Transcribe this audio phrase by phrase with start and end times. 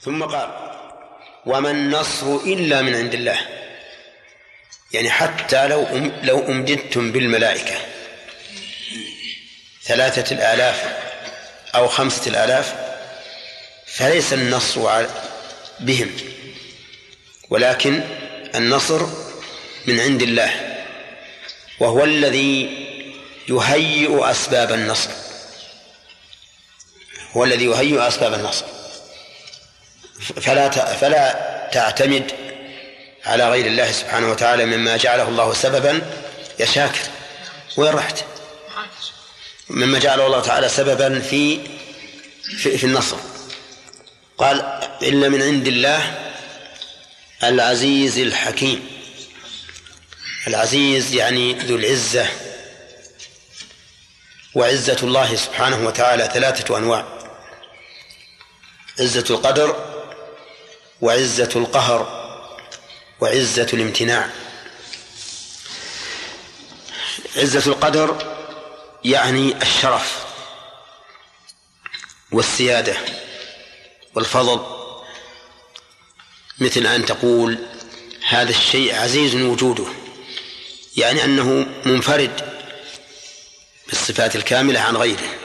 [0.00, 0.50] ثم قال
[1.46, 3.38] وما النصر إلا من عند الله.
[4.92, 7.74] يعني حتى لو أم لو أمددتم بالملائكة
[9.82, 10.96] ثلاثة الآلاف
[11.74, 12.74] أو خمسة الآلاف
[13.86, 15.06] فليس النصر
[15.80, 16.16] بهم.
[17.50, 18.02] ولكن
[18.54, 19.06] النصر
[19.86, 20.84] من عند الله
[21.80, 22.86] وهو الذي
[23.48, 25.10] يهيئ أسباب النصر.
[27.32, 28.77] هو الذي يهيئ أسباب النصر.
[30.20, 32.32] فلا فلا تعتمد
[33.26, 36.02] على غير الله سبحانه وتعالى مما جعله الله سببا.
[36.58, 37.00] يا شاكر
[37.76, 38.24] وين رحت؟
[39.68, 41.60] مما جعله الله تعالى سببا في
[42.58, 43.16] في, في النصر.
[44.38, 44.60] قال
[45.02, 46.32] إلا من عند الله
[47.42, 48.88] العزيز الحكيم.
[50.46, 52.26] العزيز يعني ذو العزة
[54.54, 57.04] وعزة الله سبحانه وتعالى ثلاثة أنواع
[59.00, 59.97] عزة القدر
[61.00, 62.18] وعزة القهر
[63.20, 64.30] وعزة الامتناع.
[67.36, 68.36] عزة القدر
[69.04, 70.24] يعني الشرف
[72.32, 72.96] والسيادة
[74.14, 74.78] والفضل.
[76.58, 77.58] مثل أن تقول
[78.28, 79.86] هذا الشيء عزيز وجوده
[80.96, 82.58] يعني أنه منفرد
[83.88, 85.38] بالصفات الكاملة عن غيره.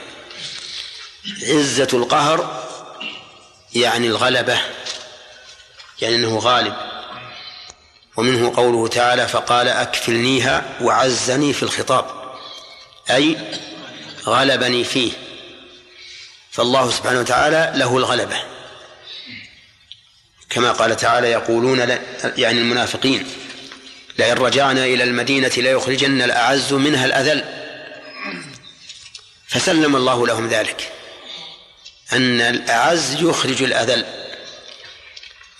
[1.42, 2.64] عزة القهر
[3.74, 4.60] يعني الغلبة
[6.04, 6.74] يعني أنه غالب.
[8.16, 12.06] ومنه قوله تعالى فقال أكفلنيها وعزني في الخطاب.
[13.10, 13.36] أي
[14.26, 15.12] غلبني فيه.
[16.50, 18.36] فالله سبحانه وتعالى له الغلبة.
[20.50, 21.78] كما قال تعالى يقولون
[22.36, 23.26] يعني المنافقين
[24.18, 27.44] لئن رجعنا إلى المدينة ليخرجن الأعز منها الأذل.
[29.48, 30.92] فسلم الله لهم ذلك.
[32.12, 34.23] أن الأعز يخرج الأذل.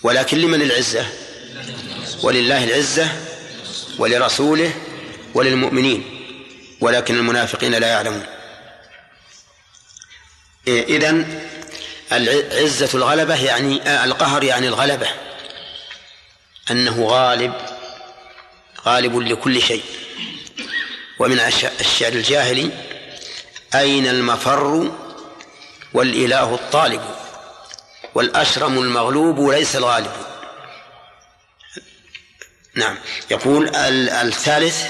[0.05, 1.05] ولكن لمن العزة؟
[2.23, 3.09] ولله العزة
[3.97, 4.73] ولرسوله
[5.33, 6.05] وللمؤمنين.
[6.81, 8.25] ولكن المنافقين لا يعلمون.
[10.67, 11.41] إذن
[12.51, 15.07] عزة الغلبة يعني القهر يعني الغلبة.
[16.71, 17.53] أنه غالب
[18.85, 19.83] غالب لكل شيء.
[21.19, 21.39] ومن
[21.79, 22.69] الشعر الجاهلي
[23.75, 24.91] أين المفر
[25.93, 27.01] والإله الطالب؟
[28.15, 30.11] والأشرم المغلوب ليس الغالب.
[32.75, 32.97] نعم.
[33.31, 34.83] يقول الثالث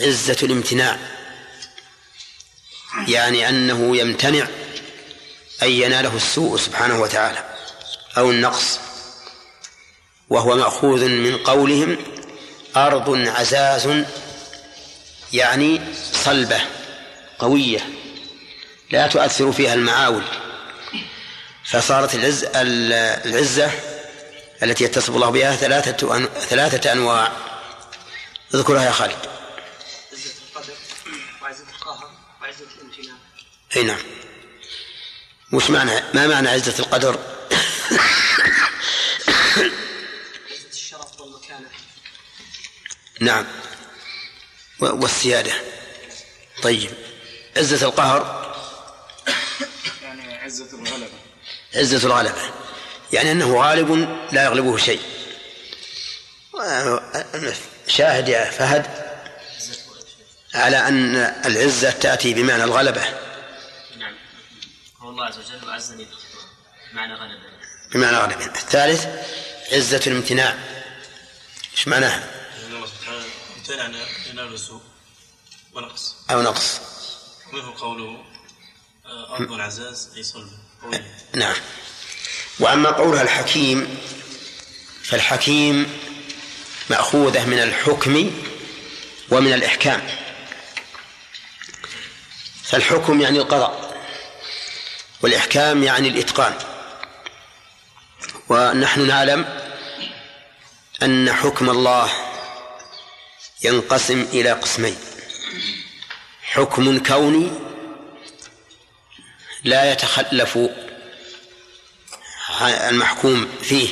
[0.00, 0.98] عزة الامتناع.
[3.08, 4.46] يعني أنه يمتنع
[5.62, 7.44] أن يناله السوء سبحانه وتعالى
[8.18, 8.78] أو النقص.
[10.30, 11.96] وهو مأخوذ من قولهم
[12.76, 14.04] أرض عزاز
[15.32, 15.80] يعني
[16.12, 16.60] صلبة
[17.38, 17.80] قوية
[18.90, 20.24] لا تؤثر فيها المعاول.
[21.70, 23.70] فصارت العز العزة
[24.62, 27.32] التي يتصف الله بها ثلاثة ثلاثة أنواع.
[28.54, 29.18] اذكرها يا خالد.
[30.12, 30.72] عزة القدر
[31.42, 32.10] وعزة القهر
[32.42, 33.16] وعزة الامتنان
[33.76, 33.98] أي نعم.
[35.52, 37.18] وش معنى ما معنى عزة القدر؟
[40.50, 41.68] عزة الشرف والمكانة
[43.20, 43.46] نعم
[44.80, 45.52] والسيادة.
[46.62, 46.90] طيب.
[47.56, 48.50] عزة القهر.
[50.02, 51.19] يعني عزة الغلبة.
[51.74, 52.50] عزة الغلبة
[53.12, 55.00] يعني أنه غالب لا يغلبه شيء.
[57.86, 58.86] شاهد يا فهد
[60.54, 63.04] على أن العزة تأتي بمعنى الغلبة.
[63.98, 64.14] نعم.
[64.98, 66.06] هو الله عز وجل وعزني
[66.92, 67.46] بمعنى غلبة.
[67.92, 68.46] بمعنى غلبة.
[68.46, 69.06] الثالث
[69.72, 70.58] عزة الامتناع.
[71.72, 72.30] إيش معناها؟
[72.66, 73.24] الله سبحانه
[73.56, 73.94] امتنع عن
[74.30, 74.80] ينال السوء
[75.74, 76.16] ونقص.
[76.30, 76.80] أو نقص.
[77.52, 78.24] منه قوله
[79.30, 80.48] أرض العزاز أي صلب.
[80.48, 80.69] قوية
[81.34, 81.54] نعم.
[82.58, 83.98] وأما قولها الحكيم
[85.02, 86.00] فالحكيم
[86.90, 88.30] مأخوذة من الحكم
[89.30, 90.08] ومن الإحكام.
[92.62, 94.00] فالحكم يعني القضاء
[95.22, 96.54] والإحكام يعني الإتقان.
[98.48, 99.60] ونحن نعلم
[101.02, 102.10] أن حكم الله
[103.62, 104.96] ينقسم إلى قسمين
[106.42, 107.50] حكم كوني
[109.64, 110.58] لا يتخلف
[112.62, 113.88] المحكوم فيه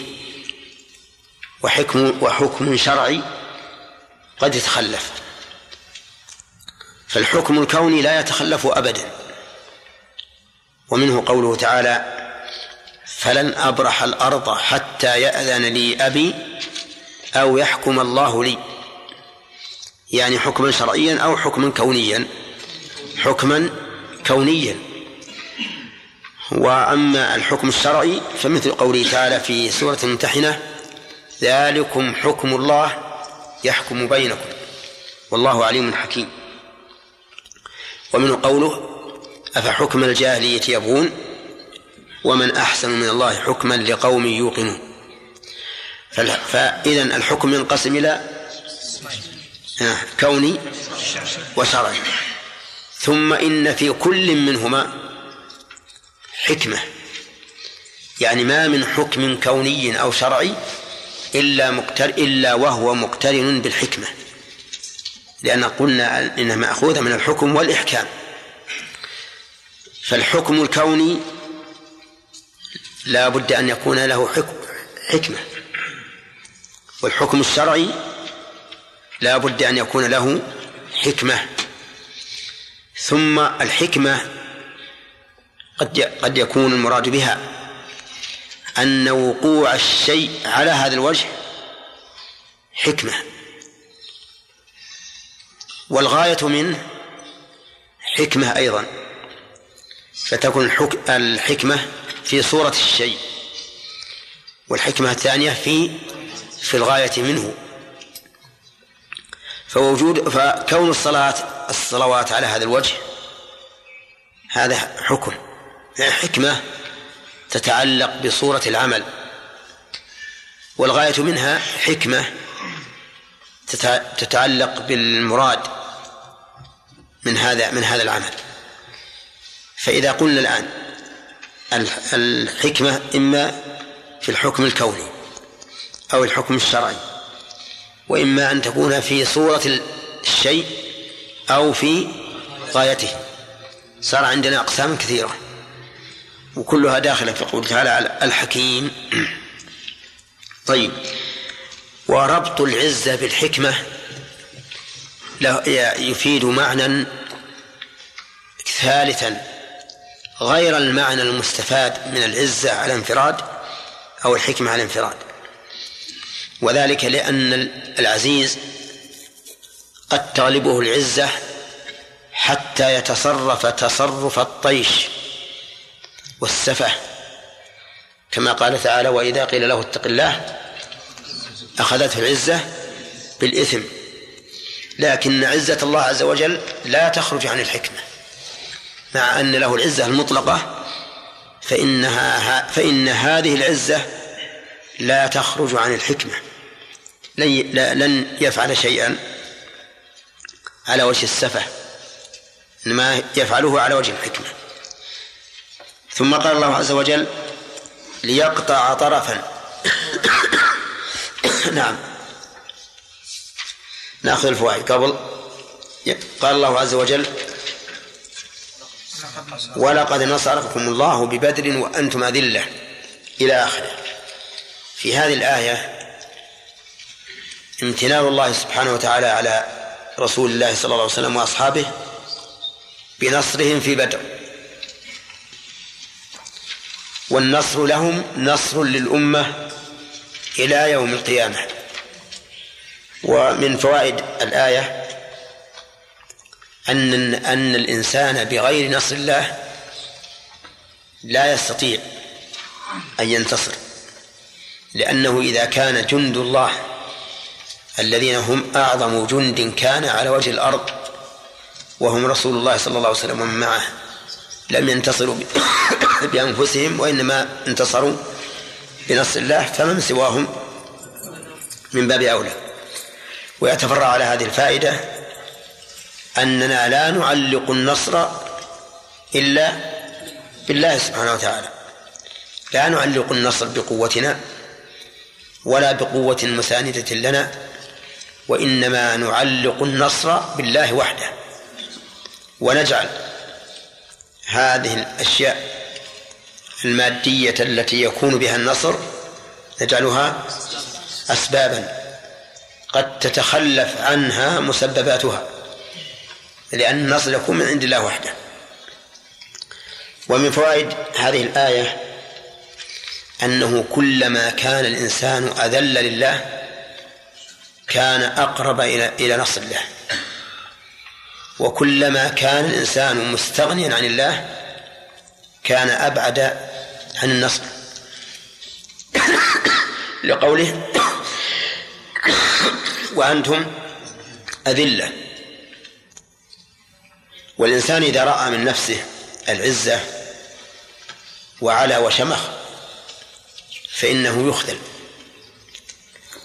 [1.62, 3.20] وحكم وحكم شرعي
[4.38, 5.12] قد يتخلف.
[7.08, 9.10] فالحكم الكوني لا يتخلف ابدا.
[10.90, 12.14] ومنه قوله تعالى
[13.06, 16.34] فلن أبرح الأرض حتى يأذن لي أبي
[17.34, 18.58] أو يحكم الله لي.
[20.12, 22.26] يعني حكما شرعيا أو حكما كونيا.
[23.18, 23.70] حكما
[24.26, 24.87] كونيا.
[26.52, 30.60] وأما الحكم الشرعي فمثل قوله تعالى في سورة الممتحنة
[31.42, 32.98] ذلكم حكم الله
[33.64, 34.48] يحكم بينكم
[35.30, 36.28] والله عليم حكيم.
[38.12, 38.88] ومنه قوله
[39.56, 41.10] أفحكم الجاهلية يبغون؟
[42.24, 44.78] ومن أحسن من الله حكما لقوم يوقنون.
[46.46, 48.20] فإذا الحكم ينقسم إلى
[50.20, 50.60] كوني
[51.56, 51.98] وشرعي.
[52.98, 55.07] ثم إن في كل منهما
[56.38, 56.78] حكمة.
[58.20, 60.54] يعني ما من حكم كوني أو شرعي
[61.34, 64.06] إلا مقتر إلا وهو مقترن بالحكمة.
[65.42, 68.06] لأن قلنا إنها مأخوذة من الحكم والإحكام.
[70.02, 71.18] فالحكم الكوني
[73.04, 74.56] لا بد أن يكون له حكم
[75.08, 75.38] حكمة.
[77.02, 77.88] والحكم الشرعي
[79.20, 80.42] لا بد أن يكون له
[80.94, 81.46] حكمة.
[82.96, 84.37] ثم الحكمة
[85.78, 87.38] قد قد يكون المراد بها
[88.78, 91.26] أن وقوع الشيء على هذا الوجه
[92.72, 93.14] حكمة.
[95.90, 96.88] والغاية منه
[98.00, 98.86] حكمة أيضا.
[100.14, 100.70] فتكون
[101.08, 101.88] الحكمة
[102.24, 103.18] في صورة الشيء
[104.68, 105.90] والحكمة الثانية في
[106.60, 107.54] في الغاية منه.
[109.68, 111.34] فوجود فكون الصلاة
[111.70, 112.94] الصلوات على هذا الوجه
[114.50, 115.47] هذا حكم.
[116.00, 116.62] حكمة
[117.50, 119.04] تتعلق بصورة العمل.
[120.76, 122.24] والغاية منها حكمة
[124.18, 125.60] تتعلق بالمراد
[127.24, 128.32] من هذا من هذا العمل.
[129.76, 130.68] فإذا قلنا الآن
[132.12, 133.62] الحكمة إما
[134.20, 135.08] في الحكم الكوني
[136.14, 136.96] أو الحكم الشرعي
[138.08, 139.80] وإما أن تكون في صورة
[140.22, 140.66] الشيء
[141.50, 142.08] أو في
[142.72, 143.16] غايته.
[144.00, 145.36] صار عندنا أقسام كثيرة.
[146.58, 148.90] وكلها داخلة في قوله تعالى الحكيم.
[150.66, 150.92] طيب.
[152.08, 153.74] وربط العزة بالحكمة
[155.98, 157.06] يفيد معنى
[158.80, 159.42] ثالثا.
[160.40, 163.36] غير المعنى المستفاد من العزة على انفراد
[164.24, 165.16] أو الحكمة على انفراد.
[166.60, 167.52] وذلك لأن
[167.98, 168.58] العزيز
[170.10, 171.28] قد تغلبه العزة
[172.32, 175.08] حتى يتصرف تصرف الطيش.
[176.40, 176.90] والسفه
[178.30, 180.56] كما قال تعالى وإذا قيل له اتق الله
[181.78, 182.60] أخذته العزة
[183.40, 183.80] بالإثم
[184.98, 187.98] لكن عزة الله عز وجل لا تخرج عن الحكمة
[189.14, 190.84] مع أن له العزة المطلقة
[191.62, 194.06] فإنها فإن هذه العزة
[194.98, 196.34] لا تخرج عن الحكمة
[197.38, 199.16] لن يفعل شيئا
[200.86, 201.62] على وجه السفه
[202.86, 204.46] إنما يفعله على وجه الحكمة
[206.18, 207.26] ثم قال الله عز وجل
[208.24, 209.52] ليقطع طرفا.
[211.72, 211.96] نعم.
[214.22, 214.92] نأخذ الفوائد.
[214.92, 215.16] قبل.
[216.40, 217.26] قال الله عز وجل
[219.76, 222.66] ولقد نصركم الله ببدر وأنتم أذلة.
[223.40, 223.90] إلى آخره.
[224.96, 225.98] في هذه الآية
[227.82, 229.66] امتنان الله سبحانه وتعالى على
[230.18, 231.86] رسول الله صلى الله عليه وسلم وأصحابه
[233.18, 234.37] بنصرهم في بدر.
[237.30, 239.70] والنصر لهم نصر للأمة
[240.58, 241.66] إلى يوم القيامة.
[243.24, 245.08] ومن فوائد الآية
[246.88, 249.58] أن أن الإنسان بغير نصر الله
[251.24, 251.98] لا يستطيع
[253.20, 253.72] أن ينتصر
[254.94, 256.70] لأنه إذا كان جند الله
[257.98, 260.90] الذين هم أعظم جند كان على وجه الأرض
[262.00, 263.82] وهم رسول الله صلى الله عليه وسلم معه
[264.70, 265.36] لم ينتصروا
[266.22, 268.16] بأنفسهم وإنما انتصروا
[269.08, 270.46] بنصر الله فمن سواهم
[271.92, 272.52] من باب أولى.
[273.60, 275.00] ويتفرع على هذه الفائدة
[276.38, 278.26] أننا لا نعلق النصر
[279.34, 279.72] إلا
[280.68, 281.68] بالله سبحانه وتعالى.
[282.72, 284.40] لا نعلق النصر بقوتنا
[285.64, 287.50] ولا بقوة مساندة لنا
[288.48, 291.30] وإنما نعلق النصر بالله وحده.
[292.60, 293.08] ونجعل
[294.46, 295.77] هذه الأشياء
[296.84, 298.94] المادية التي يكون بها النصر
[299.82, 300.44] نجعلها
[301.30, 301.98] أسبابا
[302.88, 305.48] قد تتخلف عنها مسبباتها
[306.72, 308.30] لأن النصر يكون من عند الله وحده.
[310.28, 311.96] ومن فوائد هذه الآية
[313.42, 316.44] أنه كلما كان الإنسان أذل لله
[317.88, 319.80] كان أقرب إلى إلى نصر الله.
[321.58, 324.48] وكلما كان الإنسان مستغنيا عن الله
[325.64, 326.38] كان أبعد
[327.14, 327.62] عن النصر.
[330.24, 330.88] لقوله
[333.14, 333.66] وأنتم
[334.66, 335.12] أذلة.
[337.58, 339.04] والإنسان إذا رأى من نفسه
[339.48, 340.00] العزة
[341.60, 342.40] وعلى وشمخ
[343.90, 344.78] فإنه يخذل.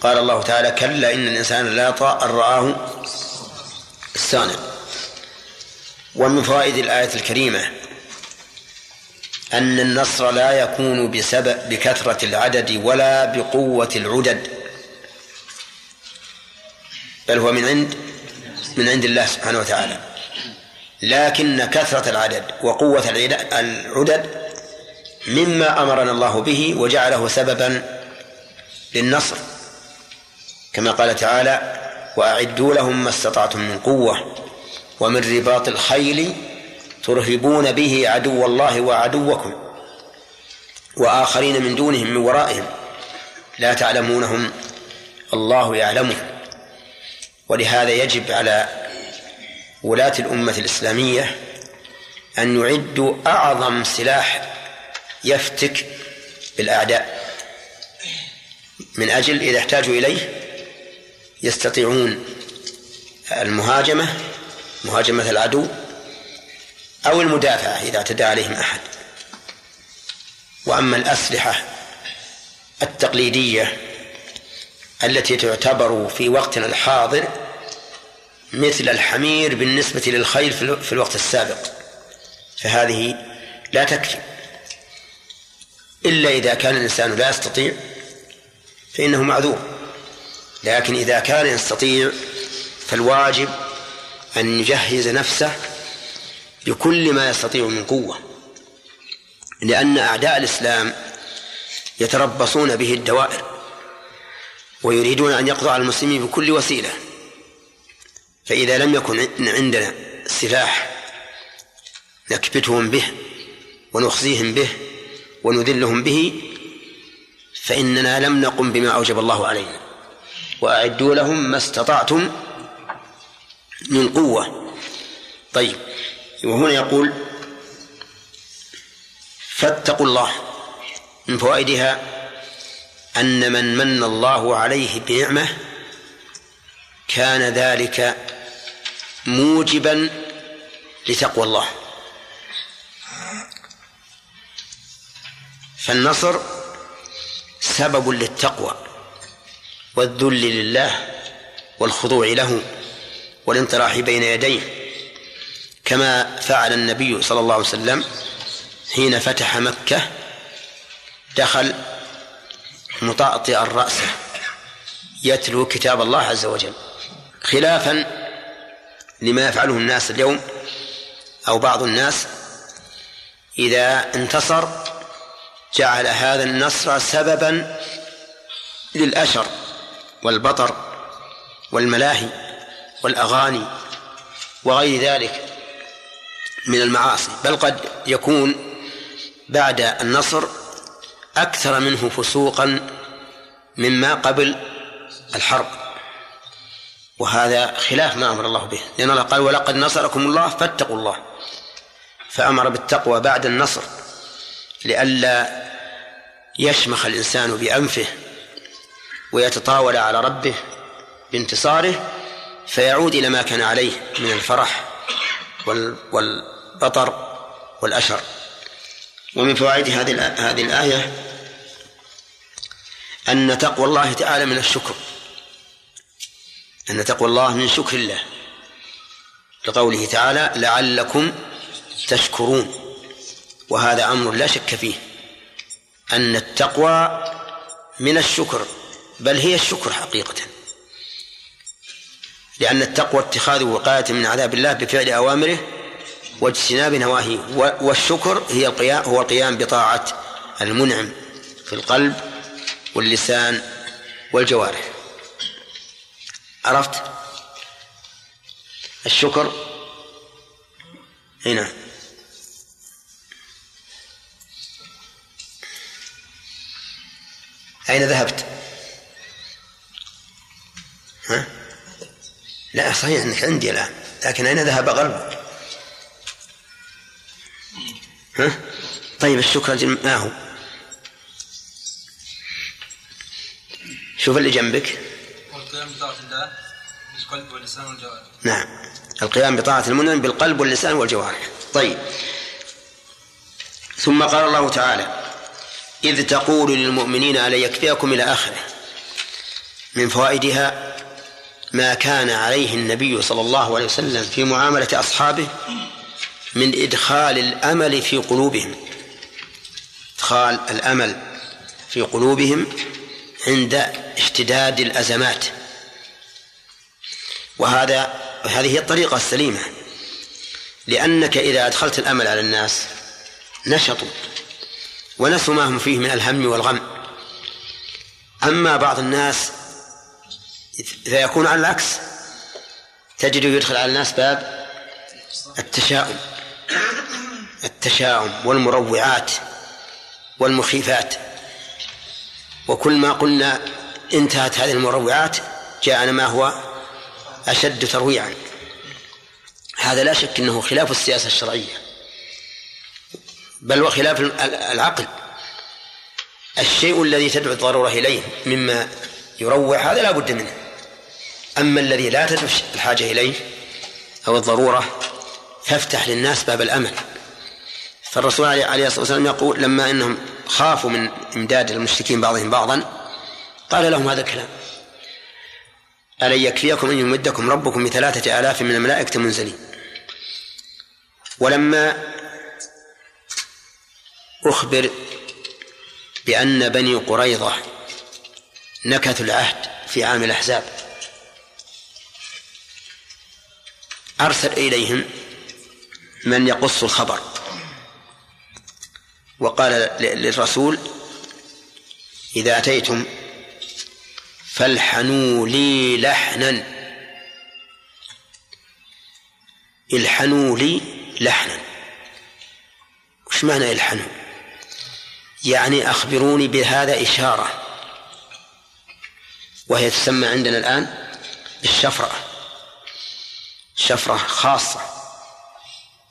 [0.02, 2.92] قال الله تعالى كلا إن الإنسان لا يطغى أن رآه
[4.16, 4.54] استغنى
[6.16, 7.72] ومن فوائد الآية الكريمة
[9.54, 14.48] أن النصر لا يكون بسبب بكثرة العدد ولا بقوة العدد.
[17.28, 17.96] بل هو من عند
[18.78, 19.98] من عند الله سبحانه وتعالى.
[21.02, 24.30] لكن كثرة العدد وقوة العدد
[25.28, 28.00] مما أمرنا الله به وجعله سببا
[28.96, 29.36] للنصر.
[30.74, 31.80] كما قال تعالى
[32.18, 34.36] وأعدوا لهم ما استطعتم من قوة
[35.00, 36.36] ومن رباط الخيل
[37.04, 39.54] ترهبون به عدو الله وعدوكم
[40.98, 42.66] وآخرين من دونهم من ورائهم.
[43.60, 44.52] لا تعلمونهم
[45.34, 46.28] الله يعلمهم.
[47.50, 48.70] ولهذا يجب على
[49.84, 51.38] ولاة الأمة الإسلامية
[52.38, 54.54] أن يعدوا أعظم سلاح
[55.24, 55.86] يفتك
[56.58, 57.24] بالأعداء.
[58.98, 60.30] من أجل إذا احتاجوا إليه
[61.44, 62.26] يستطيعون
[63.32, 64.08] المهاجمة
[64.86, 65.68] مهاجمة العدو
[67.06, 68.80] أو المدافعة إذا اعتدى عليهم أحد.
[70.66, 71.64] وأما الأسلحة
[72.82, 73.78] التقليدية
[75.04, 77.28] التي تعتبر في وقتنا الحاضر
[78.54, 81.58] مثل الحمير بالنسبة للخيل في الوقت السابق.
[82.62, 83.16] فهذه
[83.74, 84.18] لا تكفي.
[86.06, 87.74] إلا إذا كان الإنسان لا يستطيع
[88.94, 89.60] فإنه معذور.
[90.64, 92.12] لكن إذا كان يستطيع
[92.88, 93.50] فالواجب
[94.38, 95.56] أن يجهز نفسه
[96.66, 98.20] بكل ما يستطيع من قوة
[99.62, 100.94] لأن أعداء الإسلام
[102.00, 103.54] يتربصون به الدوائر
[104.84, 106.90] ويريدون أن يقضوا على المسلمين بكل وسيلة
[108.46, 109.94] فإذا لم يكن عندنا
[110.28, 110.90] سلاح
[112.32, 113.04] نكبتهم به
[113.94, 114.70] ونخزيهم به
[115.44, 116.42] ونذلهم به
[117.64, 119.80] فإننا لم نقم بما أوجب الله علينا
[120.62, 122.32] وأعدوا لهم ما استطعتم
[123.90, 124.74] من قوة.
[125.54, 125.76] طيب
[126.44, 127.14] وهنا يقول
[129.56, 130.32] فاتقوا الله
[131.28, 132.02] من فوائدها
[133.18, 135.58] أن من من الله عليه بنعمة
[137.08, 138.18] كان ذلك
[139.26, 140.10] موجبا
[141.08, 141.68] لتقوى الله.
[145.78, 146.40] فالنصر
[147.60, 148.86] سبب للتقوى
[149.96, 151.14] والذل لله
[151.80, 152.62] والخضوع له
[153.46, 154.83] والانطراح بين يديه.
[155.86, 158.06] كما فعل النبي صلى الله عليه وسلم
[158.94, 160.08] حين فتح مكة
[161.38, 161.76] دخل
[163.02, 164.08] مطأطئا رأسه
[165.24, 166.74] يتلو كتاب الله عز وجل
[167.44, 168.06] خلافا
[169.22, 170.42] لما يفعله الناس اليوم
[171.48, 172.28] أو بعض الناس
[173.60, 174.68] إذا انتصر
[175.76, 177.80] جعل هذا النصر سببا
[178.96, 179.46] للأشر
[180.24, 180.76] والبطر
[181.72, 182.30] والملاهي
[183.04, 183.68] والأغاني
[184.64, 185.53] وغير ذلك.
[186.68, 188.56] من المعاصي بل قد يكون
[189.50, 190.44] بعد النصر
[191.38, 192.90] أكثر منه فسوقا
[193.78, 194.56] مما قبل
[195.36, 195.66] الحرب.
[197.20, 201.16] وهذا خلاف ما أمر الله به لأن الله قال ولقد نصركم الله فاتقوا الله.
[202.30, 203.82] فأمر بالتقوى بعد النصر
[204.86, 205.64] لئلا
[206.60, 208.06] يشمخ الإنسان بأنفه
[209.32, 210.54] ويتطاول على ربه
[211.32, 212.10] بانتصاره
[212.68, 214.84] فيعود إلى ما كان عليه من الفرح
[216.84, 217.38] والبطر
[217.82, 218.22] والأشر
[219.36, 221.14] ومن فوائد هذه هذه الآية
[223.30, 224.96] أن تقوى الله تعالى من الشكر.
[226.90, 228.20] أن تقوى الله من شكر الله.
[229.68, 231.34] لقوله تعالى لعلكم
[232.08, 232.96] تشكرون.
[233.70, 234.96] وهذا أمر لا شك فيه.
[236.14, 237.24] أن التقوى
[238.00, 238.66] من الشكر
[239.20, 240.36] بل هي الشكر حقيقة.
[242.60, 245.83] لأن التقوى اتخاذ وقاية من عذاب الله بفعل أوامره
[246.42, 247.40] واجتناب نواهيه
[247.82, 250.06] والشكر هي القيام هو القيام بطاعة
[250.62, 251.10] المنعم
[251.66, 252.16] في القلب
[252.96, 253.62] واللسان
[254.34, 254.92] والجوارح
[256.66, 257.04] عرفت
[259.06, 259.52] الشكر
[261.46, 261.68] هنا
[267.90, 268.46] أين ذهبت؟
[271.30, 271.48] ها؟
[272.74, 273.94] لا صحيح أنك عندي الآن
[274.26, 275.43] لكن أين ذهب قلبك؟
[278.36, 278.60] ها؟
[279.20, 280.30] طيب الشكر ما هو؟
[284.18, 285.00] شوف اللي جنبك.
[285.54, 286.52] والقيام بطاعة الله
[287.16, 288.24] بالقلب واللسان والجوارح.
[288.44, 288.68] نعم.
[289.22, 291.50] القيام بطاعة المنعم بالقلب واللسان والجوارح.
[291.74, 291.98] طيب.
[293.98, 295.24] ثم قال الله تعالى
[296.04, 298.60] إذ تقول للمؤمنين ألا يكفيكم إلى آخره؟
[299.96, 300.96] من فوائدها
[301.72, 305.48] ما كان عليه النبي صلى الله عليه وسلم في معاملة أصحابه
[306.56, 308.76] من إدخال الأمل في قلوبهم.
[310.18, 311.22] إدخال الأمل
[311.90, 312.68] في قلوبهم
[313.48, 313.74] عند
[314.18, 315.46] اشتداد الأزمات.
[317.58, 319.60] وهذا هذه الطريقة السليمة.
[320.88, 322.86] لأنك إذا أدخلت الأمل على الناس
[323.68, 324.08] نشطوا.
[325.18, 327.04] ونسوا ما هم فيه من الهم والغم.
[328.44, 329.52] أما بعض الناس
[331.06, 331.86] فيكون على العكس.
[333.18, 334.68] تجده يدخل على الناس باب
[335.60, 336.33] التشاؤم.
[337.64, 339.32] التشاؤم والمروعات
[340.40, 341.16] والمخيفات.
[342.68, 343.62] وكل ما قلنا
[344.14, 345.38] انتهت هذه المروعات
[345.84, 346.54] جاءنا ما هو؟
[347.48, 348.34] أشد ترويعا.
[349.78, 351.82] هذا لا شك أنه خلاف السياسة الشرعية.
[353.62, 354.20] بل وخلاف
[354.72, 355.08] العقل.
[356.60, 358.90] الشيء الذي تدعو الضرورة إليه مما
[359.40, 360.54] يروع هذا لا بد منه.
[361.58, 363.34] أما الذي لا تدعو الحاجة إليه
[364.28, 365.00] أو الضرورة
[365.66, 366.96] فافتح للناس باب الأمل.
[368.14, 370.18] فالرسول عليه الصلاة والسلام يقول لما أنهم
[370.48, 373.06] خافوا من إمداد المشركين بعضهم بعضا
[373.70, 374.48] قال لهم هذا الكلام.
[376.24, 379.58] ألن يكفيكم أن يمدكم ربكم بثلاثة آلاف من الملائكة منزلين.
[381.40, 382.14] ولما
[384.46, 384.90] أخبر
[386.26, 387.54] بأن بني قريظة
[388.86, 390.64] نكثوا العهد في عام الأحزاب
[394.22, 395.04] أرسل إليهم
[396.26, 397.43] من يقص الخبر.
[399.44, 400.80] وقال للرسول
[402.36, 403.06] إذا أتيتم
[404.54, 406.64] فالحنوا لي لحنا.
[409.94, 410.82] الحنوا لي
[411.22, 411.60] لحنا.
[413.28, 414.06] وش معنى الحنوا؟
[415.44, 417.62] يعني أخبروني بهذا إشارة.
[419.68, 421.12] وهي تسمى عندنا الآن
[421.62, 422.12] بالشفرة
[423.76, 424.82] شفرة خاصة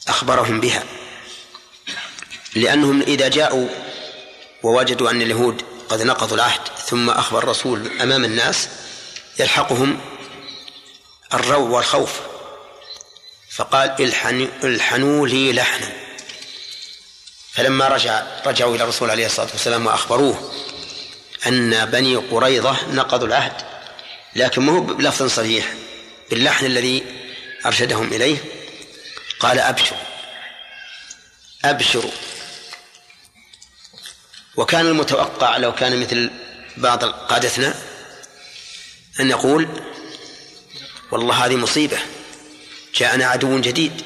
[0.09, 1.02] أخبرهم بها.
[2.55, 3.69] لأنهم إذا جاءوا
[4.63, 8.69] ووجدوا أن اليهود قد نقضوا العهد ثم أخبر الرسول أمام الناس
[9.39, 10.01] يلحقهم
[11.35, 12.21] الروع والخوف.
[13.51, 14.13] فقال
[14.65, 15.91] الحنوا لي لحنا.
[17.53, 20.53] فلما رجع رجعوا إلى الرسول عليه الصلاة والسلام وأخبروه
[21.47, 23.53] أن بني قريظة نقضوا العهد
[24.37, 25.75] لكن ما هو بلفظ صريح
[26.31, 27.03] باللحن الذي
[27.67, 28.37] أرشدهم إليه.
[29.41, 29.99] قال أبشروا
[31.65, 32.11] أبشروا
[34.57, 36.31] وكان المتوقع لو كان مثل
[36.77, 37.75] بعض قادتنا
[39.21, 39.69] أن يقول
[41.11, 41.99] والله هذه مصيبة
[42.95, 44.05] جاءنا عدو جديد.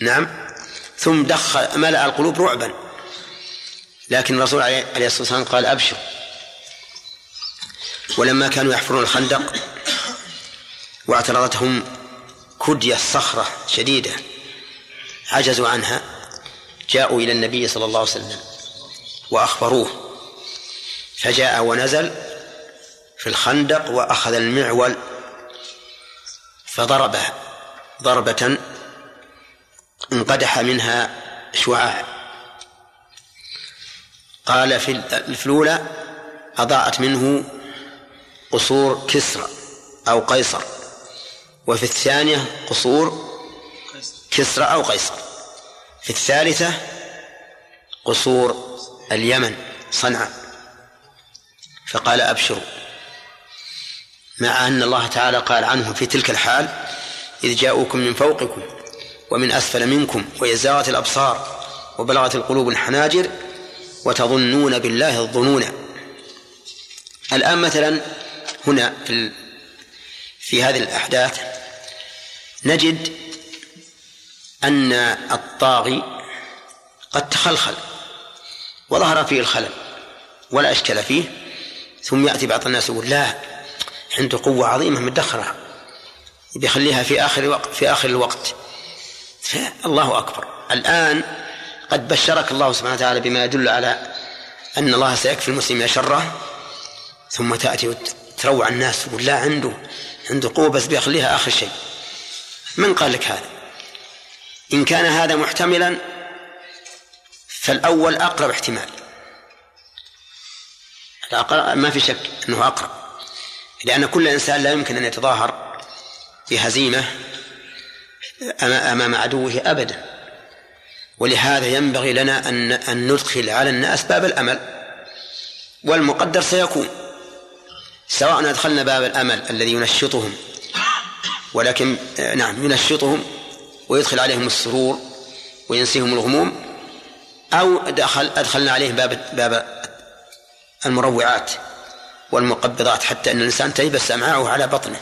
[0.00, 0.50] نعم.
[0.98, 2.74] ثم دخل ملأ القلوب رعبا.
[4.10, 5.96] لكن الرسول عليه الصلاة والسلام قال أبشر.
[8.18, 9.52] ولما كانوا يحفرون الخندق
[11.06, 11.84] واعترضتهم
[12.66, 14.12] كدية صخرة شديدة
[15.30, 16.02] عجزوا عنها
[16.90, 18.49] جاءوا إلى النبي صلى الله عليه وسلم.
[19.30, 20.16] وأخبروه.
[21.18, 22.14] فجاء ونزل
[23.18, 24.96] في الخندق وأخذ المعول
[26.66, 27.22] فضربه
[28.02, 28.58] ضربة
[30.12, 31.10] انقدح منها
[31.54, 32.04] شعاع.
[34.46, 35.86] قال في الأولى
[36.58, 37.44] أضاءت منه
[38.50, 39.46] قصور كسرى
[40.08, 40.62] أو قيصر
[41.66, 43.30] وفي الثانية قصور
[44.30, 45.14] كسرى أو قيصر
[46.02, 46.72] في الثالثة
[48.04, 48.69] قصور
[49.12, 49.56] اليمن
[49.90, 50.32] صنعاء.
[51.90, 52.62] فقال أبشروا.
[54.38, 56.68] مع أن الله تعالى قال عنهم في تلك الحال
[57.44, 58.62] إذ جاءوكم من فوقكم
[59.30, 61.66] ومن أسفل منكم وإزاغت الأبصار
[61.98, 63.30] وبلغت القلوب الحناجر
[64.04, 65.64] وتظنون بالله الظنون.
[67.32, 68.00] الآن مثلا
[68.66, 69.30] هنا في,
[70.40, 71.40] في هذه الأحداث
[72.64, 73.12] نجد
[74.64, 74.92] أن
[75.32, 76.20] الطاغي
[77.12, 77.74] قد تخلخل.
[78.90, 79.70] وظهر فيه الخلل
[80.50, 81.24] ولا إشكال فيه.
[82.02, 83.34] ثم يأتي بعض الناس يقول لا
[84.18, 85.54] عنده قوة عظيمة مدخرة
[86.56, 88.54] بيخليها في آخر وقت في آخر الوقت.
[89.86, 90.48] الله أكبر.
[90.70, 91.22] الآن
[91.90, 94.14] قد بشرك الله سبحانه وتعالى بما يدل على
[94.78, 96.40] أن الله سيكفي المسلمين شره.
[97.30, 99.72] ثم تأتي وتروع الناس تقول لا عنده
[100.30, 101.70] عنده قوة بس بيخليها آخر شيء.
[102.76, 103.48] من قال لك هذا؟
[104.72, 105.96] إن كان هذا محتملا
[107.60, 108.88] فالأول أقرب احتمال.
[111.74, 112.90] ما في شك أنه أقرب.
[113.84, 115.80] لأن كل إنسان لا يمكن أن يتظاهر
[116.50, 117.04] بهزيمة
[118.62, 120.04] أمام عدوه أبدا.
[121.18, 124.60] ولهذا ينبغي لنا أن أن ندخل على الناس باب الأمل.
[125.84, 126.88] والمقدر سيكون.
[128.08, 130.36] سواء أدخلنا باب الأمل الذي ينشطهم
[131.54, 131.96] ولكن
[132.34, 133.24] نعم ينشطهم
[133.88, 134.98] ويدخل عليهم السرور
[135.68, 136.69] وينسيهم الغموم
[137.52, 139.82] أو أدخل أدخلنا عليهم باب باب
[140.86, 141.50] المروعات
[142.32, 145.00] والمقبضات حتى أن الإنسان تيبس أمعاءه على بطنه.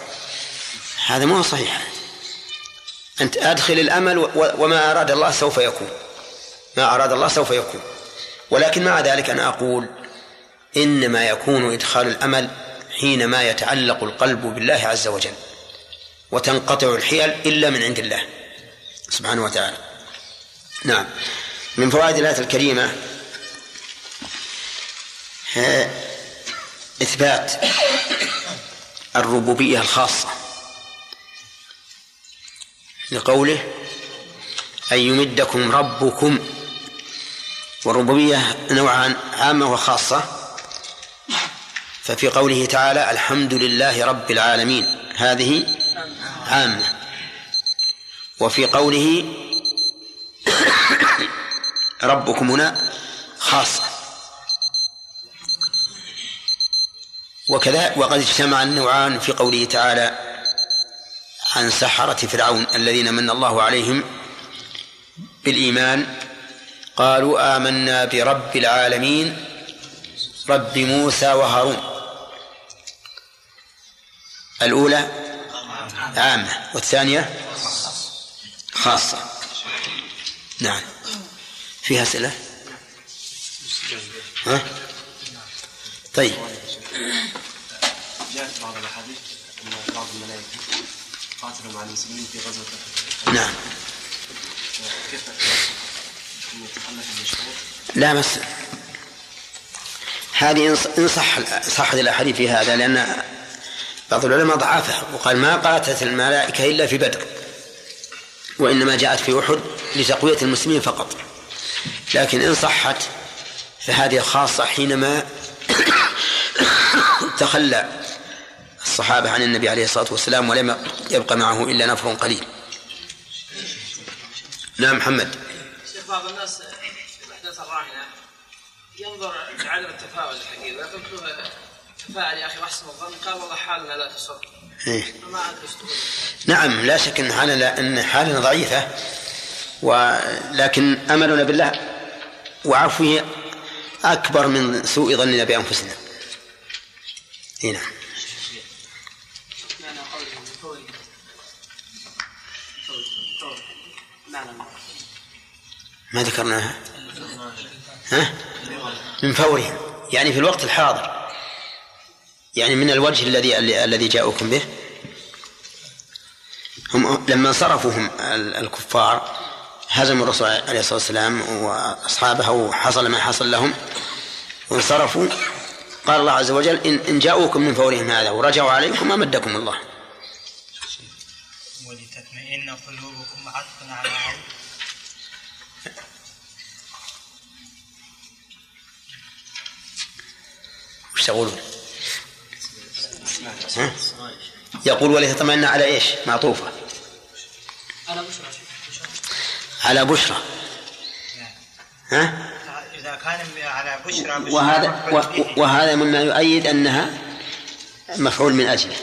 [1.07, 1.83] هذا ما هو صحيح.
[3.21, 5.89] أنت أدخل الأمل وما أراد الله سوف يكون.
[6.77, 7.81] ما أراد الله سوف يكون.
[8.51, 9.87] ولكن مع ذلك أنا أقول
[10.77, 12.51] إنما يكون إدخال الأمل
[13.01, 15.35] حينما يتعلق القلب بالله عز وجل
[16.31, 18.23] وتنقطع الحيل إلا من عند الله
[19.11, 19.77] سبحانه وتعالى.
[20.85, 21.07] نعم.
[21.79, 22.93] من فوائد الآية الكريمة
[27.03, 27.53] إثبات
[29.17, 30.29] الربوبية الخاصة
[33.11, 33.73] لقوله
[34.93, 36.39] أن يمدكم ربكم.
[37.85, 40.23] والربوبية نوعان عامة وخاصة.
[42.03, 45.13] ففي قوله تعالى الحمد لله رب العالمين.
[45.17, 45.67] هذه
[46.47, 46.99] عامة.
[48.41, 49.35] وفي قوله
[52.03, 52.93] ربكم هنا
[53.39, 53.83] خاصة.
[57.49, 60.19] وكذا وقد اجتمع النوعان في قوله تعالى
[61.57, 64.05] عن سحرة فرعون الذين من الله عليهم
[65.45, 66.17] بالإيمان.
[66.97, 69.45] قالوا آمنا برب العالمين
[70.49, 71.77] رب موسى وهارون.
[74.63, 75.11] الأولى
[76.17, 77.47] عامة والثانية
[78.73, 79.19] خاصة.
[80.61, 80.98] نعم.
[81.89, 82.33] فيها أسئلة؟
[84.47, 84.61] ها؟
[86.15, 86.35] طيب.
[88.35, 89.17] جاءت بعض الأحاديث
[89.65, 90.47] أن بعض الملائكة
[91.43, 92.65] قاتلوا مع المسلمين في غزوة
[93.35, 93.55] نعم.
[95.11, 95.29] كيف
[96.91, 97.01] أن
[97.95, 98.27] لا بس
[100.33, 103.23] هذه إن صح صحت الأحاديث في هذا لأن
[104.11, 107.27] بعض العلماء ضعفها وقال ما قاتلت الملائكة إلا في بدر
[108.59, 109.59] وإنما جاءت في أحد
[109.97, 111.28] لتقوية المسلمين فقط.
[112.15, 112.97] لكن إن صحت
[113.87, 115.27] فهذه خاصة حينما
[117.39, 117.89] تخلى
[118.87, 122.45] الصحابة عن النبي عليه الصلاة والسلام ولم يبقى معه إلا نفر قليل.
[124.79, 125.37] نعم محمد.
[125.93, 126.63] شيخ بعض الناس
[127.27, 128.05] الأحداث الراهنة
[128.99, 131.03] ينظر لعدم التفاؤل الحقيقي ويقول
[132.09, 134.41] تفاءل يا أخي وأحسن الظن قال والله حالنا لا تسر
[134.87, 135.05] إيه.
[136.47, 138.89] نعم لا شك إن حالنا إن حالنا ضعيفة.
[139.83, 141.73] ولكن املنا بالله
[142.65, 143.25] وعفوه
[144.05, 145.45] أكبر من سوء ظننا
[147.73, 147.83] نعم.
[149.81, 150.81] من فوره
[153.41, 153.57] فوره
[154.29, 154.51] معنى
[156.13, 156.81] ما ذكرناها؟
[158.11, 158.35] ها؟
[159.23, 159.77] من فورهم.
[160.13, 161.29] يعني في الوقت الحاضر.
[162.55, 164.63] يعني من الوجه الذي الذي جاءوكم به.
[166.95, 168.11] هم لما انصرفوا هم
[168.57, 169.48] الكفار
[169.89, 173.75] هزموا الرسول عليه الصلاة والسلام وأصحابه وحصل ما حصل لهم
[174.71, 175.29] وانصرفوا.
[176.07, 179.81] قال الله عز وجل ان إن جاءوكم من فورهم هذا ورجعوا عليكم امدكم الله.
[181.87, 184.11] ولتطمئن قلوبكم عطفا على
[191.15, 191.61] وش تقولون؟
[194.87, 196.73] يقول ولتطمئن على إيش؟ معطوفة.
[198.23, 198.58] بشرى.
[199.89, 200.37] على بشرى.
[202.09, 202.53] ها؟
[202.99, 204.89] إذا كان على بشرى بشرى وهذا
[205.57, 207.11] وهذا مما يؤيد أنها
[208.17, 208.97] مفعول من أجله.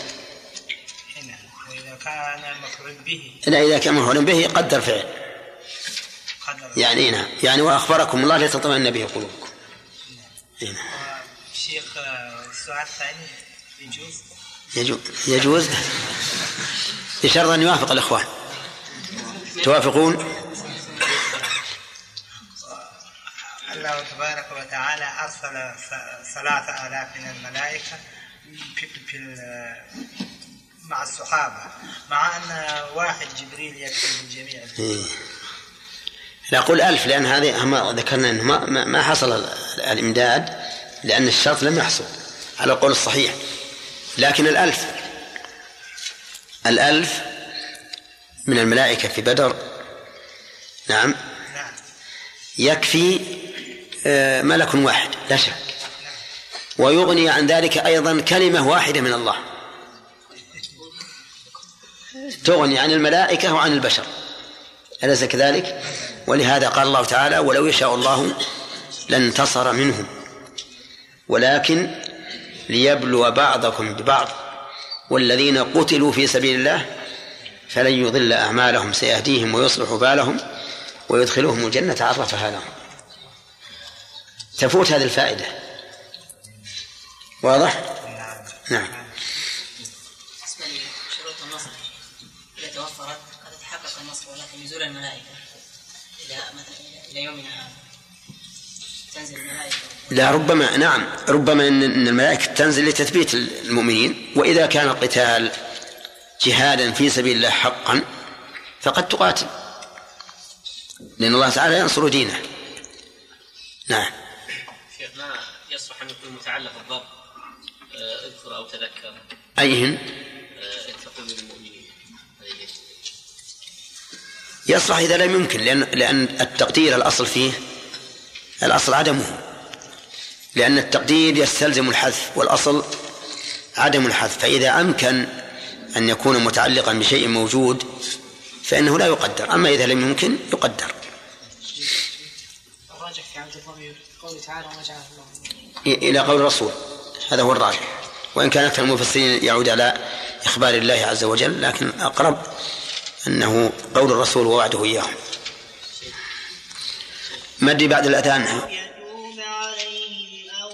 [1.17, 1.37] هنا
[1.69, 3.41] وإذا كان مفعول به.
[3.47, 5.03] لا إذا كان مفعول به قدر فعل.
[6.47, 6.71] قدر.
[6.77, 9.49] يعني نعم يعني وأخبركم الله لتطمئن به قلوبكم.
[10.61, 10.75] نعم.
[11.53, 11.83] شيخ
[12.51, 13.27] السؤال الثاني
[13.81, 14.15] يجوز؟
[14.75, 14.99] يجوز.
[15.27, 15.69] يجوز.
[17.23, 18.25] بشرط أن يوافق الإخوان.
[19.63, 20.44] توافقون؟
[23.75, 25.79] الله تبارك وتعالى أرسل
[26.33, 27.97] ثلاثة آلاف من الملائكة
[28.75, 29.17] في, في
[30.83, 31.71] مع الصحابة
[32.09, 34.63] مع أن واحد جبريل يكفي للجميع.
[34.79, 35.05] إيه.
[36.53, 40.65] نقول ألف لأن هذه هم ذكرنا أنه ما, ما- حصل ال- الإمداد
[41.03, 42.05] لأن الشرط لم يحصل
[42.59, 43.33] على القول الصحيح.
[44.17, 44.85] لكن الألف
[46.65, 47.21] الألف
[48.45, 49.55] من الملائكة في بدر
[50.87, 51.15] نعم
[51.53, 51.73] نعم.
[52.57, 53.19] يكفي
[54.43, 55.53] ملك واحد لا شك.
[56.77, 59.35] ويغني عن ذلك أيضا كلمة واحدة من الله.
[62.45, 64.03] تغني عن الملائكة وعن البشر.
[65.03, 65.81] أليس كذلك؟
[66.27, 68.35] ولهذا قال الله تعالى ولو يشاء الله
[69.09, 70.05] لانتصر منهم.
[71.27, 71.95] ولكن
[72.69, 74.29] ليبلو بعضكم ببعض.
[75.09, 76.85] والذين قتلوا في سبيل الله
[77.69, 78.93] فلن يضل أعمالهم.
[78.93, 80.37] سيهديهم ويصلح بالهم
[81.09, 82.74] ويدخلهم الجنة عرفها لهم.
[84.57, 85.45] تفوت هذه الفائدة.
[87.43, 87.83] واضح؟
[88.71, 88.87] نعم.
[89.77, 91.69] بالنسبة لشروط النصر
[92.57, 95.21] إذا توفرت قد يتحقق النصر ولكن نزول الملائكة
[96.25, 97.69] إلى مثلا إلى يومنا هذا
[99.15, 99.75] تنزل الملائكة.
[100.11, 101.07] لا ربما نعم.
[101.27, 105.51] ربما ان الملائكة تنزل لتثبيت المؤمنين وإذا كان القتال
[106.45, 108.01] جهادا في سبيل الله حقا
[108.81, 109.47] فقد تقاتل.
[111.17, 112.41] لأن الله تعالى ينصر دينه.
[113.87, 114.24] نعم.
[116.05, 117.03] أن يكون متعلق الضرب
[117.95, 119.13] آه، اذكر أو تذكر.
[119.59, 121.85] أيهن؟ آه، تقول للمؤمنين.
[122.41, 122.67] هذه
[124.67, 127.51] يصلح إذا لم يمكن لأن لأن التقدير الأصل فيه
[128.63, 129.39] الأصل عدمه.
[130.55, 132.85] لأن التقدير يستلزم الحذف والأصل
[133.77, 134.37] عدم الحذف.
[134.37, 135.27] فإذا أمكن
[135.97, 137.83] أن يكون متعلقا بشيء موجود
[138.63, 139.53] فإنه لا يقدر.
[139.53, 140.93] أما إذا لم يمكن يقدر.
[142.91, 143.95] الراجح في عبد الضمير.
[144.21, 145.54] قوله تعالى وما جعله الله.
[145.87, 146.71] إلى قول الرسول.
[147.31, 147.79] هذا هو الراجح.
[148.35, 149.97] وإن كان أكثر المفسرين يعود على
[150.45, 152.41] إخبار الله عز وجل لكن أقرب
[153.27, 155.15] أنه قول الرسول ووعده إياهم
[157.59, 158.41] مدي بعد الأذان.
[158.41, 160.71] يتوب عليهم أو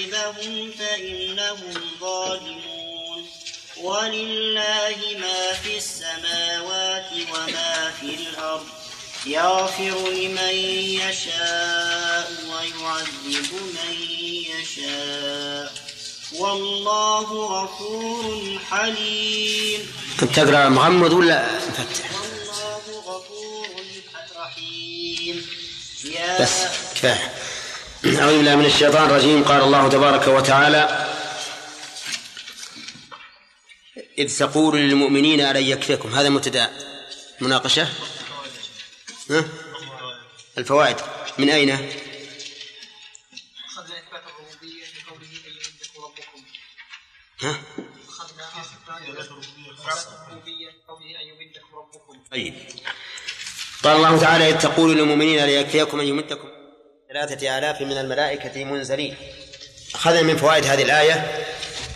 [0.00, 3.26] يعذبهم فإنهم ظالمون.
[3.76, 8.66] ولله ما في السماوات وما في الأرض.
[9.26, 10.54] يغفر لمن
[11.00, 13.92] يشاء ويعذب من
[14.52, 15.72] يشاء.
[16.32, 19.80] والله غفور حليم.
[20.34, 23.66] تقرأ مغمض ولا مفتح والله غفور
[24.36, 25.46] رحيم
[26.04, 26.54] يا بس
[26.94, 27.32] كفاية.
[28.04, 29.44] أعوذ بالله من الشيطان الرجيم.
[29.44, 31.08] قال الله تبارك وتعالى
[34.18, 36.70] إذ تقول للمؤمنين ألن يكفيكم؟ هذا مبتدأ
[37.40, 37.88] مناقشة؟
[40.58, 40.96] الفوائد.
[41.38, 41.88] من أين؟ أخذنا
[43.98, 45.54] إثبات الربوبية في قوله أن
[46.04, 46.44] ربكم
[47.42, 47.60] ها؟
[48.08, 48.44] أخذنا
[50.28, 51.28] الربوبية في قوله أن
[51.74, 52.54] ربكم طيب.
[53.84, 56.48] قال الله تعالى إذ تقول للمؤمنين ليكفيكم أن يمدكم
[57.08, 59.16] ثلاثة آلاف من الملائكة منزلين.
[59.94, 61.46] أخذنا من فوائد هذه الآية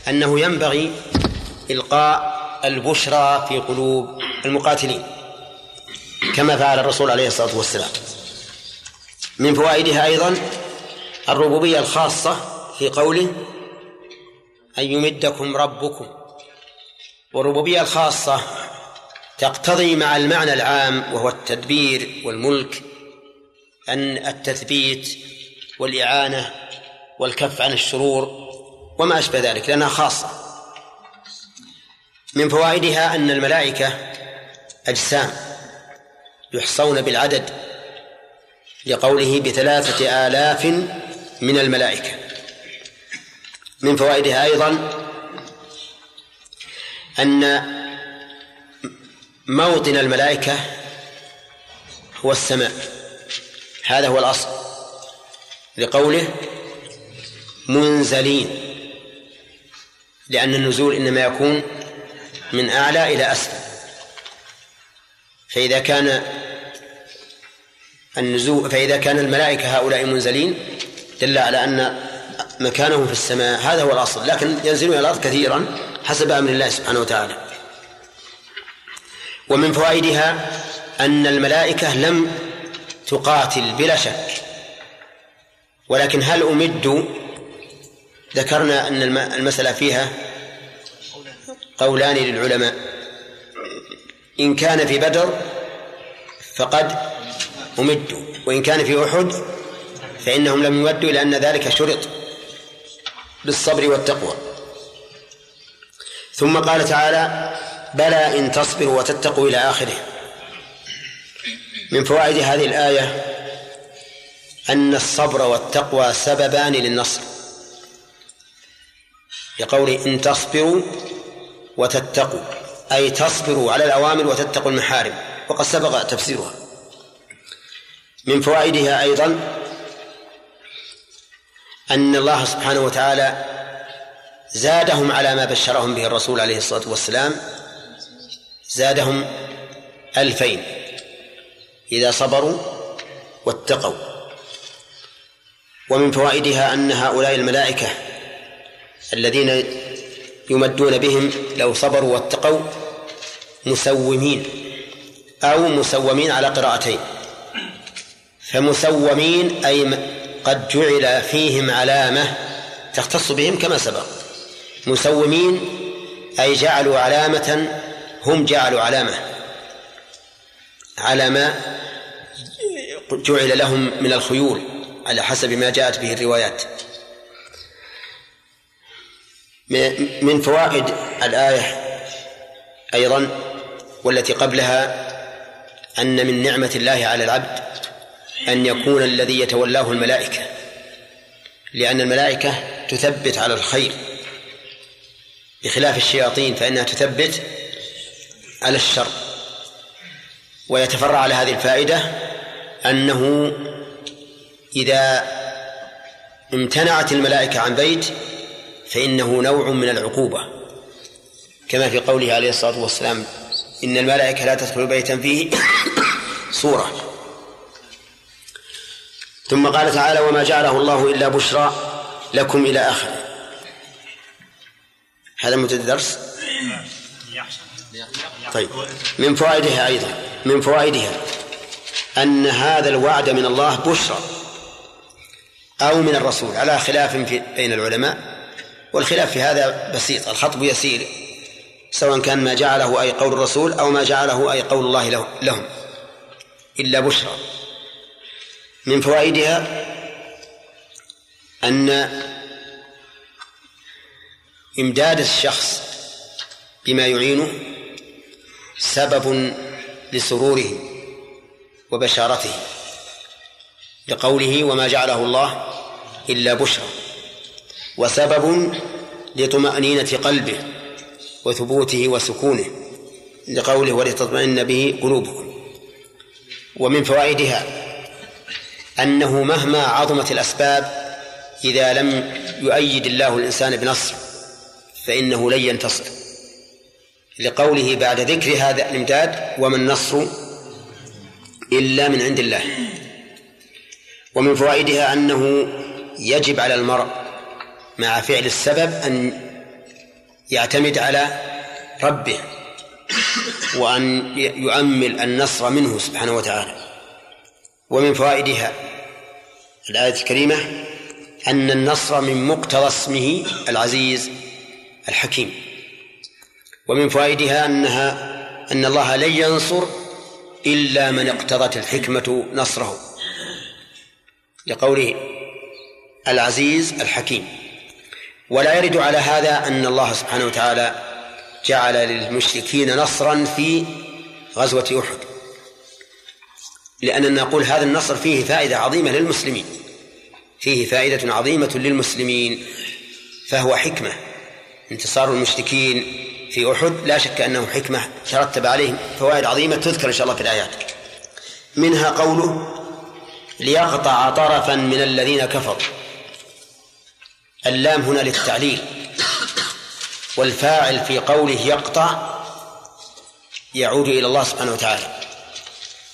[0.09, 1.03] أنه ينبغي
[1.71, 5.18] إلقاء البشرى في قلوب المقاتلين.
[6.35, 7.91] كما فعل الرسول عليه الصلاة والسلام.
[9.39, 10.37] من فوائدها أيضا
[11.29, 12.37] الربوبية الخاصة
[12.79, 13.33] في قوله
[14.79, 16.07] أن يمدكم ربكم.
[17.35, 18.41] والربوبية الخاصة
[19.39, 22.83] تقتضي مع المعنى العام وهو التدبير والملك
[23.89, 25.19] أن التثبيت
[25.79, 26.55] والإعانة
[27.19, 28.49] والكف عن الشرور
[28.99, 30.29] وما أشبه ذلك لأنها خاصة.
[32.35, 34.13] من فوائدها أن الملائكة
[34.87, 35.48] أجسام.
[36.53, 37.51] يحصون بالعدد
[38.87, 40.65] لقوله بثلاثة آلاف
[41.41, 42.19] من الملائكة.
[43.81, 44.69] من فوائدها أيضا
[47.19, 47.63] أن
[49.47, 50.57] موطن الملائكة
[52.25, 52.73] هو السماء.
[53.85, 54.49] هذا هو الأصل
[55.77, 56.29] لقوله
[57.69, 58.65] منزلين
[60.29, 61.63] لأن النزول إنما يكون
[62.53, 63.69] من أعلى إلى أسفل.
[65.49, 66.23] فإذا كان
[68.19, 70.55] النزول فإذا كان الملائكة هؤلاء منزلين
[71.21, 72.01] دل على أن
[72.61, 77.01] مكانهم في السماء هذا هو الأصل لكن ينزلون إلى الأرض كثيرا حسب أمر الله سبحانه
[77.01, 77.37] وتعالى.
[79.49, 80.51] ومن فوائدها
[81.01, 82.31] أن الملائكة لم
[83.07, 84.27] تقاتل بلا شك.
[85.89, 87.03] ولكن هل أمدوا
[88.37, 90.09] ذكرنا أن الم- المسألة فيها
[91.79, 92.75] قولان للعلماء.
[94.41, 95.39] إن كان في بدر
[96.57, 96.97] فقد
[97.79, 99.33] أمدوا وإن كان في أحد
[100.25, 102.09] فإنهم لم يمدوا لأن ذلك شرط
[103.45, 104.35] بالصبر والتقوى.
[106.35, 107.55] ثم قال تعالى
[107.95, 110.05] بلى إن تصبروا وتتقوا إلى آخره.
[111.91, 113.25] من فوائد هذه الآية
[114.71, 117.21] أن الصبر والتقوى سببان للنصر.
[119.61, 120.83] يقول إن تصبروا
[121.77, 122.45] وتتقوا
[122.93, 125.15] أي تصبروا على الأوامر وتتقوا المحارم.
[125.49, 126.68] وقد سبق تفسيرها.
[128.29, 129.41] من فوائدها أيضا
[131.91, 133.45] أن الله سبحانه وتعالى
[134.53, 137.37] زادهم على ما بشرهم به الرسول عليه الصلاة والسلام
[138.71, 139.27] زادهم
[140.17, 140.63] ألفين
[141.93, 142.59] إذا صبروا
[143.45, 143.95] واتقوا.
[145.91, 147.89] ومن فوائدها أن هؤلاء الملائكة
[149.13, 149.65] الذين
[150.51, 152.61] يمدون بهم لو صبروا واتقوا
[153.67, 154.45] مسومين
[155.43, 156.99] أو مسومين على قراءتين.
[158.53, 159.99] فمسومين أي
[160.45, 162.35] قد جعل فيهم علامة
[162.95, 164.07] تختص بهم كما سبق.
[164.87, 165.61] مسومين
[166.41, 167.69] أي جعلوا علامة
[168.27, 169.19] هم جعلوا علامة.
[170.99, 171.55] على ما
[173.13, 174.63] جعل لهم من الخيول
[175.07, 176.63] على حسب ما جاءت به الروايات.
[180.23, 180.85] من فوائد
[181.23, 181.85] الآية
[182.95, 183.29] أيضا
[184.05, 185.09] والتي قبلها
[185.99, 187.61] أن من نعمة الله على العبد
[188.49, 190.59] أن يكون الذي يتولاه الملائكة
[191.75, 192.55] لأن الملائكة
[192.89, 193.93] تثبت على الخير.
[195.65, 197.43] بخلاف الشياطين فإنها تثبت
[198.63, 199.07] على الشر.
[200.69, 202.03] ويتفرع على هذه الفائدة
[202.87, 203.53] أنه
[204.77, 205.25] إذا
[206.55, 208.05] امتنعت الملائكة عن بيت
[208.91, 210.41] فإنه نوع من العقوبة.
[211.69, 213.25] كما في قوله عليه الصلاة والسلام
[213.85, 215.51] إن الملائكة لا تدخل بيتا فيه
[216.63, 217.08] صورة.
[219.49, 221.73] ثم قال تعالى وما جعله الله إلا بشرى
[222.35, 223.25] لكم إلى آخره.
[225.41, 226.19] هذا مدة الدرس؟
[228.53, 228.69] طيب.
[229.19, 231.13] من فوائدها أيضا من فوائدها
[232.19, 234.19] أن هذا الوعد من الله بشرى
[235.83, 238.39] أو من الرسول على خلاف في بين العلماء
[238.93, 241.07] والخلاف في هذا بسيط الخطب يسير
[241.91, 245.65] سواء كان ما جعله أي قول الرسول أو ما جعله أي قول الله لهم
[246.81, 247.31] إلا بشرى.
[248.87, 249.85] من فوائدها
[251.65, 251.91] أن
[254.79, 255.83] إمداد الشخص
[256.87, 257.53] بما يعينه
[258.79, 259.55] سبب
[260.13, 260.73] لسروره
[261.91, 262.51] وبشارته
[264.09, 265.73] لقوله وما جعله الله
[266.31, 266.89] إلا بشرى
[267.97, 268.75] وسبب
[269.37, 270.59] لطمأنينة قلبه
[271.45, 272.65] وثبوته وسكونه
[273.49, 275.55] لقوله ولتطمئن به قلوبكم
[276.77, 277.78] ومن فوائدها
[279.01, 281.09] أنه مهما عظمت الأسباب
[281.65, 284.15] إذا لم يؤيد الله الإنسان بنصر
[285.07, 286.05] فإنه لن ينتصر.
[287.41, 290.25] لقوله بعد ذكر هذا الإمداد وما النصر
[291.73, 292.63] إلا من عند الله.
[294.35, 295.69] ومن فوائدها أنه
[296.19, 297.07] يجب على المرء
[297.99, 299.41] مع فعل السبب أن
[300.51, 301.27] يعتمد على
[302.03, 302.39] ربه
[303.77, 306.75] وأن يؤمل النصر منه سبحانه وتعالى.
[307.91, 308.88] ومن فوائدها
[309.91, 310.57] الآية الكريمة
[311.49, 314.31] أن النصر من مقتضى اسمه العزيز
[315.09, 315.55] الحكيم.
[316.89, 318.11] ومن فوائدها أنها
[318.73, 319.85] أن الله لن ينصر
[320.67, 322.99] إلا من اقتضت الحكمة نصره.
[324.67, 325.15] لقوله
[326.29, 327.49] العزيز الحكيم.
[328.51, 330.95] ولا يرد على هذا أن الله سبحانه وتعالى
[331.67, 333.85] جعل للمشركين نصرا في
[334.57, 335.28] غزوة أحد.
[337.03, 339.65] لأننا نقول هذا النصر فيه فائدة عظيمة للمسلمين.
[340.61, 342.67] فيه فائدة عظيمة للمسلمين.
[343.49, 344.13] فهو حكمة.
[344.93, 350.23] انتصار المشركين في أحد لا شك أنه حكمة ترتب عليه فوائد عظيمة تذكر إن شاء
[350.23, 350.71] الله في الآيات.
[351.77, 352.75] منها قوله
[353.61, 355.83] ليقطع طرفا من الذين كفروا.
[357.67, 358.79] اللام هنا للتعليل.
[360.37, 362.39] والفاعل في قوله يقطع
[363.75, 365.18] يعود إلى الله سبحانه وتعالى.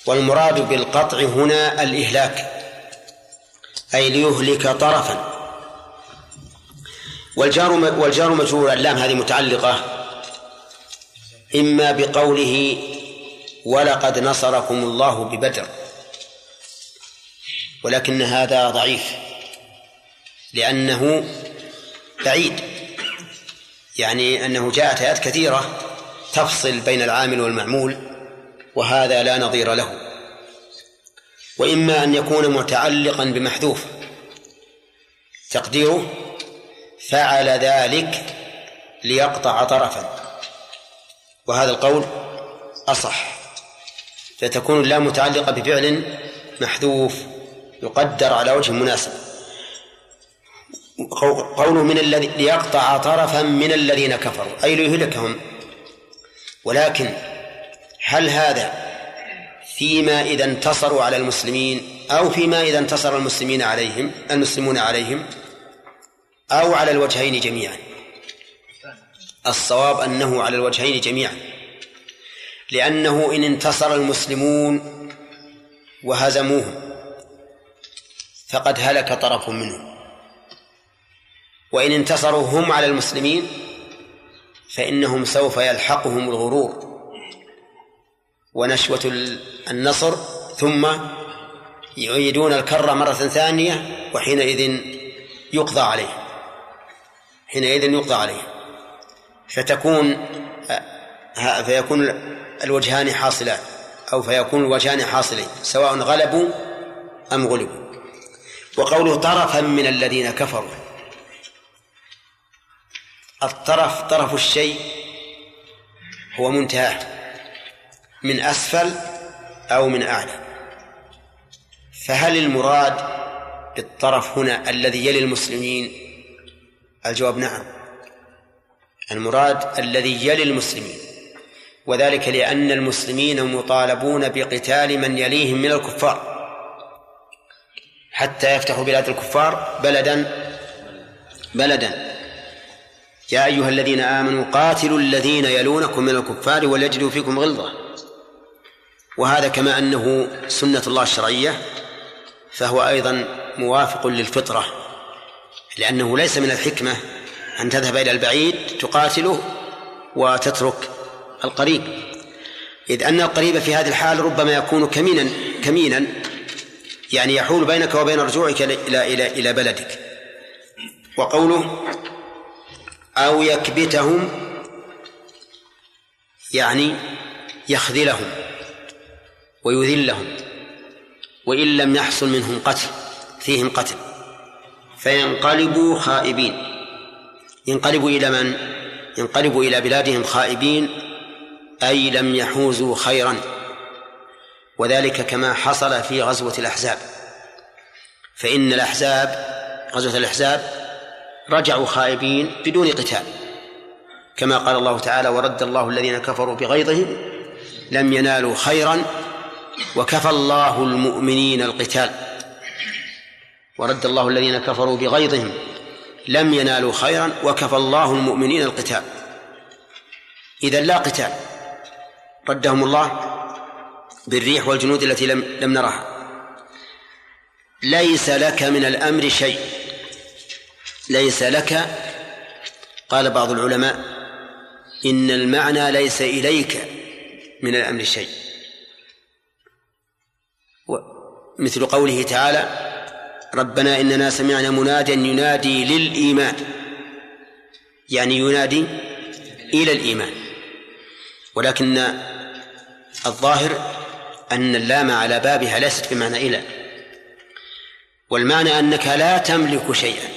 [0.07, 2.51] والمراد بالقطع هنا الإهلاك
[3.95, 5.35] أي ليهلك طرفا.
[7.37, 9.85] والجار والجار مجرور اللام هذه متعلقة
[11.55, 12.79] إما بقوله
[13.65, 15.67] ولقد نصركم الله ببدر
[17.85, 19.03] ولكن هذا ضعيف
[20.53, 21.25] لأنه
[22.25, 22.61] بعيد
[23.99, 25.79] يعني أنه جاءت آيات كثيرة
[26.33, 27.97] تفصل بين العامل والمعمول
[28.75, 30.04] وهذا لا نظير له.
[31.59, 33.85] وإما أن يكون متعلقا بمحذوف.
[35.51, 36.13] تقديره
[37.09, 38.25] فعل ذلك
[39.05, 40.21] ليقطع طرفا.
[41.47, 42.05] وهذا القول
[42.89, 43.35] أصح.
[44.39, 46.19] فتكون اللام متعلقة بفعل
[46.61, 47.15] محذوف
[47.83, 49.13] يقدر على وجه مناسب.
[51.57, 55.41] قوله من الذي ليقطع طرفا من الذين كفروا أي ليهلكهم.
[56.65, 57.15] ولكن
[58.05, 58.84] هل هذا
[59.79, 65.27] فيما إذا انتصروا على المسلمين أو فيما إذا انتصر المسلمين عليهم المسلمون عليهم
[66.53, 67.77] أو على الوجهين جميعا.
[69.47, 71.37] الصواب أنه على الوجهين جميعا.
[72.71, 74.81] لأنه إن انتصر المسلمون
[76.05, 76.75] وهزموهم
[78.49, 79.95] فقد هلك طرف منهم.
[81.73, 83.49] وإن انتصروا هم على المسلمين
[84.75, 86.94] فإنهم سوف يلحقهم الغرور.
[88.55, 89.29] ونشوة
[89.71, 90.15] النصر
[90.57, 90.87] ثم
[91.97, 94.81] يعيدون الكرة مرة ثانية وحينئذ
[95.53, 96.27] يقضى عليه.
[97.47, 98.43] حينئذ يقضى عليه.
[99.49, 100.27] فتكون
[101.67, 102.09] فيكون
[102.65, 103.59] الوجهان حاصلان
[104.13, 106.49] أو فيكون الوجهان حاصلين سواء غلبوا
[107.33, 107.85] أم غلبوا.
[108.77, 110.75] وقوله طرفا من الذين كفروا.
[113.43, 114.81] الطرف طرف الشيء
[116.37, 117.14] هو منتهاه.
[118.25, 118.91] من أسفل
[119.71, 120.33] أو من أعلى.
[122.07, 122.97] فهل المراد
[123.77, 125.93] بالطرف هنا الذي يلي المسلمين؟
[127.07, 127.65] الجواب نعم.
[129.13, 130.99] المراد الذي يلي المسلمين.
[131.87, 136.35] وذلك لأن المسلمين مطالبون بقتال من يليهم من الكفار.
[138.13, 140.47] حتى يفتحوا بلاد الكفار بلدا
[141.55, 142.15] بلدا.
[143.33, 147.84] يا أيها الذين آمنوا قاتلوا الذين يلونكم من الكفار وليجدوا فيكم غلظة.
[149.17, 151.63] وهذا كما أنه سنة الله الشرعية
[152.53, 153.25] فهو أيضا
[153.59, 154.67] موافق للفطرة
[155.79, 156.97] لأنه ليس من الحكمة
[157.61, 159.41] أن تذهب إلى البعيد تقاتله
[160.17, 160.91] وتترك
[161.45, 161.83] القريب.
[162.91, 165.31] إذ أن القريب في هذه الحال ربما يكون كمينا
[165.65, 166.07] كمينا
[167.13, 169.99] يعني يحول بينك وبين رجوعك إلى إلى إلى بلدك.
[171.17, 171.85] وقوله
[173.17, 174.29] أو يكبتهم
[176.55, 176.95] يعني
[177.69, 178.31] يخذلهم.
[179.65, 180.37] ويذلهم.
[181.47, 182.87] وإن لم يحصل منهم قتل
[183.41, 183.95] فيهم قتل.
[184.99, 186.63] فينقلبوا خائبين.
[187.67, 188.55] ينقلبوا إلى من؟
[189.19, 190.89] ينقلبوا إلى بلادهم خائبين
[191.83, 193.37] أي لم يحوزوا خيرا.
[194.79, 196.99] وذلك كما حصل في غزوة الأحزاب.
[198.37, 199.47] فإن الأحزاب
[199.95, 200.71] غزوة الأحزاب
[201.51, 203.23] رجعوا خائبين بدون قتال.
[204.37, 207.17] كما قال الله تعالى ورد الله الذين كفروا بغيظهم
[207.91, 209.05] لم ينالوا خيرا
[209.97, 212.11] وكفى الله المؤمنين القتال.
[213.79, 215.53] ورد الله الذين كفروا بغيظهم.
[216.29, 219.03] لم ينالوا خيرا وكفى الله المؤمنين القتال.
[220.63, 221.33] إذا لا قتال.
[222.49, 223.07] ردهم الله
[224.27, 226.05] بالريح والجنود التي لم لم نرها
[227.83, 229.59] ليس لك من الأمر شيء.
[231.09, 231.87] ليس لك
[233.09, 234.05] قال بعض العلماء
[235.07, 236.89] إن المعنى ليس إليك
[237.63, 238.29] من الأمر شيء.
[241.59, 242.69] مثل قوله تعالى
[243.55, 246.55] ربنا إننا سمعنا مناديا ينادي للإيمان.
[248.09, 248.85] يعني ينادي
[249.75, 250.31] إلى الإيمان.
[251.55, 251.99] ولكن
[253.27, 253.95] الظاهر
[254.53, 256.63] أن اللام على بابها ليست بمعنى إلى.
[258.31, 260.29] والمعنى أنك لا تملك شيئا.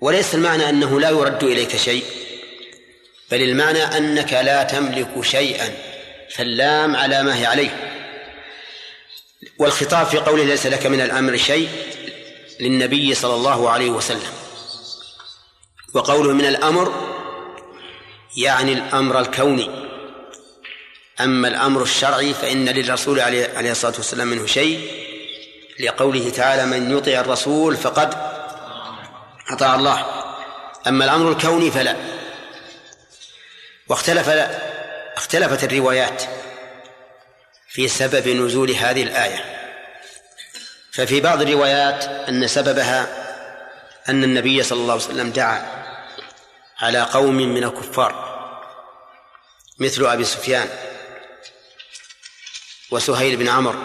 [0.00, 2.04] وليس المعنى أنه لا يرد إليك شيء
[3.30, 5.74] بل المعنى أنك لا تملك شيئا.
[6.30, 7.89] فاللام على ما هي عليه.
[9.58, 11.68] والخطاب في قوله ليس لك من الأمر شيء
[12.60, 14.32] للنبي صلى الله عليه وسلم.
[15.94, 16.92] وقوله من الأمر
[18.36, 19.70] يعني الأمر الكوني.
[21.20, 24.90] أما الأمر الشرعي فإن للرسول عليه الصلاة والسلام منه شيء.
[25.80, 28.14] لقوله تعالى من يطع الرسول فقد
[29.50, 30.06] أطاع الله.
[30.86, 31.96] أما الأمر الكوني فلا.
[33.88, 34.28] واختلف
[35.16, 36.22] اختلفت الروايات.
[37.70, 39.44] في سبب نزول هذه الآية.
[40.92, 43.26] ففي بعض الروايات أن سببها
[44.08, 45.86] أن النبي صلى الله عليه وسلم دعا
[46.78, 48.30] على قوم من الكفار
[49.78, 50.68] مثل أبي سفيان
[52.90, 53.84] وسهيل بن عمرو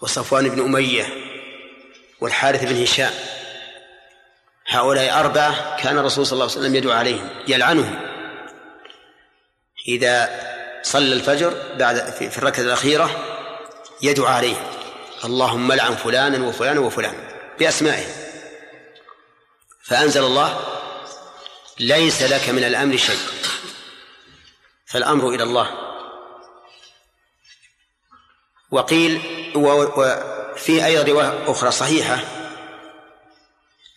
[0.00, 1.06] وصفوان بن أمية
[2.20, 3.12] والحارث بن هشام.
[4.66, 8.00] هؤلاء أربعة كان الرسول صلى الله عليه وسلم يدعو عليهم يلعنهم.
[9.88, 10.49] إذا
[10.82, 13.10] صلى الفجر بعد في الركعة الأخيرة
[14.02, 14.66] يدعو عليهم
[15.24, 17.18] اللهم لعن فلانا وفلانا وفلانا
[17.58, 18.12] بأسمائهم
[19.82, 20.60] فأنزل الله
[21.80, 23.18] ليس لك من الأمر شيء.
[24.86, 25.70] فالأمر إلى الله.
[28.70, 29.20] وقيل
[29.54, 32.18] وفي أيضا رواية أخرى صحيحة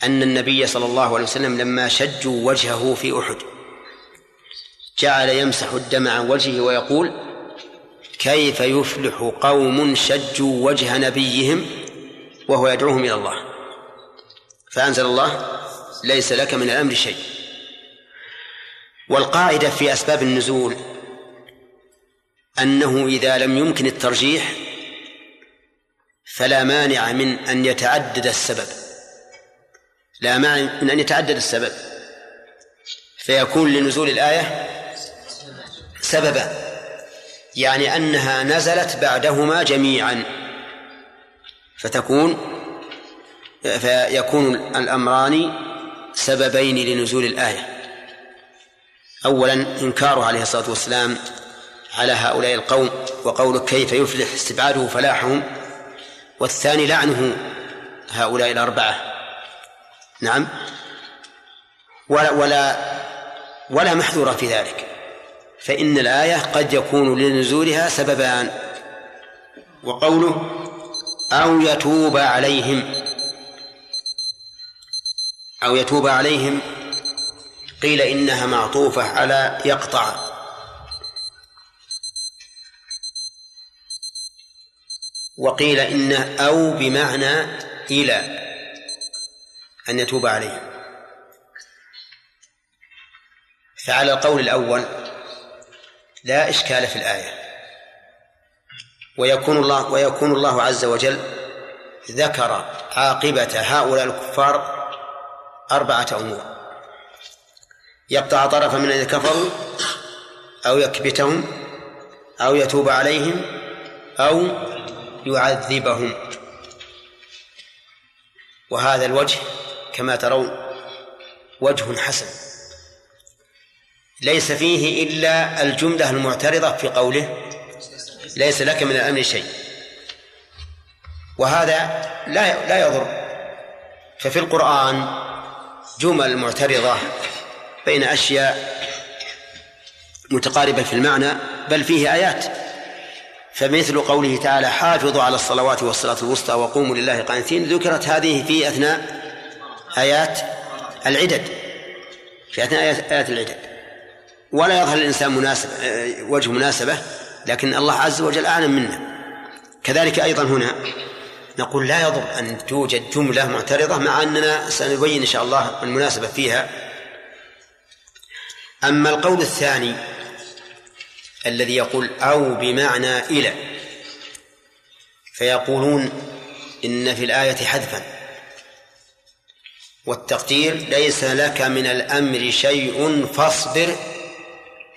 [0.03, 3.52] أن النبي صلى الله عليه وسلم لما شجوا وجهه في أحد.
[4.99, 7.11] جعل يمسح الدم عن وجهه ويقول
[8.19, 11.65] كيف يفلح قوم شجوا وجه نبيهم
[12.47, 13.45] وهو يدعوهم إلى الله؟
[14.71, 15.59] فأنزل الله
[16.03, 17.17] ليس لك من الأمر شيء.
[19.09, 20.75] والقاعدة في أسباب النزول
[22.59, 24.53] أنه إذا لم يمكن الترجيح
[26.35, 28.67] فلا مانع من أن يتعدد السبب.
[30.21, 31.71] لا مانع من أن يتعدد السبب.
[33.17, 34.69] فيكون لنزول الآية
[36.03, 36.51] سببا
[37.55, 40.23] يعني أنها نزلت بعدهما جميعا.
[41.77, 42.37] فتكون
[43.63, 45.53] فيكون الأمران
[46.13, 47.67] سببين لنزول الآية.
[49.25, 51.17] أولا إنكاره عليه الصلاة والسلام
[51.97, 52.89] على هؤلاء القوم
[53.23, 55.43] وقوله كيف يفلح استبعاده فلاحهم.
[56.39, 57.37] والثاني لعنه
[58.11, 59.13] هؤلاء الأربعة.
[60.21, 60.47] نعم.
[62.09, 62.75] ولا ولا
[63.69, 64.92] ولا محذور في ذلك.
[65.63, 68.51] فإن الآية قد يكون لنزولها سببان
[69.83, 70.59] وقوله
[71.31, 73.03] أو يتوب عليهم.
[75.63, 76.61] أو يتوب عليهم.
[77.81, 80.33] قيل إنها معطوفة على يقطع.
[85.37, 87.41] وقيل إنه أو بمعنى
[87.91, 88.39] إلى.
[89.89, 90.69] أن يتوب عليهم.
[93.85, 95.02] فعلى القول الأول
[96.23, 97.43] لا إشكال في الآية.
[99.17, 101.19] ويكون الله ويكون الله عز وجل
[102.11, 104.83] ذكر عاقبة هؤلاء الكفار
[105.71, 106.41] أربعة أمور.
[108.09, 109.49] يقطع طرفا من الذين كفروا
[110.65, 111.63] أو يكبتهم
[112.41, 113.41] أو يتوب عليهم
[114.19, 114.47] أو
[115.25, 116.13] يعذبهم.
[118.69, 119.37] وهذا الوجه
[119.93, 120.73] كما ترون
[121.61, 122.52] وجه حسن.
[124.23, 127.37] ليس فيه إلا الجملة المعترضة في قوله
[128.35, 129.43] ليس لك من الأمر شيء.
[131.37, 133.23] وهذا لا لا يضر.
[134.19, 135.23] ففي القرآن
[135.99, 136.97] جمل معترضة
[137.85, 138.83] بين أشياء
[140.31, 141.33] متقاربة في المعنى
[141.69, 142.45] بل فيه آيات.
[143.53, 149.21] فمثل قوله تعالى حافظوا على الصلوات والصلاة الوسطى وقوموا لله قانتين ذكرت هذه في أثناء
[149.97, 150.39] آيات
[151.05, 151.47] العدد.
[152.51, 153.72] في أثناء آيات العدد.
[154.53, 155.69] ولا يظهر الإنسان مناسب
[156.29, 156.97] وجه مناسبة
[157.45, 158.99] لكن الله عز وجل أعلم منا
[159.83, 160.75] كذلك أيضا هنا
[161.59, 166.69] نقول لا يضر أن توجد جملة معترضة مع أننا سنبين إن شاء الله المناسبة فيها.
[168.83, 169.95] أما القول الثاني
[171.45, 173.53] الذي يقول أو بمعنى إلى
[175.33, 176.09] فيقولون
[176.85, 178.03] إن في الآية حذفا.
[180.05, 183.95] والتقدير ليس لك من الأمر شيء فاصبر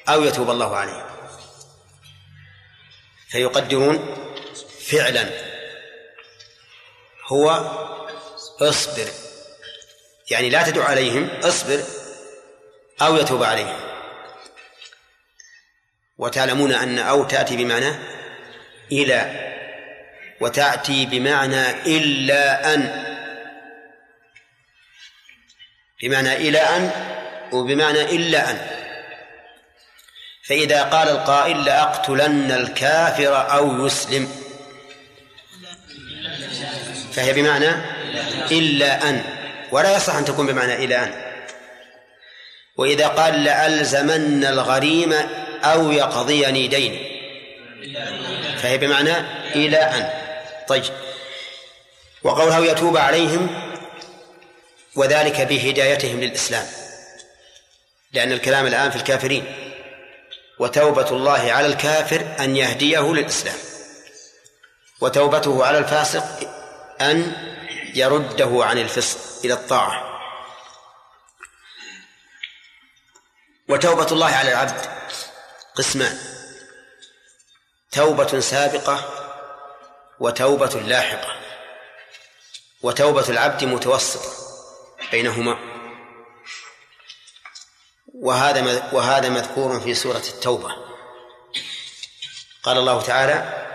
[0.08, 1.06] أو يتوب الله عليه.
[3.28, 4.16] فيقدرون
[4.90, 5.30] فعلا.
[7.32, 7.50] هو
[8.60, 9.08] اصبر.
[10.30, 11.82] يعني لا تدع عليهم اصبر
[13.02, 13.80] أو يتوب عليهم.
[16.18, 17.94] وتعلمون أن أو تأتي بمعنى
[18.92, 19.46] إلى
[20.40, 23.06] وتأتي بمعنى إلا أن.
[26.02, 26.90] بمعنى إلى أن
[27.52, 28.75] وبمعنى إلا أن.
[30.48, 34.28] فإذا قال القائل لأقتلن الكافر أو يسلم.
[37.12, 37.70] فهي بمعنى
[38.50, 39.22] إلا أن
[39.70, 41.12] ولا يصح أن تكون بمعنى إلى أن.
[42.76, 45.12] وإذا قال لألزمن الغريم
[45.64, 47.16] أو يقضيني ديني
[48.62, 49.14] فهي بمعنى
[49.54, 50.10] إلى أن.
[50.68, 50.84] طيب.
[52.22, 53.48] وقوله يتوب عليهم
[54.96, 56.66] وذلك بهدايتهم للإسلام
[58.12, 59.65] لأن الكلام الآن في الكافرين.
[60.58, 63.58] وتوبة الله على الكافر أن يهديه للإسلام.
[65.00, 66.50] وتوبته على الفاسق
[67.00, 67.32] أن
[67.94, 70.20] يرده عن الفسق إلى الطاعة.
[73.68, 74.80] وتوبة الله على العبد
[75.74, 76.18] قسمان
[77.92, 79.04] توبة سابقة
[80.20, 81.36] وتوبة لاحقة.
[82.82, 84.30] وتوبة العبد متوسطة
[85.10, 85.58] بينهما.
[88.22, 90.68] وهذا وهذا مذكور في سورة التوبة.
[92.62, 93.66] قال الله تعالى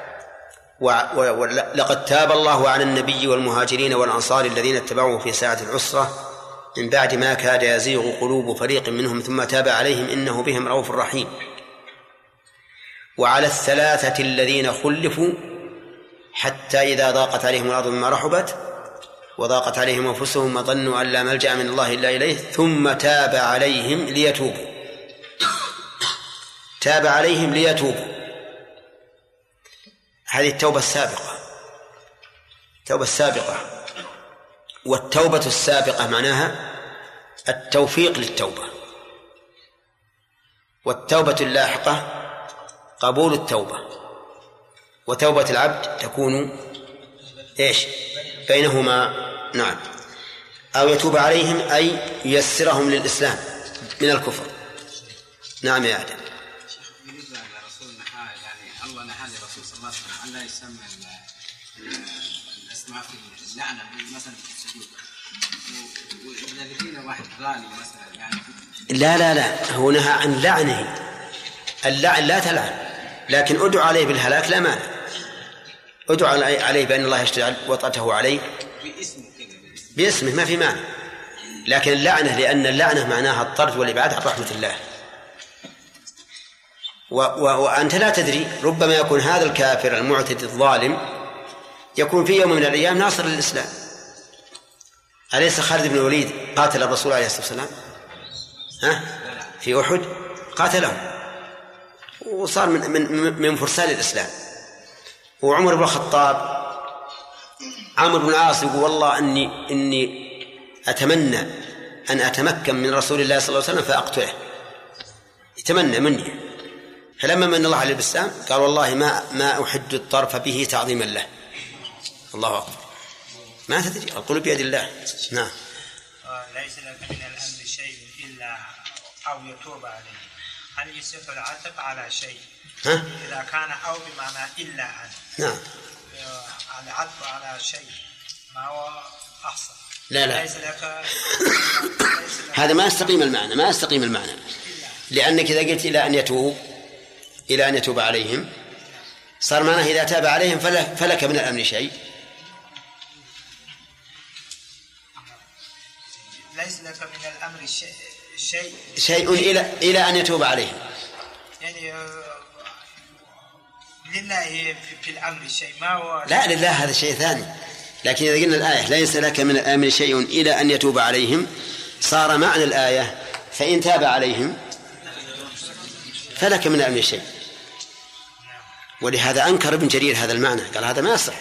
[0.82, 6.28] ولقد تاب الله على النبي والمهاجرين والأنصار الذين اتبعوه في ساعة العسرة.
[6.78, 11.28] من بعد ما كاد يزيغ قلوب فريق منهم ثم تاب عليهم إنه بهم رؤوف رحيم.
[13.18, 15.34] وعلى الثلاثة الذين خلفوا
[16.34, 18.71] حتى إذا ضاقت عليهم الأرض بما رحبت
[19.38, 24.66] وضاقت عليهم أنفسهم وظنوا أن لا ملجأ من الله إلا إليه ثم تاب عليهم ليتوبوا.
[26.82, 28.06] تاب عليهم ليتوبوا.
[30.28, 31.38] هذه التوبة السابقة.
[32.80, 33.86] التوبة السابقة.
[34.86, 36.72] والتوبة السابقة معناها
[37.50, 38.64] التوفيق للتوبة.
[40.86, 42.08] والتوبة اللاحقة
[43.00, 43.80] قبول التوبة.
[45.08, 46.58] وتوبة العبد تكون
[47.68, 47.78] إيش؟
[48.48, 49.14] بينهما
[49.56, 49.76] نعم.
[50.76, 53.38] أو يتوب عليهم أي ييسرهم للإسلام
[54.02, 54.46] من الكفر.
[55.62, 56.16] نعم يا آدم.
[57.06, 60.86] بالنسبة لرسول نهى يعني الله نهى للرسول صلى الله عليه وسلم ان لا يسمى
[61.80, 61.92] ال-
[62.68, 63.82] الاسماء في اللعنه
[64.16, 64.88] مثلا في السجود
[66.82, 68.36] لقينا واحد غالي مثلا يعني
[68.90, 69.34] لا لا.
[69.34, 70.96] لا هو نهى عن لعنه.
[71.86, 72.88] اللعن لا تلعن.
[73.30, 75.01] لكن ادعو عليه بالهلاك لا مانع.
[76.10, 78.40] ادعو علي- عليه بأن الله يجعل وطأته عليه.
[78.84, 79.24] باسمه
[79.98, 80.80] باسمه ما في مانع
[81.68, 84.76] لكن اللعنة لأن اللعنة معناها الطرد والإبعاد عن رحمة الله.
[87.12, 90.98] و و وأنت لا تدري ربما يكون هذا الكافر المعتدي الظالم
[91.98, 93.66] يكون في يوم من الأيام ناصر للإسلام.
[95.34, 97.68] أليس خالد بن الوليد قاتل الرسول عليه الصلاة والسلام؟
[98.84, 99.02] ها؟
[99.62, 100.02] في أحد
[100.56, 101.12] قاتله.
[102.26, 104.28] وصار من من من فرسان الإسلام.
[105.42, 106.62] وعمر بن الخطاب.
[107.98, 110.32] عمرو بن العاص يقول والله اني إني
[110.88, 111.40] أتمنى
[112.10, 114.34] أن أتمكن من رسول الله صلى الله عليه وسلم فأقتله.
[115.58, 116.52] يتمنى مني.
[117.20, 121.28] فلما من الله عليه بالسلام قال والله ما ما أحد الطرف به تعظيما له.
[122.36, 122.82] الله أكبر.
[123.68, 124.90] ما تدري؟ القلوب بيد الله.
[125.32, 125.52] نعم.
[126.56, 128.58] ليس لك من الأمر شيء إلا
[129.28, 130.22] أو يتوب عليه.
[130.76, 132.40] هل يصح العتب على شيء؟
[132.86, 135.58] ها؟ إذا كان أو بمعنى إلا أن نعم.
[136.18, 136.44] آه،
[136.84, 137.86] العطف على شيء
[138.56, 139.02] ما هو
[139.46, 139.74] أحسن؟
[140.10, 140.42] لا لا.
[140.42, 141.06] ليس لك
[142.54, 144.32] هذا ما يستقيم المعنى ما يستقيم المعنى.
[145.12, 146.58] لأنك إذا قلت إلى أن يتوب
[147.50, 148.50] إلى أن يتوب عليهم
[149.40, 150.60] صار معناه إذا تاب عليهم
[150.96, 151.92] فلك من الأمر شيء.
[156.56, 157.94] ليس لك من الأمر شيء
[158.38, 158.76] شيء.
[158.98, 160.80] شيء إلى إلى أن يتوب عليهم.
[161.62, 162.41] يعني آه،
[164.14, 165.74] لله في, الأمر شيء.
[165.82, 167.46] ما هو لا لله هذا شيء ثاني.
[168.06, 171.48] لكن إذا قلنا الآية ليس لك من الأمر شيء إلى أن يتوب عليهم
[172.02, 174.58] صار معنى الآية فإن تاب عليهم
[176.36, 177.22] فلك من الأمر شيء.
[179.02, 180.62] ولهذا أنكر ابن جرير هذا المعنى.
[180.62, 181.34] قال هذا ما يصح.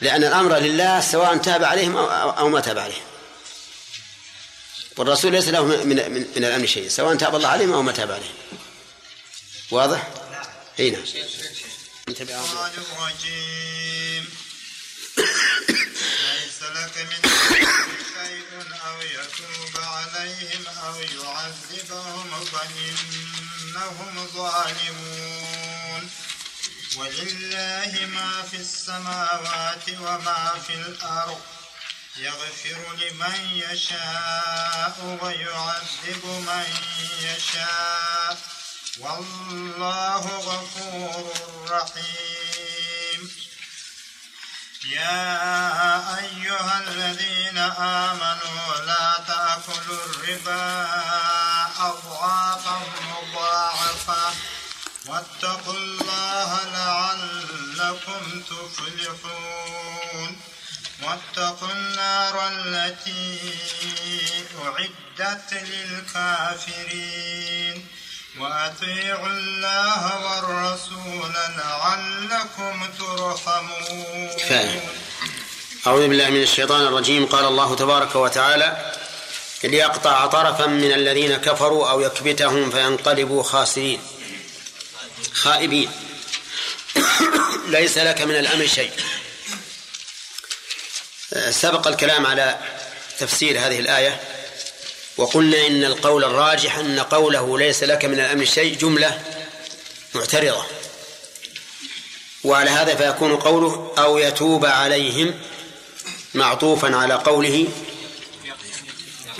[0.00, 3.02] لأن الأمر لله سواء تاب عليهم أو ما تاب عليهم.
[4.96, 8.10] والرسول ليس له من, من, من الأمر شيء سواء تاب الله عليهم أو ما تاب
[8.10, 8.34] عليهم.
[9.70, 10.08] واضح؟
[10.80, 11.02] إي نعم.
[12.10, 14.24] الشيطان الرجيم
[16.26, 17.22] ليس لك من
[18.14, 18.50] شيء
[18.86, 26.10] أو يتوب عليهم أو يعذبهم فإنهم ظالمون.
[26.96, 31.40] ولله ما في السماوات وما في الأرض.
[32.16, 36.68] يغفر لمن يشاء ويعذب من
[37.22, 38.38] يشاء.
[39.00, 41.32] والله غفور
[41.70, 43.30] رحيم.
[44.86, 50.88] يا أيها الذين آمنوا لا تأكلوا الربا
[51.78, 54.34] أضعافا مضاعفة.
[55.06, 60.40] واتقوا الله لعلكم تفلحون.
[61.02, 63.38] واتقوا النار التي
[64.64, 67.20] أعدت للكافرين.
[68.38, 74.28] وأطيعوا الله والرسول لعلكم ترحمون.
[74.38, 74.82] كفاية
[75.86, 77.26] أعوذ بالله من الشيطان الرجيم.
[77.26, 78.92] قال الله تبارك وتعالى
[79.64, 84.00] ليقطع طرفا من الذين كفروا أو يكبتهم فينقلبوا خاسرين.
[85.32, 85.90] خائبين.
[87.76, 88.92] ليس لك من الأمر شيء.
[91.50, 92.58] سبق الكلام على
[93.18, 94.39] تفسير هذه الآية.
[95.16, 99.22] وقلنا إن القول الراجح أن قوله ليس لك من الأمر شيء جملة
[100.14, 100.64] معترضة.
[102.44, 105.40] وعلى هذا فيكون قوله أو يتوب عليهم
[106.34, 107.68] معطوفا على قوله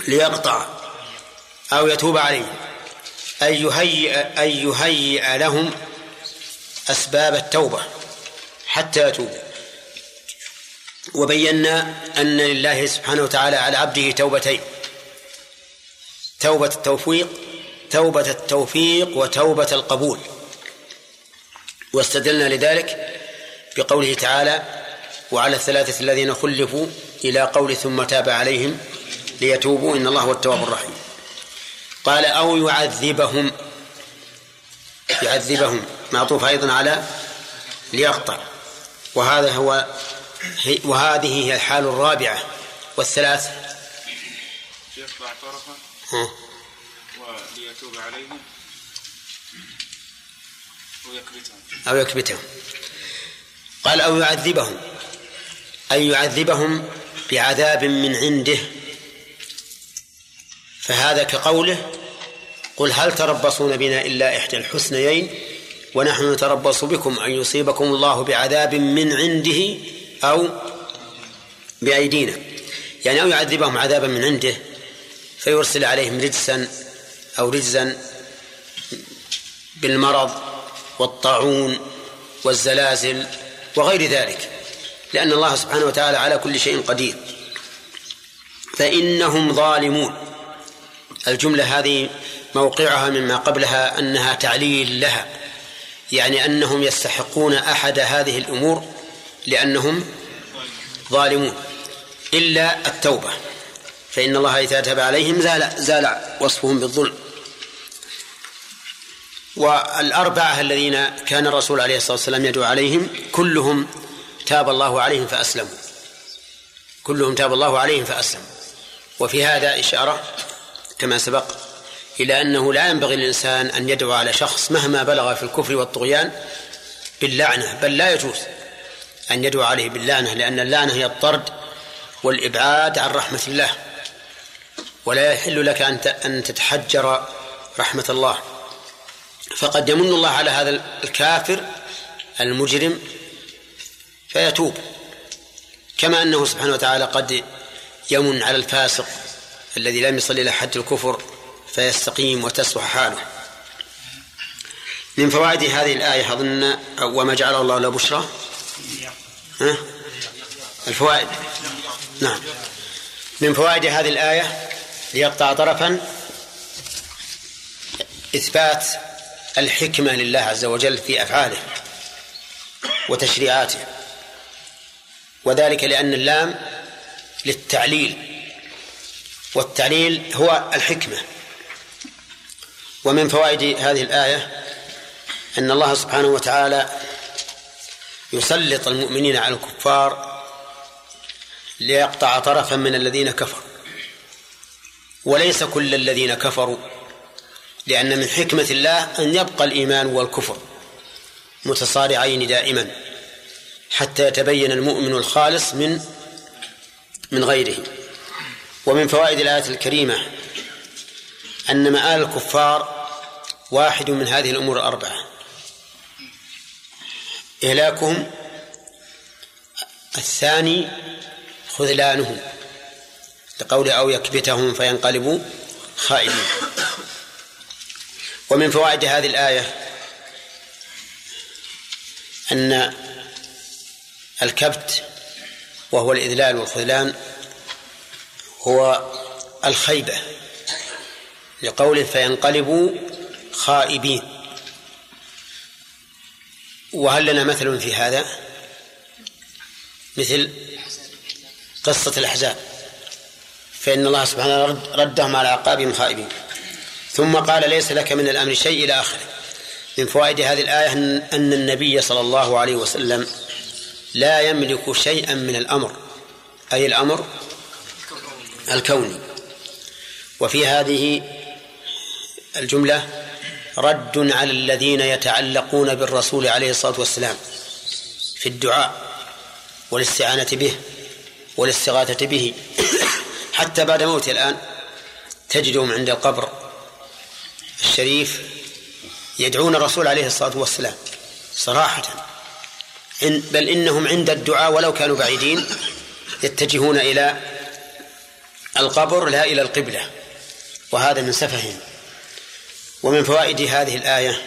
[0.07, 0.67] ليقطع
[1.73, 2.55] أو يتوب عليهم.
[3.43, 5.71] أي يهيئ أي يهيئ لهم
[6.89, 7.83] أسباب التوبة
[8.67, 9.41] حتى يتوبوا.
[11.13, 14.59] وبينا أن لله سبحانه وتعالى على عبده توبتين.
[16.41, 17.27] توبة التوفيق
[17.91, 20.19] توبة التوفيق وتوبة القبول.
[21.93, 23.19] واستدلنا لذلك
[23.77, 24.63] بقوله تعالى
[25.31, 26.87] وعلى الثلاثة الذين خلفوا
[27.23, 28.77] إلى قول ثم تاب عليهم
[29.41, 30.93] ليتوبوا إن الله هو التواب الرحيم.
[32.03, 33.51] قال أو يعذبهم
[35.23, 35.85] يعذبهم.
[36.11, 37.03] معطوف أيضا على
[37.93, 38.37] ليقطع.
[39.15, 39.85] وهذا هو
[40.83, 42.43] وهذه هي الحال الرابعة
[42.97, 43.49] والثلاث.
[46.13, 46.29] ها.
[47.19, 48.39] وليتوب عليهم
[51.09, 51.57] ويكبتهم
[51.87, 52.39] أو يكبتهم.
[53.83, 54.77] قال أو يعذبهم.
[55.91, 56.89] أي يعذبهم
[57.31, 58.57] بعذاب من عنده.
[60.81, 61.91] فهذا كقوله
[62.77, 65.39] قل هل تربصون بنا إلا إحدى الحسنيين
[65.95, 69.77] ونحن نتربص بكم أن يصيبكم الله بعذاب من عنده
[70.23, 70.49] أو
[71.81, 72.39] بأيدينا.
[73.05, 74.70] يعني أو يعذبهم عذابا من عنده
[75.41, 76.67] فيرسل عليهم رجسا
[77.39, 77.97] أو رجزا
[79.75, 80.31] بالمرض
[80.99, 81.79] والطاعون
[82.43, 83.27] والزلازل
[83.75, 84.49] وغير ذلك
[85.13, 87.15] لأن الله سبحانه وتعالى على كل شيء قدير.
[88.77, 90.15] فإنهم ظالمون.
[91.27, 92.09] الجملة هذه
[92.55, 95.27] موقعها مما قبلها أنها تعليل لها
[96.11, 98.83] يعني أنهم يستحقون أحد هذه الأمور
[99.47, 100.05] لأنهم
[101.11, 101.53] ظالمون
[102.33, 103.29] إلا التوبة.
[104.11, 107.13] فإن الله إذا تاب عليهم زال زال وصفهم بالظلم.
[109.55, 113.87] والأربعة الذين كان الرسول عليه الصلاة والسلام يدعو عليهم كلهم
[114.45, 115.77] تاب الله عليهم فأسلموا.
[117.03, 118.47] كلهم تاب الله عليهم فأسلموا.
[119.19, 120.23] وفي هذا إشارة
[120.99, 121.45] كما سبق
[122.19, 126.31] إلى أنه لا ينبغي للإنسان أن يدعو على شخص مهما بلغ في الكفر والطغيان
[127.21, 128.37] باللعنة بل لا يجوز
[129.31, 131.49] أن يدعو عليه باللعنة لأن اللعنة هي الطرد
[132.23, 133.69] والإبعاد عن رحمة الله.
[135.05, 135.81] ولا يحل لك
[136.25, 137.27] أن تتحجر
[137.79, 138.37] رحمة الله.
[139.57, 141.65] فقد يمن الله على هذا الكافر
[142.39, 142.99] المجرم
[144.29, 144.77] فيتوب.
[145.97, 147.43] كما أنه سبحانه وتعالى قد
[148.11, 149.05] يمن على الفاسق
[149.77, 151.21] الذي لم يصل إلى حد الكفر
[151.73, 153.25] فيستقيم وتصلح حاله.
[155.17, 158.29] من فوائد هذه الآية أظن وما جعل الله له بشرى؟
[159.61, 159.77] ها؟
[160.87, 161.27] الفوائد.
[162.21, 162.39] نعم.
[163.41, 164.70] من فوائد هذه الآية
[165.13, 165.99] ليقطع طرفا.
[168.35, 168.85] إثبات
[169.57, 171.57] الحكمة لله عز وجل في أفعاله
[173.09, 173.79] وتشريعاته.
[175.43, 176.55] وذلك لأن اللام
[177.45, 178.43] للتعليل
[179.55, 181.21] والتعليل هو الحكمة.
[183.03, 184.65] ومن فوائد هذه الآية
[185.57, 186.89] أن الله سبحانه وتعالى
[188.33, 190.31] يسلط المؤمنين على الكفار
[191.79, 193.70] ليقطع طرفا من الذين كفروا.
[195.25, 196.77] وليس كل الذين كفروا
[197.87, 200.57] لأن من حكمة الله أن يبقى الإيمان والكفر
[201.65, 202.91] متصارعين دائما
[203.91, 206.01] حتى يتبين المؤمن الخالص من
[207.31, 207.83] من غيره.
[208.85, 210.25] ومن فوائد الآية الكريمة
[211.69, 213.07] أن مآل الكفار
[213.71, 215.25] واحد من هذه الأمور الأربعة.
[217.63, 218.31] إهلاكهم
[220.17, 220.87] الثاني
[221.69, 222.39] خذلانهم.
[223.61, 225.39] لقول أو يكبتهم فينقلبوا
[225.97, 226.45] خائبين
[228.49, 229.75] ومن فوائد هذه الآية
[232.51, 232.93] أن
[234.41, 235.03] الكبت
[235.91, 237.15] وهو الإذلال والخذلان
[238.61, 239.11] هو
[239.65, 240.21] الخيبة
[241.63, 242.89] لقوله فينقلبوا
[243.51, 244.21] خائبين.
[246.93, 248.25] وهل لنا مثل في هذا؟
[250.17, 250.51] مثل
[251.83, 252.70] قصة الأحزاب.
[253.81, 256.27] فإن الله سبحانه ردهم على أعقابهم خائبين.
[257.11, 259.19] ثم قال ليس لك من الأمر شيء إلى آخره.
[259.97, 260.91] من فوائد هذه الآية
[261.33, 263.27] أن النبي صلى الله عليه وسلم
[264.13, 265.95] لا يملك شيئا من الأمر
[266.73, 267.25] أي الأمر
[268.71, 269.19] الكوني.
[270.39, 271.21] وفي هذه
[272.57, 273.07] الجملة
[273.77, 277.35] رد على الذين يتعلقون بالرسول عليه الصلاة والسلام
[278.35, 279.11] في الدعاء
[279.91, 280.75] والاستعانة به
[281.57, 282.53] والاستغاثة به.
[283.61, 284.57] حتى بعد موته الآن
[285.49, 286.49] تجدهم عند القبر
[287.81, 288.41] الشريف
[289.39, 290.93] يدعون الرسول عليه الصلاة والسلام
[291.53, 292.27] صراحة.
[293.21, 295.65] بل إنهم عند الدعاء ولو كانوا بعيدين
[296.43, 297.41] يتجهون إلى
[298.77, 300.09] القبر لا إلى القبلة.
[300.91, 301.79] وهذا من سفههم.
[303.03, 304.41] ومن فوائد هذه الآية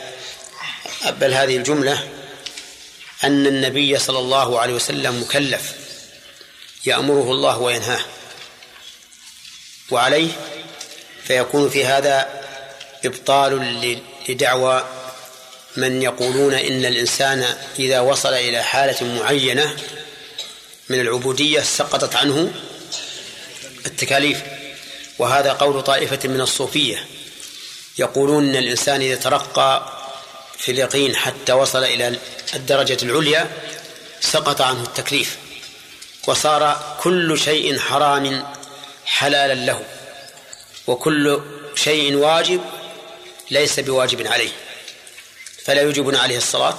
[1.10, 2.08] بل هذه الجملة
[3.24, 5.72] أن النبي صلى الله عليه وسلم مكلف
[6.84, 8.04] يأمره الله وينهاه.
[9.90, 10.30] وعليه
[11.24, 12.28] فيكون في هذا
[13.04, 14.84] إبطال لدعوى
[15.76, 19.76] من يقولون إن الإنسان إذا وصل إلى حالة معينة
[20.88, 22.52] من العبودية سقطت عنه
[23.86, 24.42] التكاليف.
[25.18, 27.06] وهذا قول طائفة من الصوفية
[27.98, 29.92] يقولون إن الإنسان إذا ترقى
[30.58, 32.18] في اليقين حتى وصل إلى
[32.54, 33.50] الدرجة العليا
[34.20, 35.36] سقط عنه التكليف.
[36.26, 38.44] وصار كل شيء حرام
[39.06, 39.84] حلالا له
[40.86, 41.40] وكل
[41.74, 42.60] شيء واجب
[43.50, 44.52] ليس بواجب عليه.
[45.64, 46.76] فلا يوجبون عليه الصلاة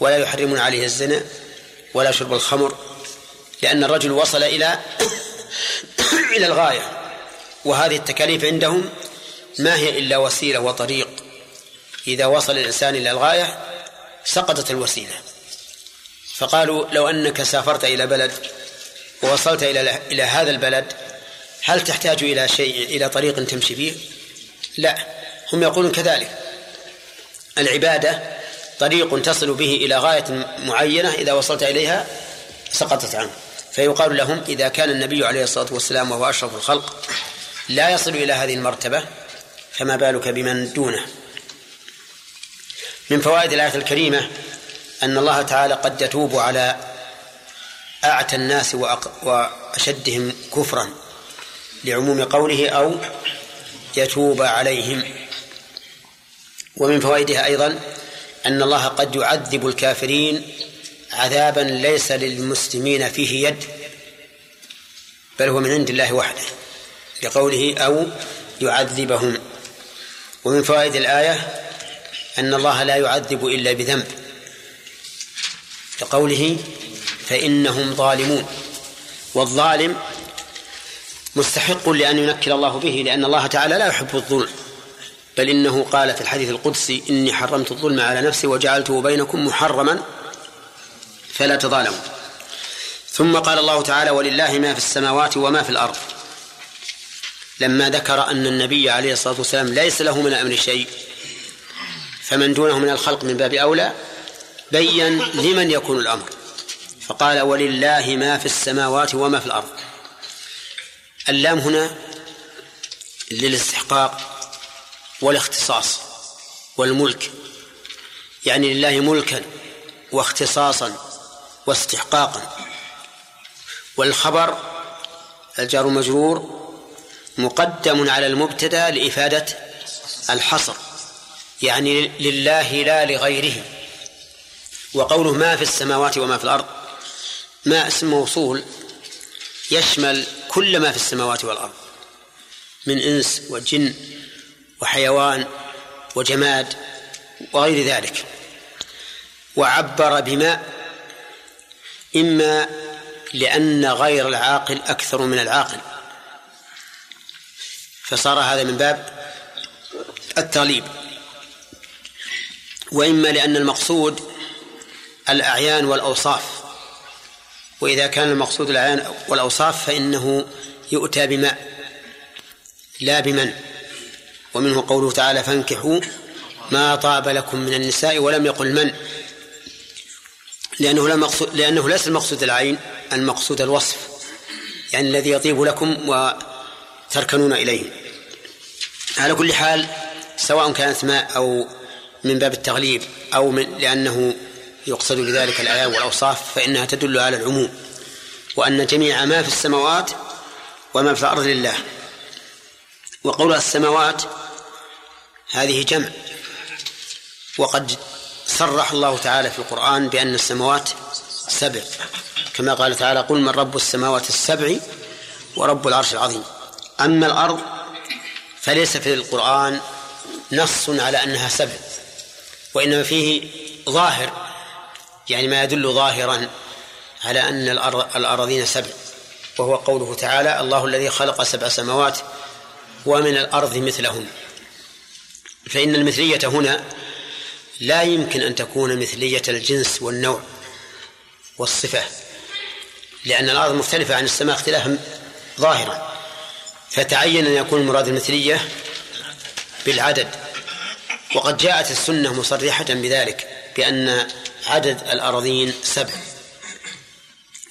[0.00, 1.24] ولا يحرمون عليه الزنا
[1.94, 2.76] ولا شرب الخمر
[3.62, 4.78] لأن الرجل وصل إلى
[6.36, 7.12] إلى الغاية.
[7.64, 8.90] وهذه التكاليف عندهم
[9.58, 11.08] ما هي إلا وسيلة وطريق.
[12.06, 13.58] إذا وصل الإنسان إلى الغاية
[14.24, 15.14] سقطت الوسيلة.
[16.34, 18.32] فقالوا لو أنك سافرت إلى بلد
[19.22, 20.92] ووصلت إلى إلى هذا البلد
[21.62, 23.94] هل تحتاج إلى شيء إلى طريق تمشي فيه؟
[24.76, 25.06] لا.
[25.52, 26.38] هم يقولون كذلك.
[27.58, 28.22] العبادة
[28.78, 32.06] طريق تصل به إلى غاية معينة إذا وصلت إليها
[32.72, 33.30] سقطت عنه.
[33.72, 36.96] فيقال لهم إذا كان النبي عليه الصلاة والسلام وهو أشرف الخلق
[37.68, 39.04] لا يصل إلى هذه المرتبة
[39.72, 41.06] فما بالك بمن دونه.
[43.10, 44.30] من فوائد الآية الكريمة
[45.02, 46.76] أن الله تعالى قد يتوب على
[48.04, 48.74] أعتى الناس
[49.22, 51.03] وأشدهم كفرا.
[51.84, 52.94] لعموم قوله أو
[53.96, 55.04] يتوب عليهم.
[56.76, 57.80] ومن فوائدها أيضا
[58.46, 60.42] أن الله قد يعذب الكافرين
[61.12, 63.64] عذابا ليس للمسلمين فيه يد
[65.38, 66.42] بل هو من عند الله وحده
[67.22, 68.06] لقوله أو
[68.60, 69.38] يعذبهم.
[70.44, 71.62] ومن فوائد الآية
[72.38, 74.06] أن الله لا يعذب إلا بذنب
[76.02, 76.56] لقوله
[77.26, 78.46] فإنهم ظالمون.
[79.34, 79.96] والظالم
[81.36, 84.48] مستحق لأن ينكل الله به لأن الله تعالى لا يحب الظلم.
[85.38, 90.02] بل إنه قال في الحديث القدسي إني حرمت الظلم على نفسي وجعلته بينكم محرما
[91.32, 91.98] فلا تظالموا.
[93.10, 95.96] ثم قال الله تعالى ولله ما في السماوات وما في الأرض.
[97.60, 100.86] لما ذكر أن النبي عليه الصلاة والسلام ليس له من الأمر شيء
[102.22, 103.92] فمن دونه من الخلق من باب أولى
[104.72, 106.30] بين لمن يكون الأمر.
[107.06, 109.68] فقال ولله ما في السماوات وما في الأرض.
[111.28, 111.96] اللام هنا
[113.30, 114.20] للاستحقاق
[115.20, 116.00] والاختصاص
[116.76, 117.30] والملك
[118.46, 119.42] يعني لله ملكا
[120.12, 120.96] واختصاصا
[121.66, 122.56] واستحقاقا.
[123.96, 124.58] والخبر
[125.58, 126.64] الجار مجرور
[127.38, 129.46] مقدم على المبتدا لإفادة
[130.30, 130.74] الحصر
[131.62, 133.64] يعني لله لا لغيره.
[134.94, 136.66] وقوله ما في السماوات وما في الأرض
[137.64, 138.64] ما اسم موصول
[139.70, 141.74] يشمل كل ما في السماوات والأرض
[142.86, 143.94] من إنس وجن
[144.80, 145.46] وحيوان
[146.14, 146.74] وجماد
[147.52, 148.26] وغير ذلك.
[149.56, 150.62] وعبر بما
[152.16, 152.68] إما
[153.32, 155.80] لأن غير العاقل أكثر من العاقل.
[158.02, 159.32] فصار هذا من باب
[160.38, 160.84] التغليب.
[162.92, 164.32] وإما لأن المقصود
[165.28, 166.53] الأعيان والأوصاف.
[167.84, 170.46] وإذا كان المقصود الأعيان والأوصاف فإنه
[170.92, 171.58] يؤتى بماء
[173.00, 173.52] لا بمن.
[174.54, 176.00] ومنه قوله تعالى فانكحوا
[176.70, 178.90] ما طاب لكم من النساء ولم يقل من.
[180.80, 182.78] لأنه لا مقصود لأنه ليس المقصود العين
[183.12, 183.96] المقصود الوصف
[184.92, 187.82] يعني الذي يطيب لكم وتركنون إليه.
[189.18, 189.86] على كل حال
[190.36, 191.68] سواء كانت ماء أو
[192.24, 193.02] من باب التغليب
[193.34, 194.34] أو من لأنه
[194.86, 197.74] يقصد بذلك الآيات والأوصاف فإنها تدل على العموم
[198.56, 200.10] وأن جميع ما في السماوات
[200.94, 201.74] وما في الأرض لله.
[203.24, 204.22] وقول السماوات
[205.50, 206.08] هذه جمع.
[207.58, 207.98] وقد
[208.46, 210.88] صرح الله تعالى في القرآن بأن السماوات
[211.48, 211.80] سبع.
[212.54, 214.76] كما قال تعالى قل من رب السماوات السبع
[215.56, 216.44] ورب العرش العظيم
[217.00, 217.60] أما الأرض
[218.60, 219.80] فليس في القرآن
[220.52, 221.72] نص على أنها سبع
[222.74, 223.48] وإنما فيه
[223.90, 224.53] ظاهر
[225.28, 226.48] يعني ما يدل ظاهرا
[227.24, 227.68] على أن
[228.16, 228.90] الأراضين سبع.
[229.58, 232.18] وهو قوله تعالى الله الذي خلق سبع سماوات
[233.06, 234.26] ومن الأرض مثلهن
[235.70, 236.84] فإن المثلية هنا
[237.80, 240.40] لا يمكن أن تكون مثلية الجنس والنوع
[241.58, 242.02] والصفة
[243.24, 244.98] لأن الأرض مختلفة عن السماء اختلافا
[245.60, 246.14] ظاهرا.
[246.90, 248.68] فتعين أن يكون المراد المثلية
[249.86, 250.28] بالعدد.
[251.34, 254.28] وقد جاءت السنة مصرحة بذلك بأن
[254.66, 256.12] عدد الأراضين سبع.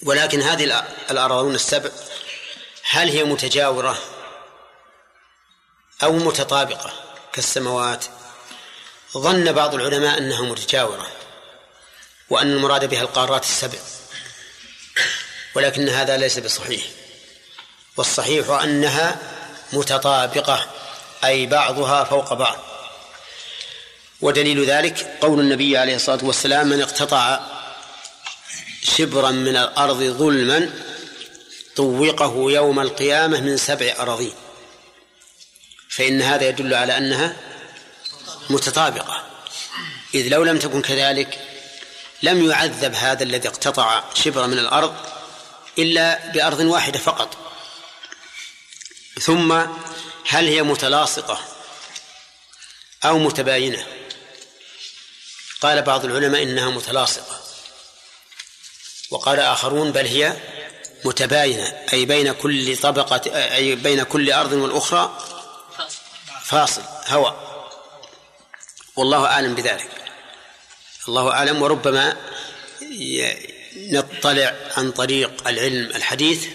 [0.04, 1.90] ولكن هذه الأراضون السبع
[2.90, 3.98] هل هي متجاورة
[6.04, 6.94] أو متطابقة
[7.34, 8.06] كالسماوات؟
[9.18, 11.08] ظن بعض العلماء أنها متجاورة
[12.30, 13.80] وأن المراد بها القارات السبع.
[15.56, 16.84] ولكن هذا ليس بصحيح.
[17.98, 19.18] والصحيح أنها
[19.74, 20.68] متطابقة
[21.24, 22.73] أي بعضها فوق بعض.
[24.24, 27.40] ودليل ذلك قول النبي عليه الصلاة والسلام من اقتطع
[28.84, 30.70] شبرا من الأرض ظلما
[31.76, 34.34] طوقه يوم القيامة من سبع أراضين.
[35.90, 37.36] فإن هذا يدل على أنها
[38.50, 39.24] متطابقة.
[40.14, 41.40] إذ لو لم تكن كذلك
[42.24, 44.96] لم يعذب هذا الذي اقتطع شبرا من الأرض
[45.78, 47.38] إلا بأرض واحدة فقط.
[49.22, 49.52] ثم
[50.28, 51.40] هل هي متلاصقة
[53.04, 53.86] أو متباينة؟
[55.64, 57.40] قال بعض العلماء إنها متلاصقة.
[59.12, 60.38] وقال آخرون بل هي
[61.06, 63.22] متباينة أي بين كل طبقة
[63.56, 65.18] أي بين كل أرض والأخرى
[66.44, 67.54] فاصل هواء
[68.96, 69.90] والله أعلم بذلك.
[71.08, 72.18] الله أعلم وربما
[73.76, 76.48] نطلع عن طريق العلم الحديث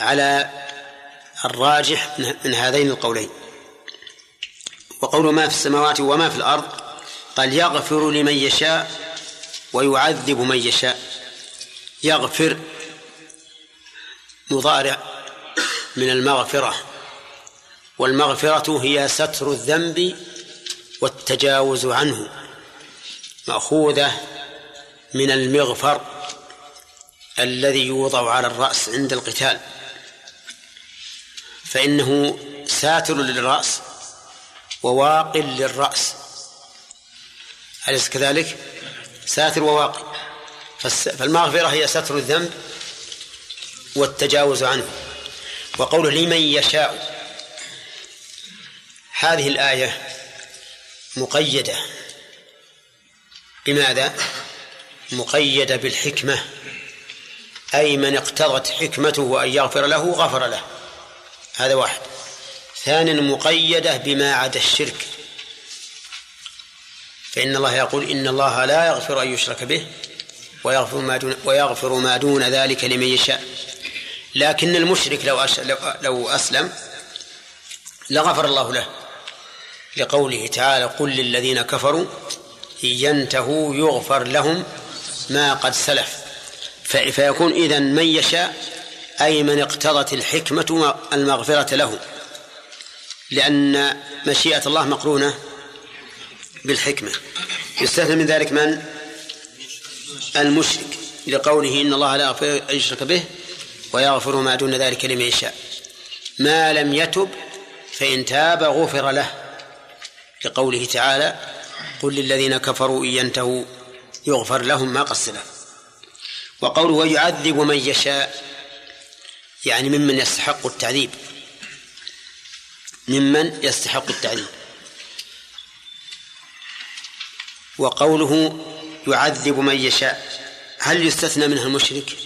[0.00, 0.50] على
[1.44, 3.30] الراجح من هذين القولين.
[5.00, 6.83] وقول ما في السماوات وما في الأرض
[7.36, 8.90] قال يغفر لمن يشاء
[9.72, 11.00] ويعذب من يشاء.
[12.02, 12.58] يغفر
[14.50, 15.02] مضارع
[15.96, 16.74] من المغفرة
[17.98, 20.16] والمغفرة هي ستر الذنب
[21.00, 22.28] والتجاوز عنه
[23.48, 24.20] مأخوذة
[25.14, 26.00] من المغفر
[27.38, 29.60] الذي يوضع على الرأس عند القتال.
[31.64, 33.80] فإنه ساتر للرأس
[34.82, 36.14] وواق للرأس.
[37.88, 38.56] أليس كذلك؟
[39.26, 40.14] ساتر وواقي
[41.18, 42.52] فالمغفرة هي ستر الذنب
[43.96, 44.88] والتجاوز عنه.
[45.78, 47.14] وقوله لمن يشاء.
[49.18, 50.08] هذه الآية
[51.16, 51.76] مقيدة.
[53.66, 54.14] بماذا؟
[55.12, 56.44] مقيدة بالحكمة.
[57.74, 60.62] أي من اقتضت حكمته أن يغفر له غفر له.
[61.54, 62.00] هذا واحد.
[62.84, 65.06] ثانيا مقيدة بما عدا الشرك.
[67.34, 69.86] فإن الله يقول إن الله لا يغفر أن يشرك به
[70.64, 73.44] ويغفر ما دون ويغفر ما دون ذلك لمن يشاء.
[74.34, 75.46] لكن المشرك لو
[76.02, 76.72] لو أسلم
[78.10, 78.86] لغفر الله له.
[79.96, 82.04] لقوله تعالى قل للذين كفروا
[82.84, 84.64] إن ينتهوا يغفر لهم
[85.30, 86.16] ما قد سلف.
[86.84, 88.54] فيكون إذن من يشاء
[89.20, 91.98] أي من اقتضت الحكمة المغفرة له.
[93.30, 95.34] لأن مشيئة الله مقرونة.
[96.64, 97.12] بالحكمة.
[97.80, 98.82] يستثنى من ذلك من؟
[100.36, 103.24] المشرك لقوله إن الله لا يغفر أن يشرك به
[103.92, 105.54] ويغفر ما دون ذلك لمن يشاء.
[106.38, 107.28] ما لم يتب
[107.92, 109.34] فإن تاب غفر له.
[110.44, 111.38] لقوله تعالى
[112.02, 113.64] قل للذين كفروا إن ينتهوا
[114.26, 115.44] يغفر لهم ما سلف
[116.60, 118.44] وقوله ويعذب من يشاء
[119.64, 121.10] يعني ممن يستحق التعذيب.
[123.08, 124.46] ممن يستحق التعذيب.
[127.78, 128.60] وقوله
[129.06, 130.44] يعذب من يشاء.
[130.78, 132.16] هل يستثنى منها المشرك؟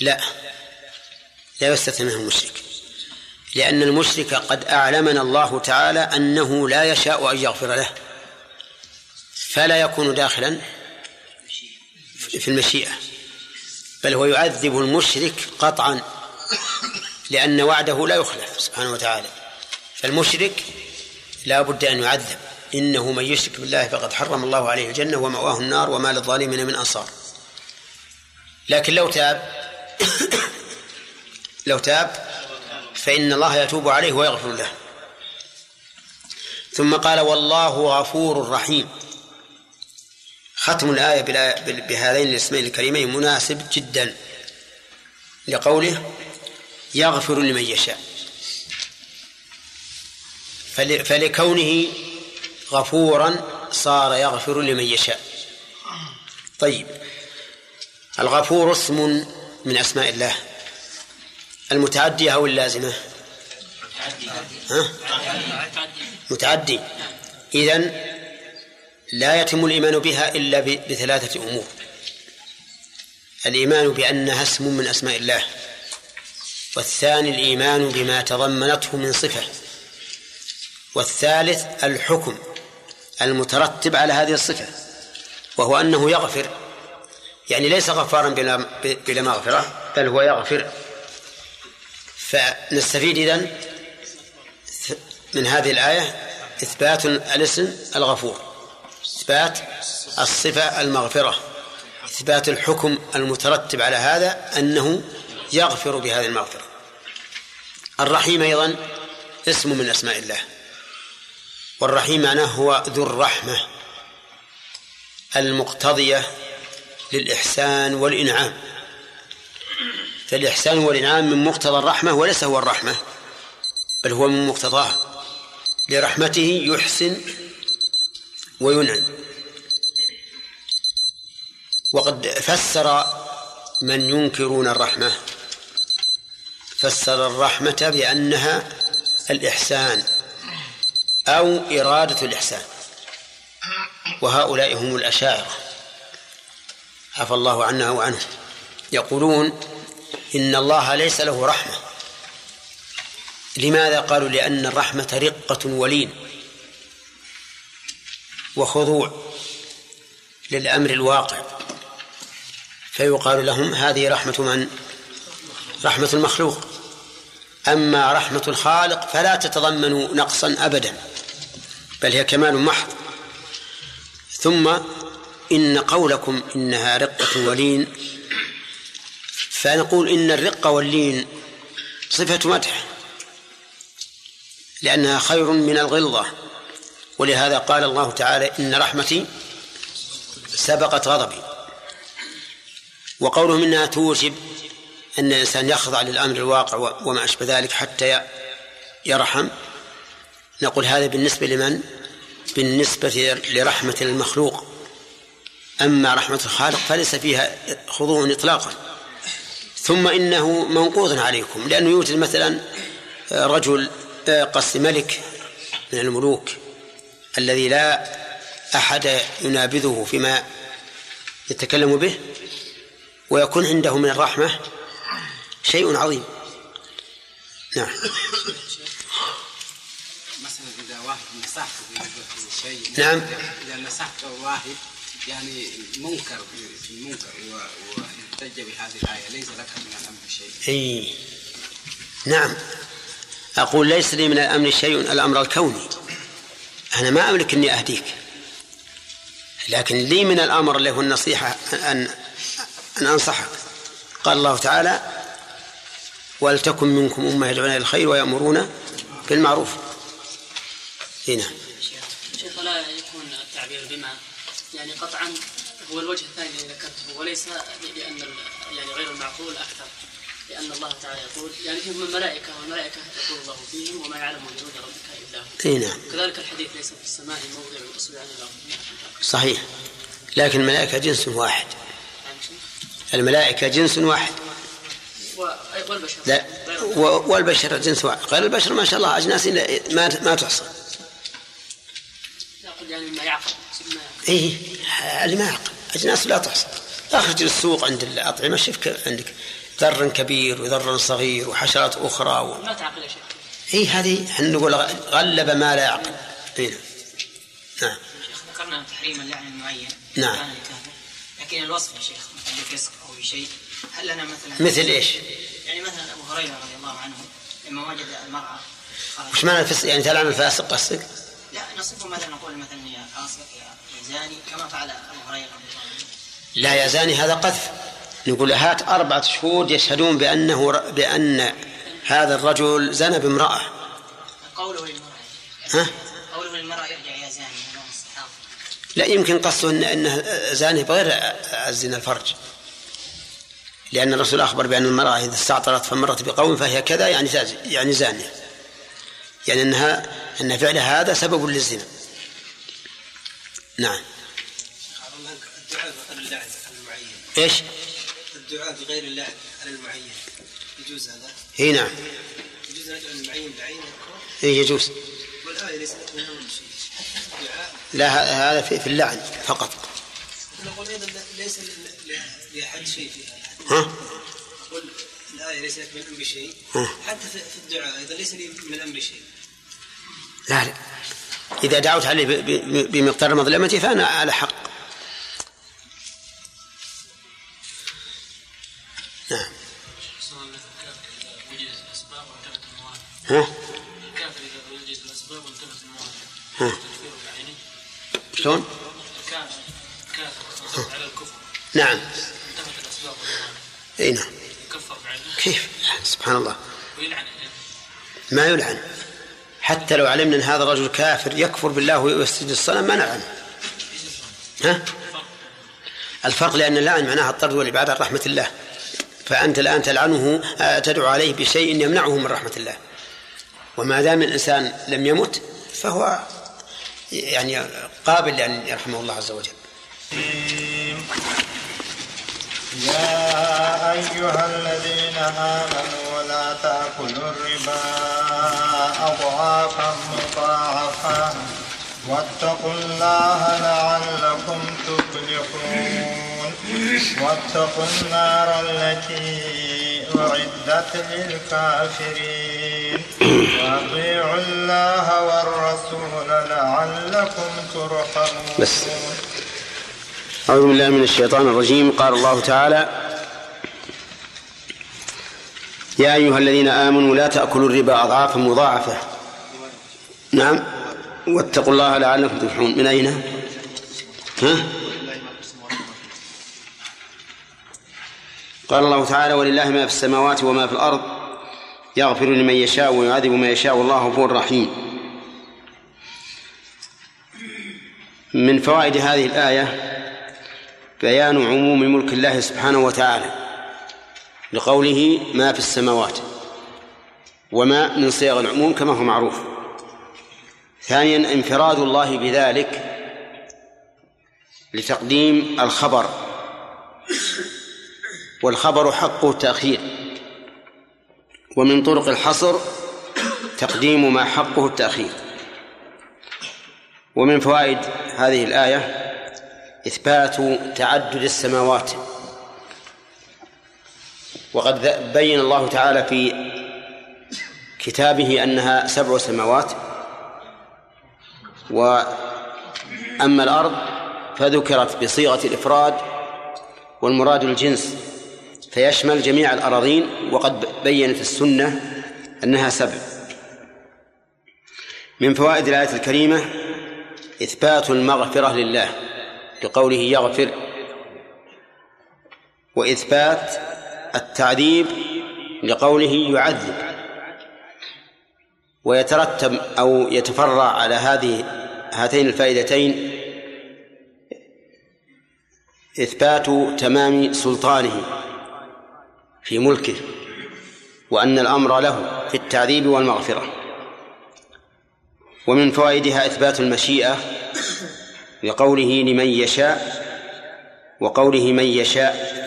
[0.00, 0.20] لا.
[1.60, 2.52] لا يستثنى منها المشرك.
[3.54, 7.90] لأن المشرك قد أعلمنا الله تعالى أنه لا يشاء أن يغفر له.
[9.34, 10.60] فلا يكون داخلا
[12.18, 12.92] في المشيئة.
[14.04, 16.02] بل هو يعذب المشرك قطعا
[17.30, 19.28] لأن وعده لا يخلف سبحانه وتعالى.
[19.96, 20.64] فالمشرك
[21.46, 22.49] لا بد أن يعذب.
[22.74, 27.08] إنه من يشرك بالله فقد حرم الله عليه الجنة ومأواه النار وما للظالمين من أنصار.
[28.68, 29.66] لكن لو تاب
[31.66, 32.28] لو تاب
[32.94, 34.72] فإن الله يتوب عليه ويغفر له.
[36.72, 38.88] ثم قال والله غفور رحيم.
[40.56, 41.20] ختم الآية
[41.88, 44.16] بهذين الاسمين الكريمين مناسب جدا
[45.48, 46.12] لقوله
[46.94, 48.00] يغفر لمن يشاء.
[51.04, 51.86] فلكونه
[52.72, 55.20] غفورا صار يغفر لمن يشاء.
[56.58, 56.86] طيب
[58.18, 59.26] الغفور اسم
[59.64, 60.36] من أسماء الله.
[61.72, 62.92] المتعدية أو اللازمة؟
[64.70, 64.88] ها؟
[66.30, 66.80] متعدي.
[67.54, 68.10] إذن
[69.12, 71.64] لا يتم الإيمان بها إلا بثلاثة أمور.
[73.46, 75.44] الإيمان بأنها اسم من أسماء الله.
[76.76, 79.42] والثاني الإيمان بما تضمنته من صفة.
[80.94, 82.38] والثالث الحكم.
[83.22, 84.66] المترتب على هذه الصفة
[85.56, 86.46] وهو أنه يغفر.
[87.50, 90.70] يعني ليس غفارا بلا مغفرة بل هو يغفر.
[92.16, 93.56] فنستفيد إذن
[95.34, 96.30] من هذه الآية
[96.62, 98.40] إثبات الاسم الغفور
[99.06, 99.58] إثبات
[100.18, 101.38] الصفة المغفرة
[102.04, 105.02] إثبات الحكم المترتب على هذا أنه
[105.52, 106.62] يغفر بهذه المغفرة.
[108.00, 108.76] الرحيم أيضا
[109.48, 110.38] اسم من أسماء الله.
[111.80, 113.66] والرحيم معناه هو ذو الرحمة
[115.36, 116.26] المقتضية
[117.12, 118.60] للإحسان والإنعام.
[120.28, 122.96] فالإحسان والإنعام من مقتضى الرحمة وليس هو الرحمة
[124.04, 124.94] بل هو من مقتضاه
[125.88, 127.20] لرحمته يحسن
[128.60, 129.04] وينعم.
[131.92, 133.06] وقد فسر
[133.82, 135.12] من ينكرون الرحمة.
[136.76, 138.68] فسر الرحمة بأنها
[139.30, 140.19] الإحسان.
[141.28, 142.62] أو إرادة الإحسان.
[144.22, 145.56] وهؤلاء هم الأشاعرة.
[147.16, 148.20] عفى الله عنا وعنهم
[148.92, 149.60] يقولون
[150.34, 151.72] إن الله ليس له رحمة.
[153.56, 156.10] لماذا قالوا لأن الرحمة رقة ولين
[158.56, 159.32] وخضوع
[160.50, 161.42] للأمر الواقع؟
[162.92, 164.68] فيقال لهم هذه رحمة من؟
[165.84, 166.66] رحمة المخلوق.
[167.68, 171.09] أما رحمة الخالق فلا تتضمن نقصا أبدا.
[172.02, 172.88] بل هي كمال محض.
[174.32, 174.68] ثم
[175.52, 177.86] إن قولكم إنها رقة ولين.
[179.50, 181.26] فنقول إن الرقة واللين
[182.10, 182.84] صفة مدح
[184.82, 186.26] لأنها خير من الغلظة.
[187.18, 189.26] ولهذا قال الله تعالى إن رحمتي
[190.54, 191.42] سبقت غضبي.
[193.20, 194.34] وقوله منها توجب
[195.18, 198.20] أن الإنسان يخضع للأمر الواقع وما أشبه ذلك حتى
[199.06, 199.48] يرحم.
[200.62, 201.80] نقول هذا بالنسبة لمن؟
[202.56, 204.64] بالنسبة لرحمة المخلوق.
[205.80, 207.56] أما رحمة الخالق فليس فيها
[207.88, 208.72] خضوع إطلاقا.
[209.82, 212.60] ثم إنه منقوض عليكم لأنه يوجد مثلا
[213.32, 213.90] رجل
[214.28, 215.20] قصد ملك
[215.92, 216.50] من الملوك
[217.38, 218.16] الذي لا
[218.74, 220.44] أحد ينابذه فيما
[221.50, 222.18] يتكلم به
[223.30, 224.58] ويكون عنده من الرحمة
[225.62, 226.24] شيء عظيم.
[227.76, 227.88] نعم.
[230.44, 232.04] مثلا إذا واحد نصحته
[232.36, 233.20] في شيء نعم.
[233.66, 234.70] إذا نصحته واحد
[235.28, 235.66] يعني
[235.98, 236.38] منكر
[236.82, 237.54] في المنكر و-
[238.00, 240.50] واحتج بهذه الآية ليس لك من الأمر شيء.
[240.68, 241.14] إي.
[242.26, 242.54] نعم.
[243.58, 245.88] أقول ليس لي من الأمر شيء الأمر الكوني.
[246.96, 248.04] أنا ما أملك أني أهديك.
[249.68, 252.10] لكن لي من الأمر اللي هو النصيحة أن
[253.00, 253.48] أن أنصحك.
[254.24, 255.22] قال الله تعالى
[256.40, 258.70] ولتكن منكم أمة يدعون إلى الخير ويأمرون
[259.28, 259.68] بالمعروف.
[261.28, 261.44] هنا
[262.40, 264.08] شيخ لا يكون التعبير بما
[264.74, 265.34] يعني قطعا
[265.92, 267.98] هو الوجه الثاني الذي ذكرته وليس ال-
[268.76, 269.84] يعني غير المعقول أكثر
[270.50, 272.96] لأن الله تعالى يقول يعني فيهم الملائكة والملائكة
[273.26, 275.44] يقول الله فيهم وما يعلم جنود ربك إلا هو.
[275.66, 275.98] إي نعم.
[276.12, 278.50] كذلك الحديث ليس في السماء موضع الأصبع عن الأرض
[279.22, 279.62] صحيح.
[280.36, 281.66] لكن الملائكة جنس واحد.
[283.14, 284.32] الملائكة جنس واحد.
[285.88, 286.16] والبشر.
[286.26, 286.46] لا
[287.26, 288.24] والبشر جنس واحد.
[288.26, 290.64] غير البشر ما شاء الله أجناس إلا- ما ما تحصى.
[292.90, 293.52] يعني ما يعقل
[294.28, 294.56] إيه
[295.24, 295.70] اللي ما يعقل.
[295.94, 296.66] اجناس لا تحصى
[297.12, 298.76] اخرج للسوق عند الأطعمة شوف
[299.06, 299.34] عندك
[299.80, 302.62] ذر كبير وذر صغير وحشرات أخرى و...
[302.62, 303.22] ما تعقل يا شيخ.
[303.74, 306.14] اي هذه إحنا نقول غلب ما لا يعقل.
[306.58, 306.80] إيه.
[307.82, 307.96] نعم.
[308.26, 310.36] شيخ ذكرنا تحريم اللعن المعين نعم.
[310.36, 310.48] كان
[311.40, 313.48] لكن الوصف يا شيخ مثلا بفسق أو بشيء
[313.92, 315.14] هل لنا مثلا مثل إيش؟
[315.66, 317.14] يعني مثلا أبو هريرة رضي الله عنه
[317.68, 318.58] لما وجد المراه
[319.32, 321.06] وش معنى الفسق؟ يعني تلعن الفاسق قصدك؟
[321.52, 323.04] لا نصفه مثلا نقول مثلا يا
[324.08, 325.48] زاني كما فعل أبو هريرة
[326.54, 327.70] لا يا زاني هذا قذف.
[328.26, 331.52] نقول هات أربعة شهود يشهدون بأنه بأن
[332.06, 333.60] هذا الرجل زنى بامرأة.
[334.56, 335.00] قوله للمرأة.
[335.70, 335.86] ها؟
[336.34, 337.46] قوله للمرأة ارجع يا زاني
[338.96, 341.06] لا يمكن قصده إن أنه زاني بغير
[341.68, 342.34] الزنا الفرج.
[343.92, 347.30] لأن الرسول أخبر بأن المرأة إذا استعطرت فمرت بقوم فهي كذا يعني
[347.64, 348.39] يعني زانية.
[349.48, 351.86] يعني أنها أن فعلها هذا سبب للزنا.
[353.78, 354.00] نعم.
[355.58, 357.06] الدعاء بغير اللعن على المعين
[357.38, 357.52] إيش؟
[358.36, 360.10] الدعاء بغير اللعن على المعين.
[360.86, 361.88] يجوز هذا؟ هي نعم.
[362.70, 363.82] يجوز نجعل المعين بعينه
[364.42, 364.90] إيه يجوز.
[365.46, 366.66] والآية ليست من أول شيء.
[367.94, 368.08] لا
[368.52, 369.88] هذا في, في اللعن فقط.
[370.64, 371.62] نقول أيضا لا- ليس ل-
[372.06, 373.10] ل- لأحد شيء.
[373.10, 373.36] فيها
[373.76, 373.92] ها؟
[374.66, 374.90] نقول
[375.34, 376.54] الآية ليست من أمر شيء.
[377.06, 379.22] حتى في الدعاء أيضا ليس لي من أمر شيء.
[380.48, 380.74] لا لا
[381.64, 382.40] إذا دعوت عليه
[382.86, 384.70] بمقدار مظلمتي فأنا على حق
[389.30, 389.52] نعم
[393.26, 393.46] ها؟
[396.58, 396.72] ها؟
[398.34, 398.64] شلون؟
[401.74, 402.00] نعم
[404.00, 404.32] إي نعم
[405.36, 405.68] كيف؟
[406.04, 406.56] سبحان الله
[408.32, 408.89] ما يلعن
[409.70, 413.20] حتى لو علمنا أن هذا الرجل كافر يكفر بالله ويسجد الصنم ما نلعن
[414.64, 414.82] ها؟
[416.24, 418.46] الفرق لأن اللعن معناها الطرد والإبعاد عن رحمة الله.
[419.26, 422.76] فأنت الآن تلعنه آه، تدعو عليه بشيء يمنعه من رحمة الله.
[423.76, 425.42] وما دام الإنسان لم يمت
[425.82, 426.18] فهو
[427.12, 427.62] يعني
[428.06, 429.52] قابل لأن يرحمه الله عز وجل.
[432.86, 437.82] يا أيها الذين آمنوا لا تأكلوا الربا
[439.10, 441.18] أضعافا مضاعفة
[442.08, 446.52] واتقوا الله لعلكم تفلحون.
[447.22, 449.28] واتقوا النار التي
[450.18, 452.98] أعدت للكافرين.
[453.20, 458.54] وأطيعوا الله والرسول لعلكم ترحمون.
[458.58, 458.74] بس.
[460.50, 461.92] أعوذ بالله من الشيطان الرجيم.
[461.98, 462.88] قال الله تعالى
[465.98, 468.96] يا أيها الذين آمنوا لا تأكلوا الربا أضعافا مضاعفة.
[470.32, 470.64] نعم.
[471.28, 472.78] واتقوا الله لعلكم تفلحون.
[472.78, 473.22] من أين؟
[474.42, 474.66] ها؟
[478.68, 481.00] قال الله تعالى ولله ما في السماوات وما في الأرض
[481.96, 484.70] يغفر لمن يشاء ويعذب من يشاء والله غفور رحيم
[488.34, 489.90] من فوائد هذه الآية
[491.00, 493.49] بيان عموم ملك الله سبحانه وتعالى.
[494.52, 496.18] لقوله ما في السماوات
[497.52, 499.40] وما من صيغ العموم كما هو معروف.
[500.82, 502.96] ثانيا انفراد الله بذلك
[504.74, 506.06] لتقديم الخبر.
[508.42, 509.80] والخبر حقه التأخير.
[511.56, 512.54] ومن طرق الحصر
[513.58, 515.10] تقديم ما حقه التأخير.
[517.16, 517.78] ومن فوائد
[518.16, 518.78] هذه الآية
[519.86, 520.36] إثبات
[520.78, 521.90] تعدد السماوات.
[524.54, 526.50] وقد بين الله تعالى في
[527.78, 529.72] كتابه أنها سبع سماوات
[531.70, 533.72] وأما الأرض
[534.36, 535.94] فذكرت بصيغة الإفراد
[537.02, 537.96] والمراد الجنس
[538.72, 541.80] فيشمل جميع الأراضين وقد بينت السنة
[542.44, 542.98] أنها سبع.
[545.20, 546.44] من فوائد الآية الكريمة
[547.42, 548.88] إثبات المغفرة لله
[549.62, 550.50] بقوله يغفر
[552.76, 553.54] وإثبات
[554.14, 554.86] التعذيب
[555.62, 556.74] لقوله يعذب
[558.84, 561.44] ويترتب أو يتفرع على هذه
[561.92, 563.10] هاتين الفائدتين
[566.00, 566.46] إثبات
[566.80, 568.02] تمام سلطانه
[569.42, 569.94] في ملكه
[571.10, 573.52] وأن الأمر له في التعذيب والمغفرة.
[575.46, 577.16] ومن فوائدها إثبات المشيئة
[578.42, 580.06] لقوله لمن يشاء
[581.00, 582.40] وقوله من يشاء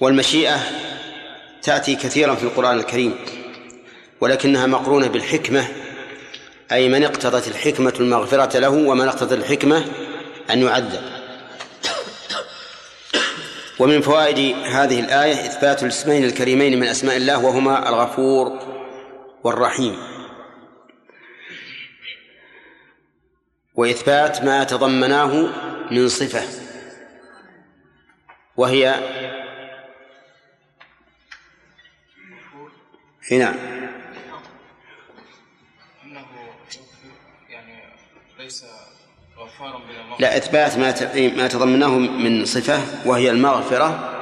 [0.00, 0.60] والمشيئة
[1.62, 3.14] تأتي كثيرا في القرآن الكريم
[4.20, 5.68] ولكنها مقرونة بالحكمة
[6.72, 9.84] أي من اقتضت الحكمة المغفرة له ومن اقتضت الحكمة
[10.50, 11.02] أن يعذب.
[13.78, 18.58] ومن فوائد هذه الآية إثبات الاسمين الكريمين من أسماء الله وهما الغفور
[19.44, 19.96] والرحيم.
[23.74, 25.48] وإثبات ما تضمناه
[25.90, 26.42] من صفة
[28.56, 28.94] وهي
[33.30, 33.54] هنا
[37.48, 37.82] يعني
[38.38, 38.64] ليس
[39.38, 39.80] غفارا
[40.18, 40.94] لا إثبات ما
[41.36, 44.14] ما تضمناه من صفة وهي المغفرة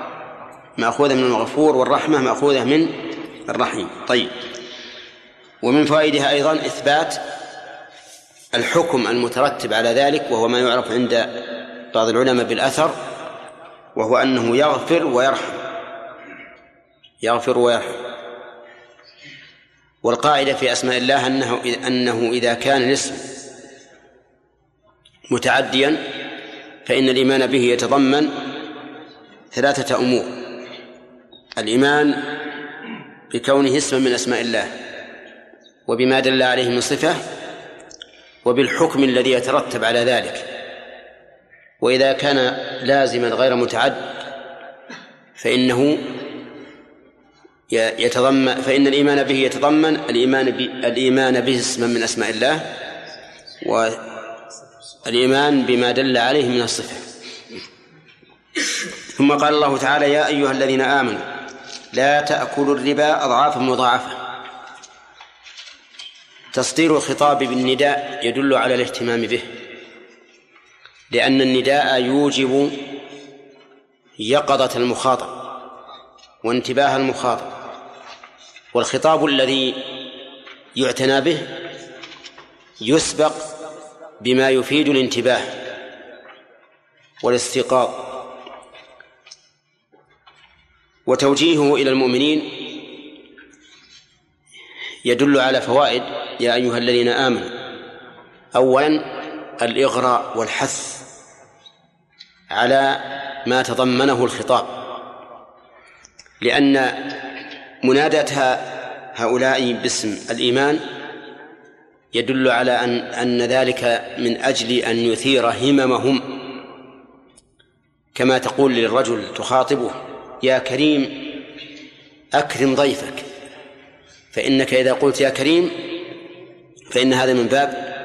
[0.78, 2.88] مأخوذة من الغفور والرحمة مأخوذة من
[3.48, 3.88] الرحيم.
[4.08, 4.28] طيب.
[5.62, 7.16] ومن فوائدها أيضا إثبات
[8.54, 11.42] الحكم المترتب على ذلك وهو ما يعرف عند
[11.94, 12.90] بعض العلماء بالأثر
[13.96, 15.52] وهو أنه يغفر ويرحم.
[17.22, 18.05] يغفر ويرحم.
[20.06, 23.14] والقاعدة في أسماء الله أنه أنه إذا كان الاسم
[25.30, 25.96] متعديا
[26.84, 28.28] فإن الإيمان به يتضمن
[29.52, 30.24] ثلاثة أمور.
[31.58, 32.22] الإيمان
[33.34, 34.66] بكونه اسما من أسماء الله
[35.86, 37.14] وبما دل عليه من صفة
[38.44, 40.44] وبالحكم الذي يترتب على ذلك.
[41.80, 42.36] وإذا كان
[42.82, 43.94] لازما غير متعد
[45.34, 45.98] فإنه
[47.70, 50.48] يتضمن فإن الإيمان به يتضمن الإيمان
[50.84, 52.76] الإيمان به اسما من أسماء الله
[55.06, 56.96] والإيمان بما دل عليه من الصفة.
[59.16, 61.20] ثم قال الله تعالى يا أيها الذين آمنوا
[61.92, 64.16] لا تأكلوا الربا أضعافا مضاعفة.
[66.52, 69.42] تصدير الخطاب بالنداء يدل على الاهتمام به
[71.10, 72.70] لأن النداء يوجب
[74.18, 75.28] يقظة المخاطب
[76.44, 77.55] وانتباه المخاطب.
[78.76, 79.74] والخطاب الذي
[80.76, 81.38] يعتنى به
[82.80, 83.32] يسبق
[84.20, 85.40] بما يفيد الانتباه
[87.22, 87.88] والاستيقاظ.
[91.06, 92.50] وتوجيهه إلى المؤمنين
[95.04, 96.02] يدل على فوائد
[96.40, 97.50] يا أيها الذين آمنوا
[98.56, 99.04] أولا
[99.62, 101.02] الإغراء والحث
[102.50, 103.00] على
[103.46, 104.66] ما تضمنه الخطاب
[106.40, 106.76] لأن
[107.84, 108.58] منادة
[109.14, 110.80] هؤلاء باسم الإيمان
[112.14, 116.20] يدل على أن أن ذلك من أجل أن يثير هممهم.
[118.14, 119.90] كما تقول للرجل تخاطبه
[120.42, 121.32] يا كريم
[122.34, 123.14] أكرم ضيفك.
[124.32, 125.70] فإنك إذا قلت يا كريم
[126.90, 127.96] فإن هذا من باب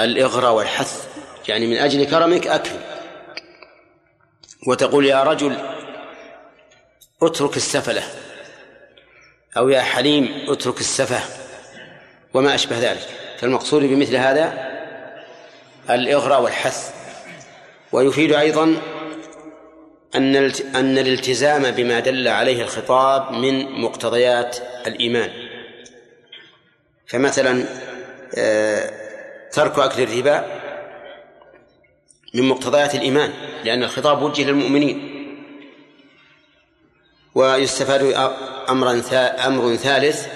[0.00, 1.06] الإغراء والحث
[1.48, 2.80] يعني من أجل كرمك أكرم.
[4.66, 5.56] وتقول يا رجل
[7.22, 8.02] اترك السفلة.
[9.56, 11.20] أو يا حليم اترك السفة
[12.34, 13.06] وما أشبه ذلك.
[13.38, 14.70] فالمقصود بمثل هذا
[15.90, 16.94] الإغراء والحث.
[17.92, 18.76] ويفيد أيضا
[20.14, 20.36] أن
[20.74, 24.56] أن الالتزام بما دل عليه الخطاب من مقتضيات
[24.86, 25.30] الإيمان.
[27.06, 27.64] فمثلا
[28.38, 28.90] آه،
[29.52, 30.60] ترك أكل الربا
[32.34, 33.32] من مقتضيات الإيمان
[33.64, 35.09] لأن الخطاب وجه للمؤمنين.
[37.34, 38.02] ويستفاد
[38.68, 39.02] أمرا
[39.46, 40.26] أمر ثالث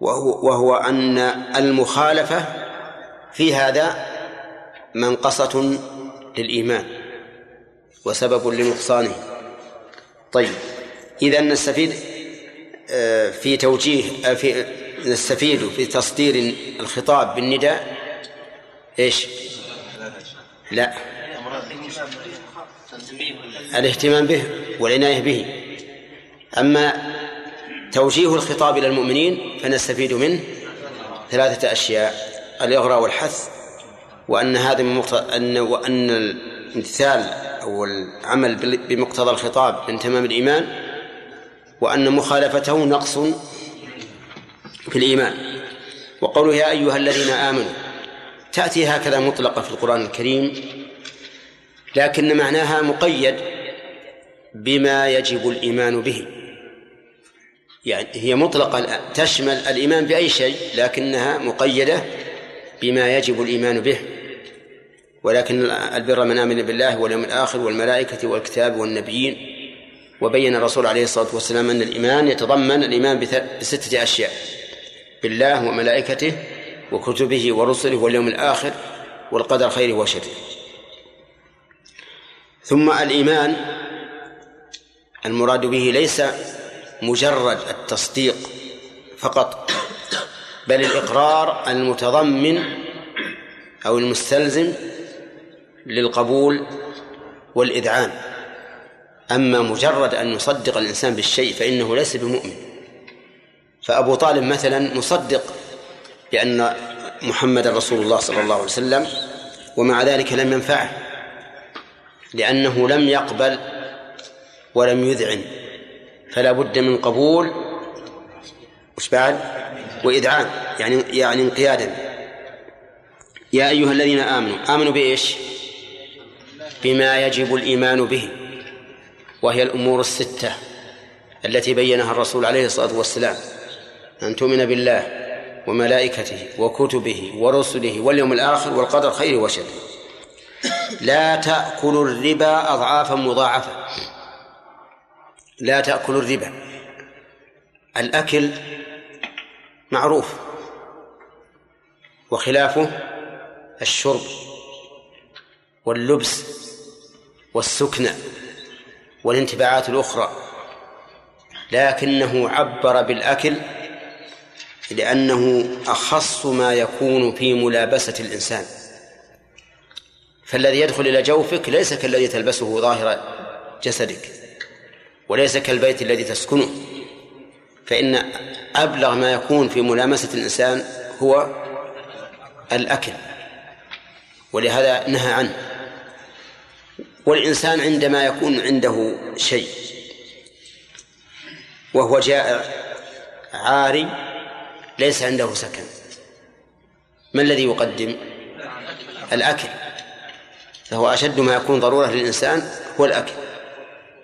[0.00, 1.18] وهو, وهو أن
[1.56, 2.44] المخالفة
[3.32, 4.06] في هذا
[4.94, 5.78] منقصة
[6.38, 6.86] للإيمان
[8.04, 9.14] وسبب لنقصانه.
[10.32, 10.52] طيب
[11.22, 11.94] إذا نستفيد
[12.90, 14.66] آه، في توجيه آه، في
[15.04, 17.96] نستفيد في تصدير الخطاب بالنداء
[18.98, 19.26] إيش؟
[20.70, 20.94] لا.
[23.74, 24.42] الاهتمام به
[24.80, 25.65] والعناية به.
[26.58, 26.92] أما
[27.92, 30.40] توجيه الخطاب إلى المؤمنين فنستفيد منه
[31.30, 32.14] ثلاثة أشياء
[32.62, 33.48] الإغراء والحث
[34.28, 37.20] وأن هذا من أن وأن الامتثال
[37.62, 40.66] أو العمل بمقتضى الخطاب من تمام الإيمان
[41.80, 43.18] وأن مخالفته نقص
[44.90, 45.34] في الإيمان.
[46.20, 47.72] وقوله يا أيها الذين آمنوا
[48.52, 50.52] تأتي هكذا مطلقة في القرآن الكريم
[51.96, 53.34] لكن معناها مقيد
[54.54, 56.35] بما يجب الإيمان به.
[57.86, 62.02] يعني هي مطلقة تشمل الإيمان بأي شيء لكنها مقيدة
[62.82, 63.98] بما يجب الإيمان به.
[65.22, 69.52] ولكن البر من آمن بالله واليوم الآخر والملائكة والكتاب والنبيين.
[70.20, 73.26] وبين الرسول عليه الصلاة والسلام أن الإيمان يتضمن الإيمان
[73.60, 74.30] بستة أشياء
[75.22, 76.32] بالله وملائكته
[76.92, 78.72] وكتبه ورسله واليوم الآخر
[79.32, 80.30] والقدر خيره وشره.
[82.64, 83.56] ثم الإيمان
[85.26, 86.22] المراد به ليس
[87.02, 88.36] مجرد التصديق
[89.18, 89.70] فقط
[90.68, 92.64] بل الإقرار المتضمن
[93.86, 94.72] أو المستلزم
[95.86, 96.66] للقبول
[97.54, 98.12] والإذعان.
[99.30, 102.56] أما مجرد أن يصدق الإنسان بالشيء فإنه ليس بمؤمن.
[103.82, 105.42] فأبو طالب مثلا مصدق
[106.32, 106.74] بأن
[107.22, 109.06] محمد رسول الله صلى الله عليه وسلم
[109.76, 110.90] ومع ذلك لم ينفعه
[112.34, 113.58] لأنه لم يقبل
[114.74, 115.42] ولم يذعن.
[116.32, 117.52] فلا بد من قبول
[118.98, 119.40] وش بعد؟
[120.04, 121.96] وإذعان يعني يعني انقيادا.
[123.52, 125.36] يا أيها الذين آمنوا آمنوا بإيش؟
[126.84, 128.28] بما يجب الإيمان به
[129.42, 130.52] وهي الأمور الستة
[131.44, 133.36] التي بينها الرسول عليه الصلاة والسلام
[134.22, 135.06] أن تؤمن بالله
[135.66, 139.62] وملائكته وكتبه ورسله واليوم الآخر والقدر خير وشر.
[141.00, 143.72] لا تأكلوا الربا أضعافا مضاعفة.
[145.58, 146.52] لا تأكلوا الربا.
[147.96, 148.50] الأكل
[149.90, 150.34] معروف.
[152.30, 152.90] وخلافه
[153.82, 154.20] الشرب
[155.84, 156.44] واللبس
[157.54, 158.10] والسكنى
[159.24, 160.36] والانتفاعات الأخرى.
[161.72, 163.56] لكنه عبر بالأكل
[164.90, 168.64] لأنه أخص ما يكون في ملابسة الإنسان.
[170.46, 173.36] فالذي يدخل إلى جوفك ليس كالذي تلبسه ظاهر
[173.82, 174.45] جسدك.
[175.28, 176.68] وليس كالبيت الذي تسكنه.
[177.86, 178.32] فإن
[178.76, 180.84] أبلغ ما يكون في ملامسة الإنسان
[181.18, 181.46] هو
[182.72, 183.12] الأكل.
[184.52, 185.56] ولهذا نهى عنه.
[187.26, 189.68] والإنسان عندما يكون عنده شيء
[191.94, 192.64] وهو جائع
[193.52, 194.08] عاري
[194.98, 195.82] ليس عنده سكن.
[197.34, 198.16] ما الذي يقدم؟
[199.32, 199.68] الأكل.
[200.84, 202.70] فهو أشد ما يكون ضرورة للإنسان
[203.00, 203.32] هو الأكل.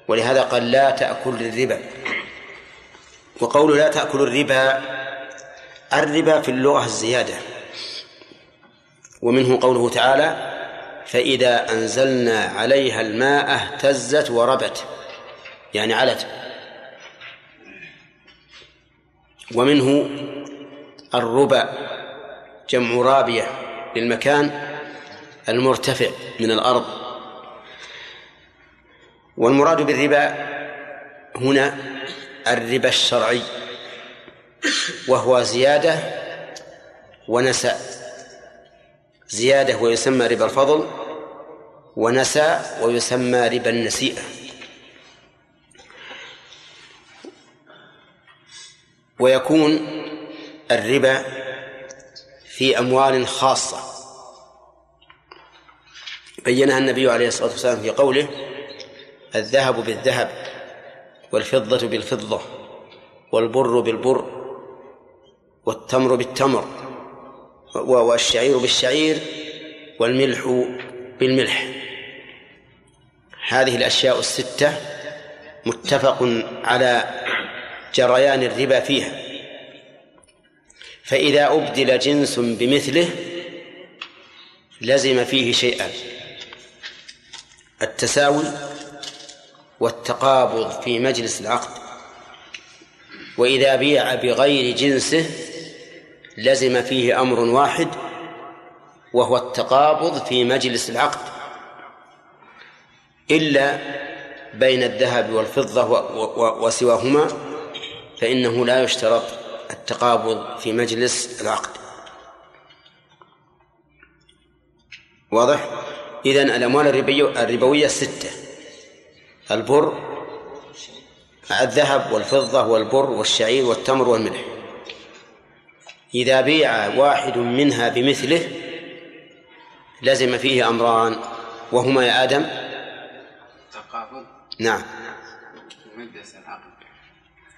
[0.08, 1.78] ولهذا قال لا تأكل الربا.
[3.40, 4.82] وقوله لا تأكل الربا
[5.92, 7.34] الربا في اللغة الزيادة.
[9.22, 10.52] ومنه قوله تعالى
[11.06, 14.84] فإذا أنزلنا عليها الماء اهتزت وربت.
[15.74, 16.26] يعني علت.
[19.54, 20.10] ومنه
[21.14, 21.72] الربا
[22.70, 23.46] جمع رابية
[23.96, 24.76] للمكان
[25.48, 26.10] المرتفع
[26.40, 27.01] من الأرض.
[29.36, 30.52] والمراد بالربا
[31.36, 31.78] هنا
[32.46, 33.42] الربا الشرعي
[35.08, 35.98] وهو زيادة
[37.28, 37.80] ونساء.
[39.28, 40.90] زيادة ويسمى ربا الفضل
[41.96, 44.22] ونساء ويسمى ربا النسيئة.
[49.18, 49.88] ويكون
[50.70, 51.24] الربا
[52.48, 53.92] في أموال خاصة.
[56.44, 58.28] بينها النبي عليه الصلاة والسلام في قوله
[59.34, 60.30] الذهب بالذهب
[61.32, 62.40] والفضة بالفضة
[63.32, 64.42] والبر بالبر
[65.66, 66.64] والتمر بالتمر
[67.74, 69.18] والشعير بالشعير
[69.98, 70.66] والملح
[71.20, 71.66] بالملح.
[73.48, 74.80] هذه الأشياء الستة
[75.66, 76.18] متفق
[76.64, 77.04] على
[77.94, 79.22] جريان الربا فيها.
[81.04, 83.10] فإذا أبدل جنس بمثله
[84.80, 85.90] لزم فيه شيئان
[87.82, 88.71] التساوي
[89.82, 91.82] والتقابض في مجلس العقد.
[93.38, 95.30] وإذا بيع بغير جنسه
[96.36, 97.88] لزم فيه أمر واحد
[99.12, 101.28] وهو التقابض في مجلس العقد.
[103.30, 103.78] إلا
[104.54, 105.84] بين الذهب والفضة
[106.64, 107.28] وسواهما
[108.20, 109.24] فإنه لا يشترط
[109.70, 111.70] التقابض في مجلس العقد.
[115.30, 115.68] واضح؟
[116.26, 116.86] إذن الأموال
[117.36, 118.41] الربوية ستة.
[119.54, 120.12] البر
[121.60, 124.44] الذهب والفضة والبر والشعير والتمر والملح.
[126.14, 128.48] إذا بيع واحد منها بمثله
[130.02, 131.16] لزم فيه أمران
[131.72, 132.46] وهما يا آدم؟
[133.72, 134.26] تقابض
[134.58, 134.82] نعم.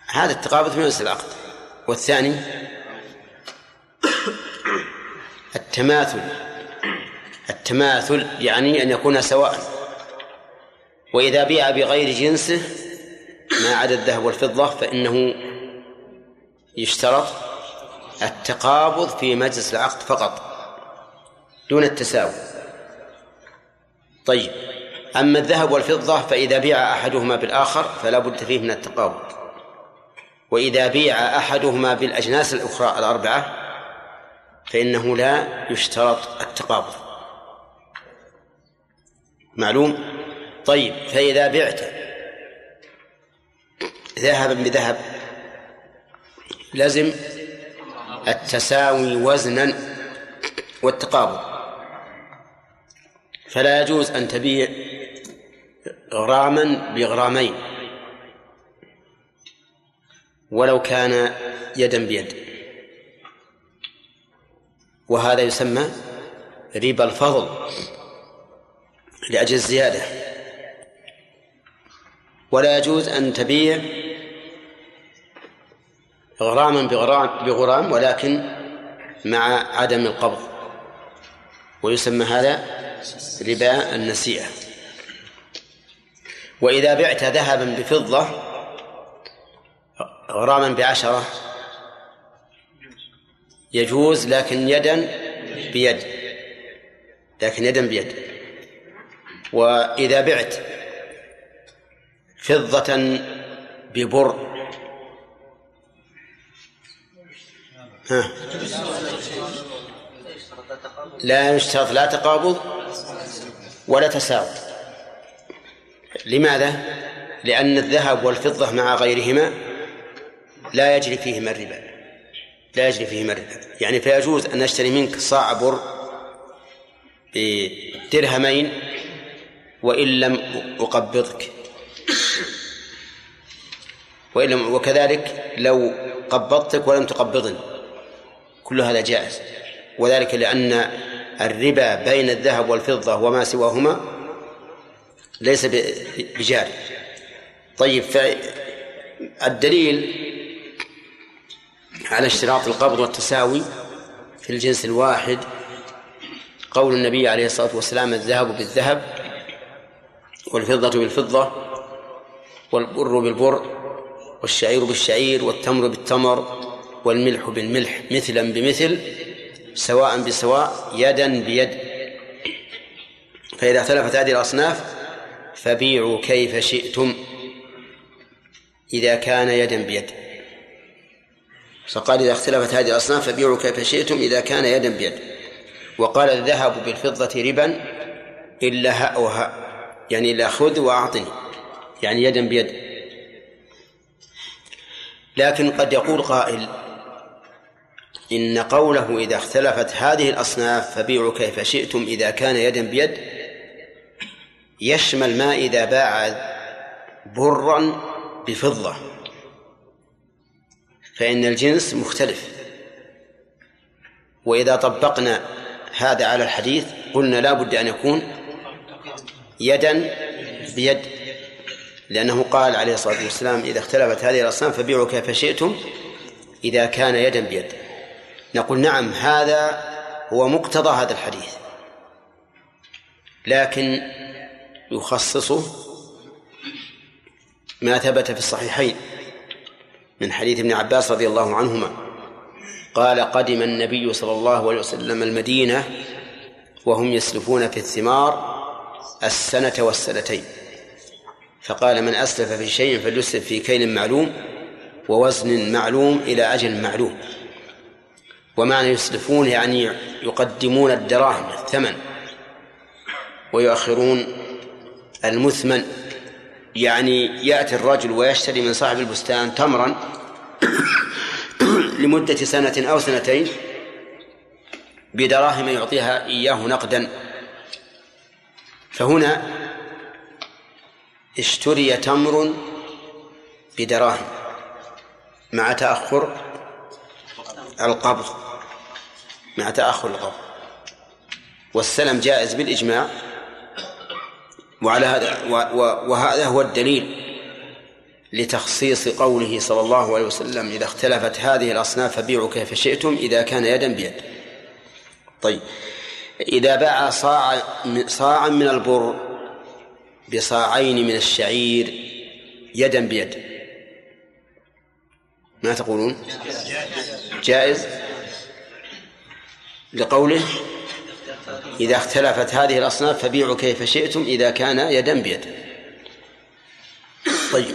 [0.06, 1.28] هذا التقابض في مجلس العقد.
[1.88, 2.34] والثاني؟
[5.56, 6.20] التماثل.
[7.50, 9.73] التماثل يعني أن يكون سواء.
[11.14, 12.62] وإذا بيع بغير جنسه
[13.62, 15.34] ما عدا الذهب والفضة فإنه
[16.76, 17.26] يشترط
[18.22, 20.42] التقابض في مجلس العقد فقط
[21.70, 22.32] دون التساوي.
[24.26, 24.50] طيب
[25.16, 29.22] أما الذهب والفضة فإذا بيع أحدهما بالآخر فلا بد فيه من التقابض.
[30.50, 33.54] وإذا بيع أحدهما بالأجناس الأخرى الأربعة
[34.66, 36.94] فإنه لا يشترط التقابض.
[39.56, 40.13] معلوم؟
[40.66, 41.80] طيب فإذا بعت
[44.18, 44.98] ذهبا بذهب
[46.74, 47.12] لزم
[48.28, 49.74] التساوي وزنا
[50.82, 51.54] والتقابض
[53.48, 54.68] فلا يجوز أن تبيع
[56.12, 57.54] غراما بغرامين
[60.50, 61.34] ولو كان
[61.76, 62.34] يدا بيد.
[65.08, 65.90] وهذا يسمى
[66.76, 67.70] ربا الفضل
[69.30, 70.23] لأجل الزيادة.
[72.54, 73.80] ولا يجوز أن تبيع
[76.40, 78.56] غراما بغرام بغرام ولكن
[79.24, 80.48] مع عدم القبض.
[81.82, 82.64] ويسمى هذا
[83.48, 84.44] ربا النسيئة.
[86.60, 88.26] وإذا بعت ذهبا بفضة
[90.30, 91.24] غراما بعشرة
[93.72, 94.94] يجوز لكن يدا
[95.72, 96.02] بيد.
[97.42, 98.12] لكن يدا بيد.
[99.52, 100.54] وإذا بعت
[102.44, 103.18] فضة
[103.94, 104.54] ببر.
[108.10, 108.30] ها.
[111.18, 112.60] لا يشترط لا تقابض
[113.88, 114.48] ولا تساوي.
[116.26, 116.84] لماذا؟
[117.44, 119.52] لأن الذهب والفضة مع غيرهما
[120.74, 121.90] لا يجري فيهما الربا.
[122.76, 123.60] لا يجري فيهما الربا.
[123.80, 125.80] يعني فيجوز أن نشتري منك صاع بر
[127.34, 128.80] بدرهمين
[129.82, 130.34] وإن لم
[130.80, 131.50] أقبضك.
[134.34, 135.92] وإن لم وكذلك لو
[136.30, 137.56] قبضتك ولم تقبضني
[138.64, 139.40] كل هذا جائز.
[139.98, 140.90] وذلك لأن
[141.40, 144.00] الربا بين الذهب والفضة وما سواهما
[145.40, 146.72] ليس بجاري.
[147.78, 148.02] طيب
[149.40, 150.24] فالدليل
[152.10, 153.62] على اشتراط القبض والتساوي
[154.40, 155.38] في الجنس الواحد
[156.70, 159.02] قول النبي عليه الصلاة والسلام الذهب بالذهب
[160.52, 161.52] والفضة بالفضة
[162.72, 163.83] والبر بالبر
[164.44, 166.38] والشعير بالشعير والتمر بالتمر
[167.04, 168.98] والملح بالملح مثلا بمثل
[169.74, 171.70] سواء بسواء يدا بيد.
[173.58, 174.94] فإذا اختلفت هذه الأصناف
[175.54, 177.14] فبيعوا كيف شئتم
[178.92, 180.10] إذا كان يدا بيد.
[181.88, 185.12] فقال إذا اختلفت هذه الأصناف فبيعوا كيف شئتم إذا كان يدا بيد.
[185.98, 187.80] وقال الذهب بالفضة ربا
[188.62, 189.52] إلا هاء وهاء
[190.10, 191.26] يعني إلا خذ وأعطني
[192.02, 192.93] يعني يدا بيد.
[195.36, 196.68] لكن قد يقول قائل
[198.32, 203.18] إن قوله إذا اختلفت هذه الأصناف فبيعوا كيف شئتم إذا كان يدا بيد
[204.80, 206.34] يشمل ما إذا باع
[207.36, 208.02] برا
[208.48, 208.94] بفضة.
[211.16, 212.48] فإن الجنس مختلف.
[214.44, 215.40] وإذا طبقنا
[215.96, 216.84] هذا على الحديث
[217.14, 218.22] قلنا لا بد أن يكون
[219.60, 220.14] يدا
[220.76, 221.23] بيد.
[222.10, 225.76] لأنه قال عليه الصلاة والسلام إذا اختلفت هذه الأصناف فبيعوا كيف شئتم
[226.64, 227.66] إذا كان يدا بيد.
[228.54, 229.84] نقول نعم هذا
[230.28, 231.54] هو مقتضى هذا الحديث.
[233.46, 234.02] لكن
[234.90, 235.62] يخصصه
[237.82, 238.96] ما ثبت في الصحيحين
[240.20, 241.96] من حديث ابن عباس رضي الله عنهما.
[242.94, 245.84] قال قدم النبي صلى الله عليه وسلم المدينة
[246.86, 248.54] وهم يسلفون في الثمار
[249.24, 250.44] السنة والسنتين.
[251.64, 254.32] فقال من أسلف في شيء فليسلف في كيل معلوم
[255.08, 257.18] ووزن معلوم إلى أجل معلوم.
[258.56, 259.90] ومعنى يسلفون يعني
[260.22, 261.94] يقدمون الدراهم الثمن
[263.52, 264.26] ويؤخرون
[265.24, 265.84] المثمن.
[266.76, 269.96] يعني يأتي الرجل ويشتري من صاحب البستان تمرا
[272.00, 273.48] لمدة سنة أو سنتين
[275.14, 277.08] بدراهم يعطيها إياه نقدا.
[278.90, 279.63] فهنا
[281.38, 282.54] اشتري تمر
[283.78, 284.26] بدراهم
[285.52, 286.36] مع تأخر
[287.80, 288.24] القبض
[289.58, 290.32] مع تأخر القبض.
[291.74, 293.08] والسلم جائز بالإجماع
[294.82, 295.44] وعلى هذا
[296.08, 297.20] وهذا هو الدليل
[298.32, 303.64] لتخصيص قوله صلى الله عليه وسلم إذا اختلفت هذه الأصناف فبيعوا كيف شئتم إذا كان
[303.64, 304.14] يدا بيد.
[305.42, 305.60] طيب
[306.40, 307.62] إذا باع صاع
[308.06, 309.33] صاعا من البر
[310.32, 312.10] بصاعين من الشعير
[312.74, 313.44] يدا بيد.
[315.62, 316.26] ما تقولون؟
[317.44, 317.86] جائز.
[319.92, 320.42] لقوله
[321.80, 325.54] إذا اختلفت هذه الأصناف فبيعوا كيف شئتم إذا كان يدا بيد.
[327.52, 327.74] طيب.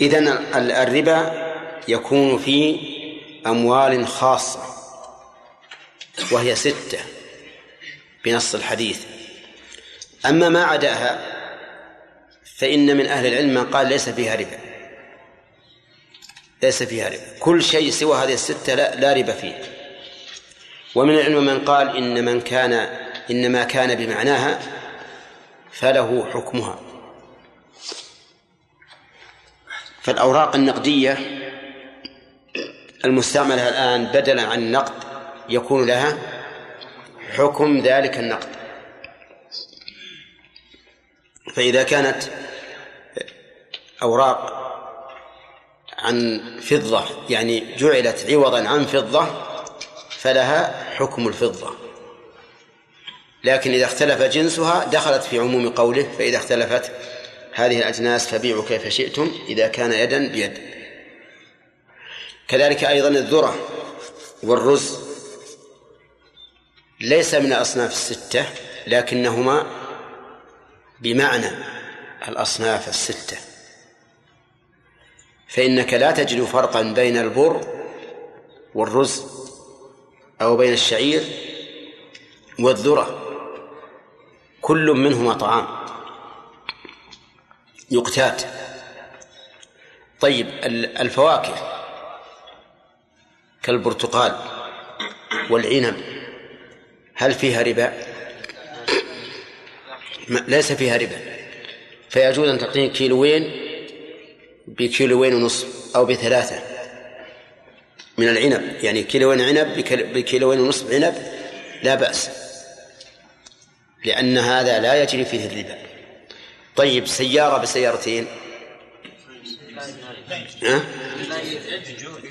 [0.00, 1.52] إذن الربا
[1.88, 2.78] يكون في
[3.46, 4.62] أموال خاصة
[6.30, 6.98] وهي ستة
[8.24, 9.00] بنص الحديث.
[10.26, 11.31] أما ما عداها
[12.56, 14.58] فإن من أهل العلم من قال ليس فيها ربا.
[16.62, 17.38] ليس فيها ربا.
[17.40, 19.62] كل شيء سوى هذه الستة لا, لا ربا فيه.
[20.94, 22.72] ومن العلم من قال إن من كان
[23.30, 24.60] إنما كان بمعناها
[25.72, 26.80] فله حكمها.
[30.02, 31.18] فالأوراق النقدية
[33.04, 34.94] المستعملة الآن بدلا عن النقد
[35.48, 36.18] يكون لها
[37.36, 38.48] حكم ذلك النقد.
[41.54, 42.22] فإذا كانت
[44.02, 44.62] أوراق
[45.98, 49.26] عن فضة يعني جعلت عوضا عن فضة
[50.10, 51.74] فلها حكم الفضة.
[53.44, 56.92] لكن إذا اختلف جنسها دخلت في عموم قوله فإذا اختلفت
[57.54, 60.58] هذه الأجناس فبيعوا كيف شئتم إذا كان يدا بيد.
[62.48, 63.54] كذلك أيضا الذرة
[64.42, 64.98] والرز
[67.00, 68.46] ليس من الأصناف الستة
[68.86, 69.66] لكنهما
[71.00, 71.50] بمعنى
[72.28, 73.51] الأصناف الستة.
[75.54, 77.60] فإنك لا تجد فرقا بين البر
[78.74, 79.24] والرز
[80.42, 81.22] أو بين الشعير
[82.58, 83.18] والذرة
[84.60, 85.66] كل منهما طعام
[87.90, 88.42] يقتات.
[90.20, 90.46] طيب
[91.00, 91.54] الفواكه
[93.62, 94.38] كالبرتقال
[95.50, 95.96] والعنب
[97.14, 97.92] هل فيها ربا؟
[100.28, 101.18] ليس فيها ربا.
[102.10, 103.71] فيجوز أن تعطيني كيلوين
[104.66, 106.62] بكيلوين ونصف أو بثلاثة.
[108.18, 109.84] من العنب يعني كيلوين عنب
[110.14, 111.14] بكيلوين ونصف عنب
[111.82, 112.30] لا بأس.
[114.04, 115.78] لأن هذا لا يجري فيه الربا.
[116.76, 118.26] طيب سيارة بسيارتين.
[120.62, 120.80] ها؟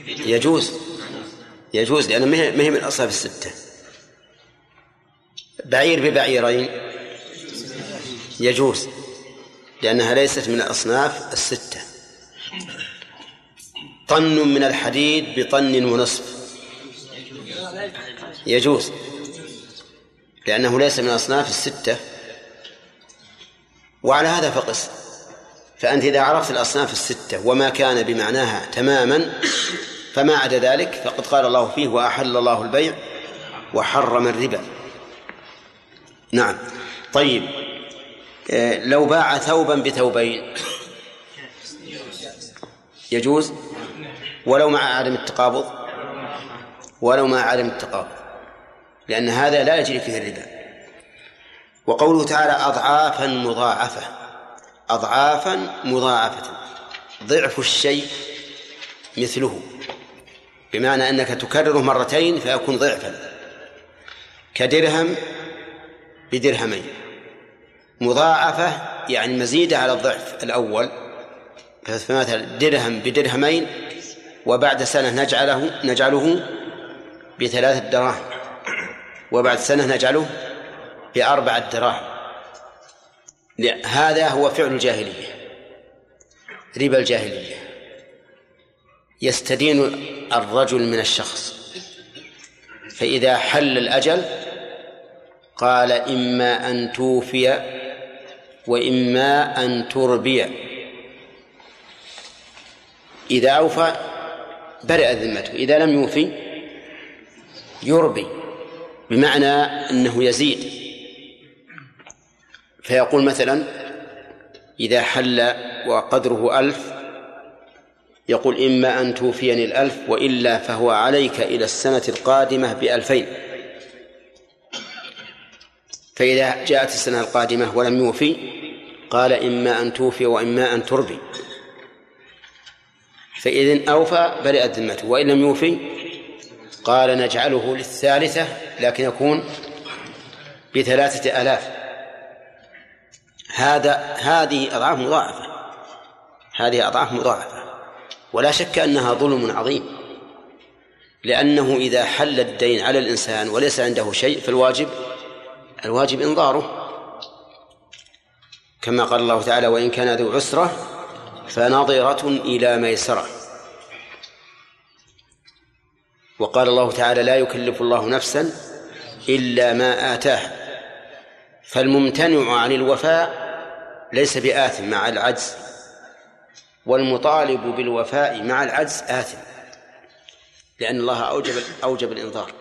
[0.07, 0.71] يجوز.
[1.73, 3.51] يجوز لأن ما هي من الأصناف الستة.
[5.65, 6.69] بعير ببعيرين.
[8.39, 8.87] يجوز
[9.81, 11.90] لأنها ليست من الأصناف الستة.
[14.07, 16.23] طن من الحديد بطن ونصف.
[18.47, 18.91] يجوز.
[20.47, 21.97] لأنه ليس من الأصناف الستة.
[24.03, 24.89] وعلى هذا فقس.
[25.77, 29.39] فأنت إذا عرفت الأصناف الستة وما كان بمعناها تماما
[30.13, 32.93] فما عدا ذلك فقد قال الله فيه وأحل الله البيع
[33.73, 34.61] وحرم الربا.
[36.31, 36.57] نعم.
[37.13, 37.43] طيب.
[38.51, 40.53] آه، لو باع ثوبا بثوبين.
[43.11, 43.53] يجوز
[44.45, 45.65] ولو مع عدم التقابض
[47.01, 48.21] ولو مع عدم التقابض
[49.07, 50.45] لأن هذا لا يجري فيه الربا.
[51.87, 54.01] وقوله تعالى أضعافا مضاعفة
[54.89, 56.51] أضعافا مضاعفة
[57.23, 58.05] ضعف الشيء
[59.17, 59.61] مثله
[60.73, 63.31] بمعنى أنك تكرره مرتين فيكون ضعفا
[64.53, 65.15] كدرهم
[66.31, 66.83] بدرهمين
[68.01, 68.73] مضاعفة
[69.09, 71.00] يعني مزيدة على الضعف الأول
[71.85, 73.67] فمثلا درهم بدرهمين
[74.45, 76.47] وبعد سنة نجعله نجعله
[77.41, 78.23] بثلاثة دراهم.
[79.31, 80.25] وبعد سنة نجعله
[81.15, 82.03] بأربعة دراهم.
[83.85, 85.51] هذا هو فعل الجاهلية.
[86.81, 87.55] ربا الجاهلية.
[89.21, 91.61] يستدين الرجل من الشخص.
[92.95, 94.25] فإذا حل الأجل
[95.57, 97.59] قال إما أن توفي
[98.67, 100.70] وإما أن تربي.
[103.31, 103.93] إذا أوفى
[104.83, 106.31] برئت ذمته إذا لم يوفي
[107.83, 108.25] يربي
[109.09, 109.53] بمعنى
[109.89, 110.81] أنه يزيد.
[112.83, 113.63] فيقول مثلا
[114.79, 115.53] إذا حل
[115.87, 116.93] وقدره ألف
[118.29, 123.25] يقول إما أن توفيني الألف وإلا فهو عليك إلى السنة القادمة بألفين.
[126.15, 128.35] فإذا جاءت السنة القادمة ولم يوفي
[129.09, 131.17] قال إما أن توفي وإما أن تربي.
[133.41, 135.77] فإذن أوفى برئت ذمته وإن لم يوفي
[136.83, 138.47] قال نجعله للثالثة
[138.79, 139.43] لكن يكون
[140.75, 141.69] بثلاثة آلاف.
[143.55, 145.45] هذا هذه أضعاف مضاعفة.
[146.55, 147.63] هذه أضعاف مضاعفة.
[148.33, 149.83] ولا شك أنها ظلم عظيم.
[151.23, 154.89] لأنه إذا حل الدين على الإنسان وليس عنده شيء فالواجب
[155.85, 156.87] الواجب إنظاره.
[158.81, 161.00] كما قال الله تعالى وإن كان ذو عسرة
[161.47, 163.25] فنظرة إلى ميسرة.
[166.39, 168.49] وقال الله تعالى لا يكلف الله نفسا
[169.29, 170.51] إلا ما آتاه
[171.63, 173.51] فالممتنع عن الوفاء
[174.13, 175.55] ليس بآثم مع العجز
[176.85, 179.37] والمطالب بالوفاء مع العجز آثم
[180.79, 182.51] لأن الله أوجب أوجب الإنذار.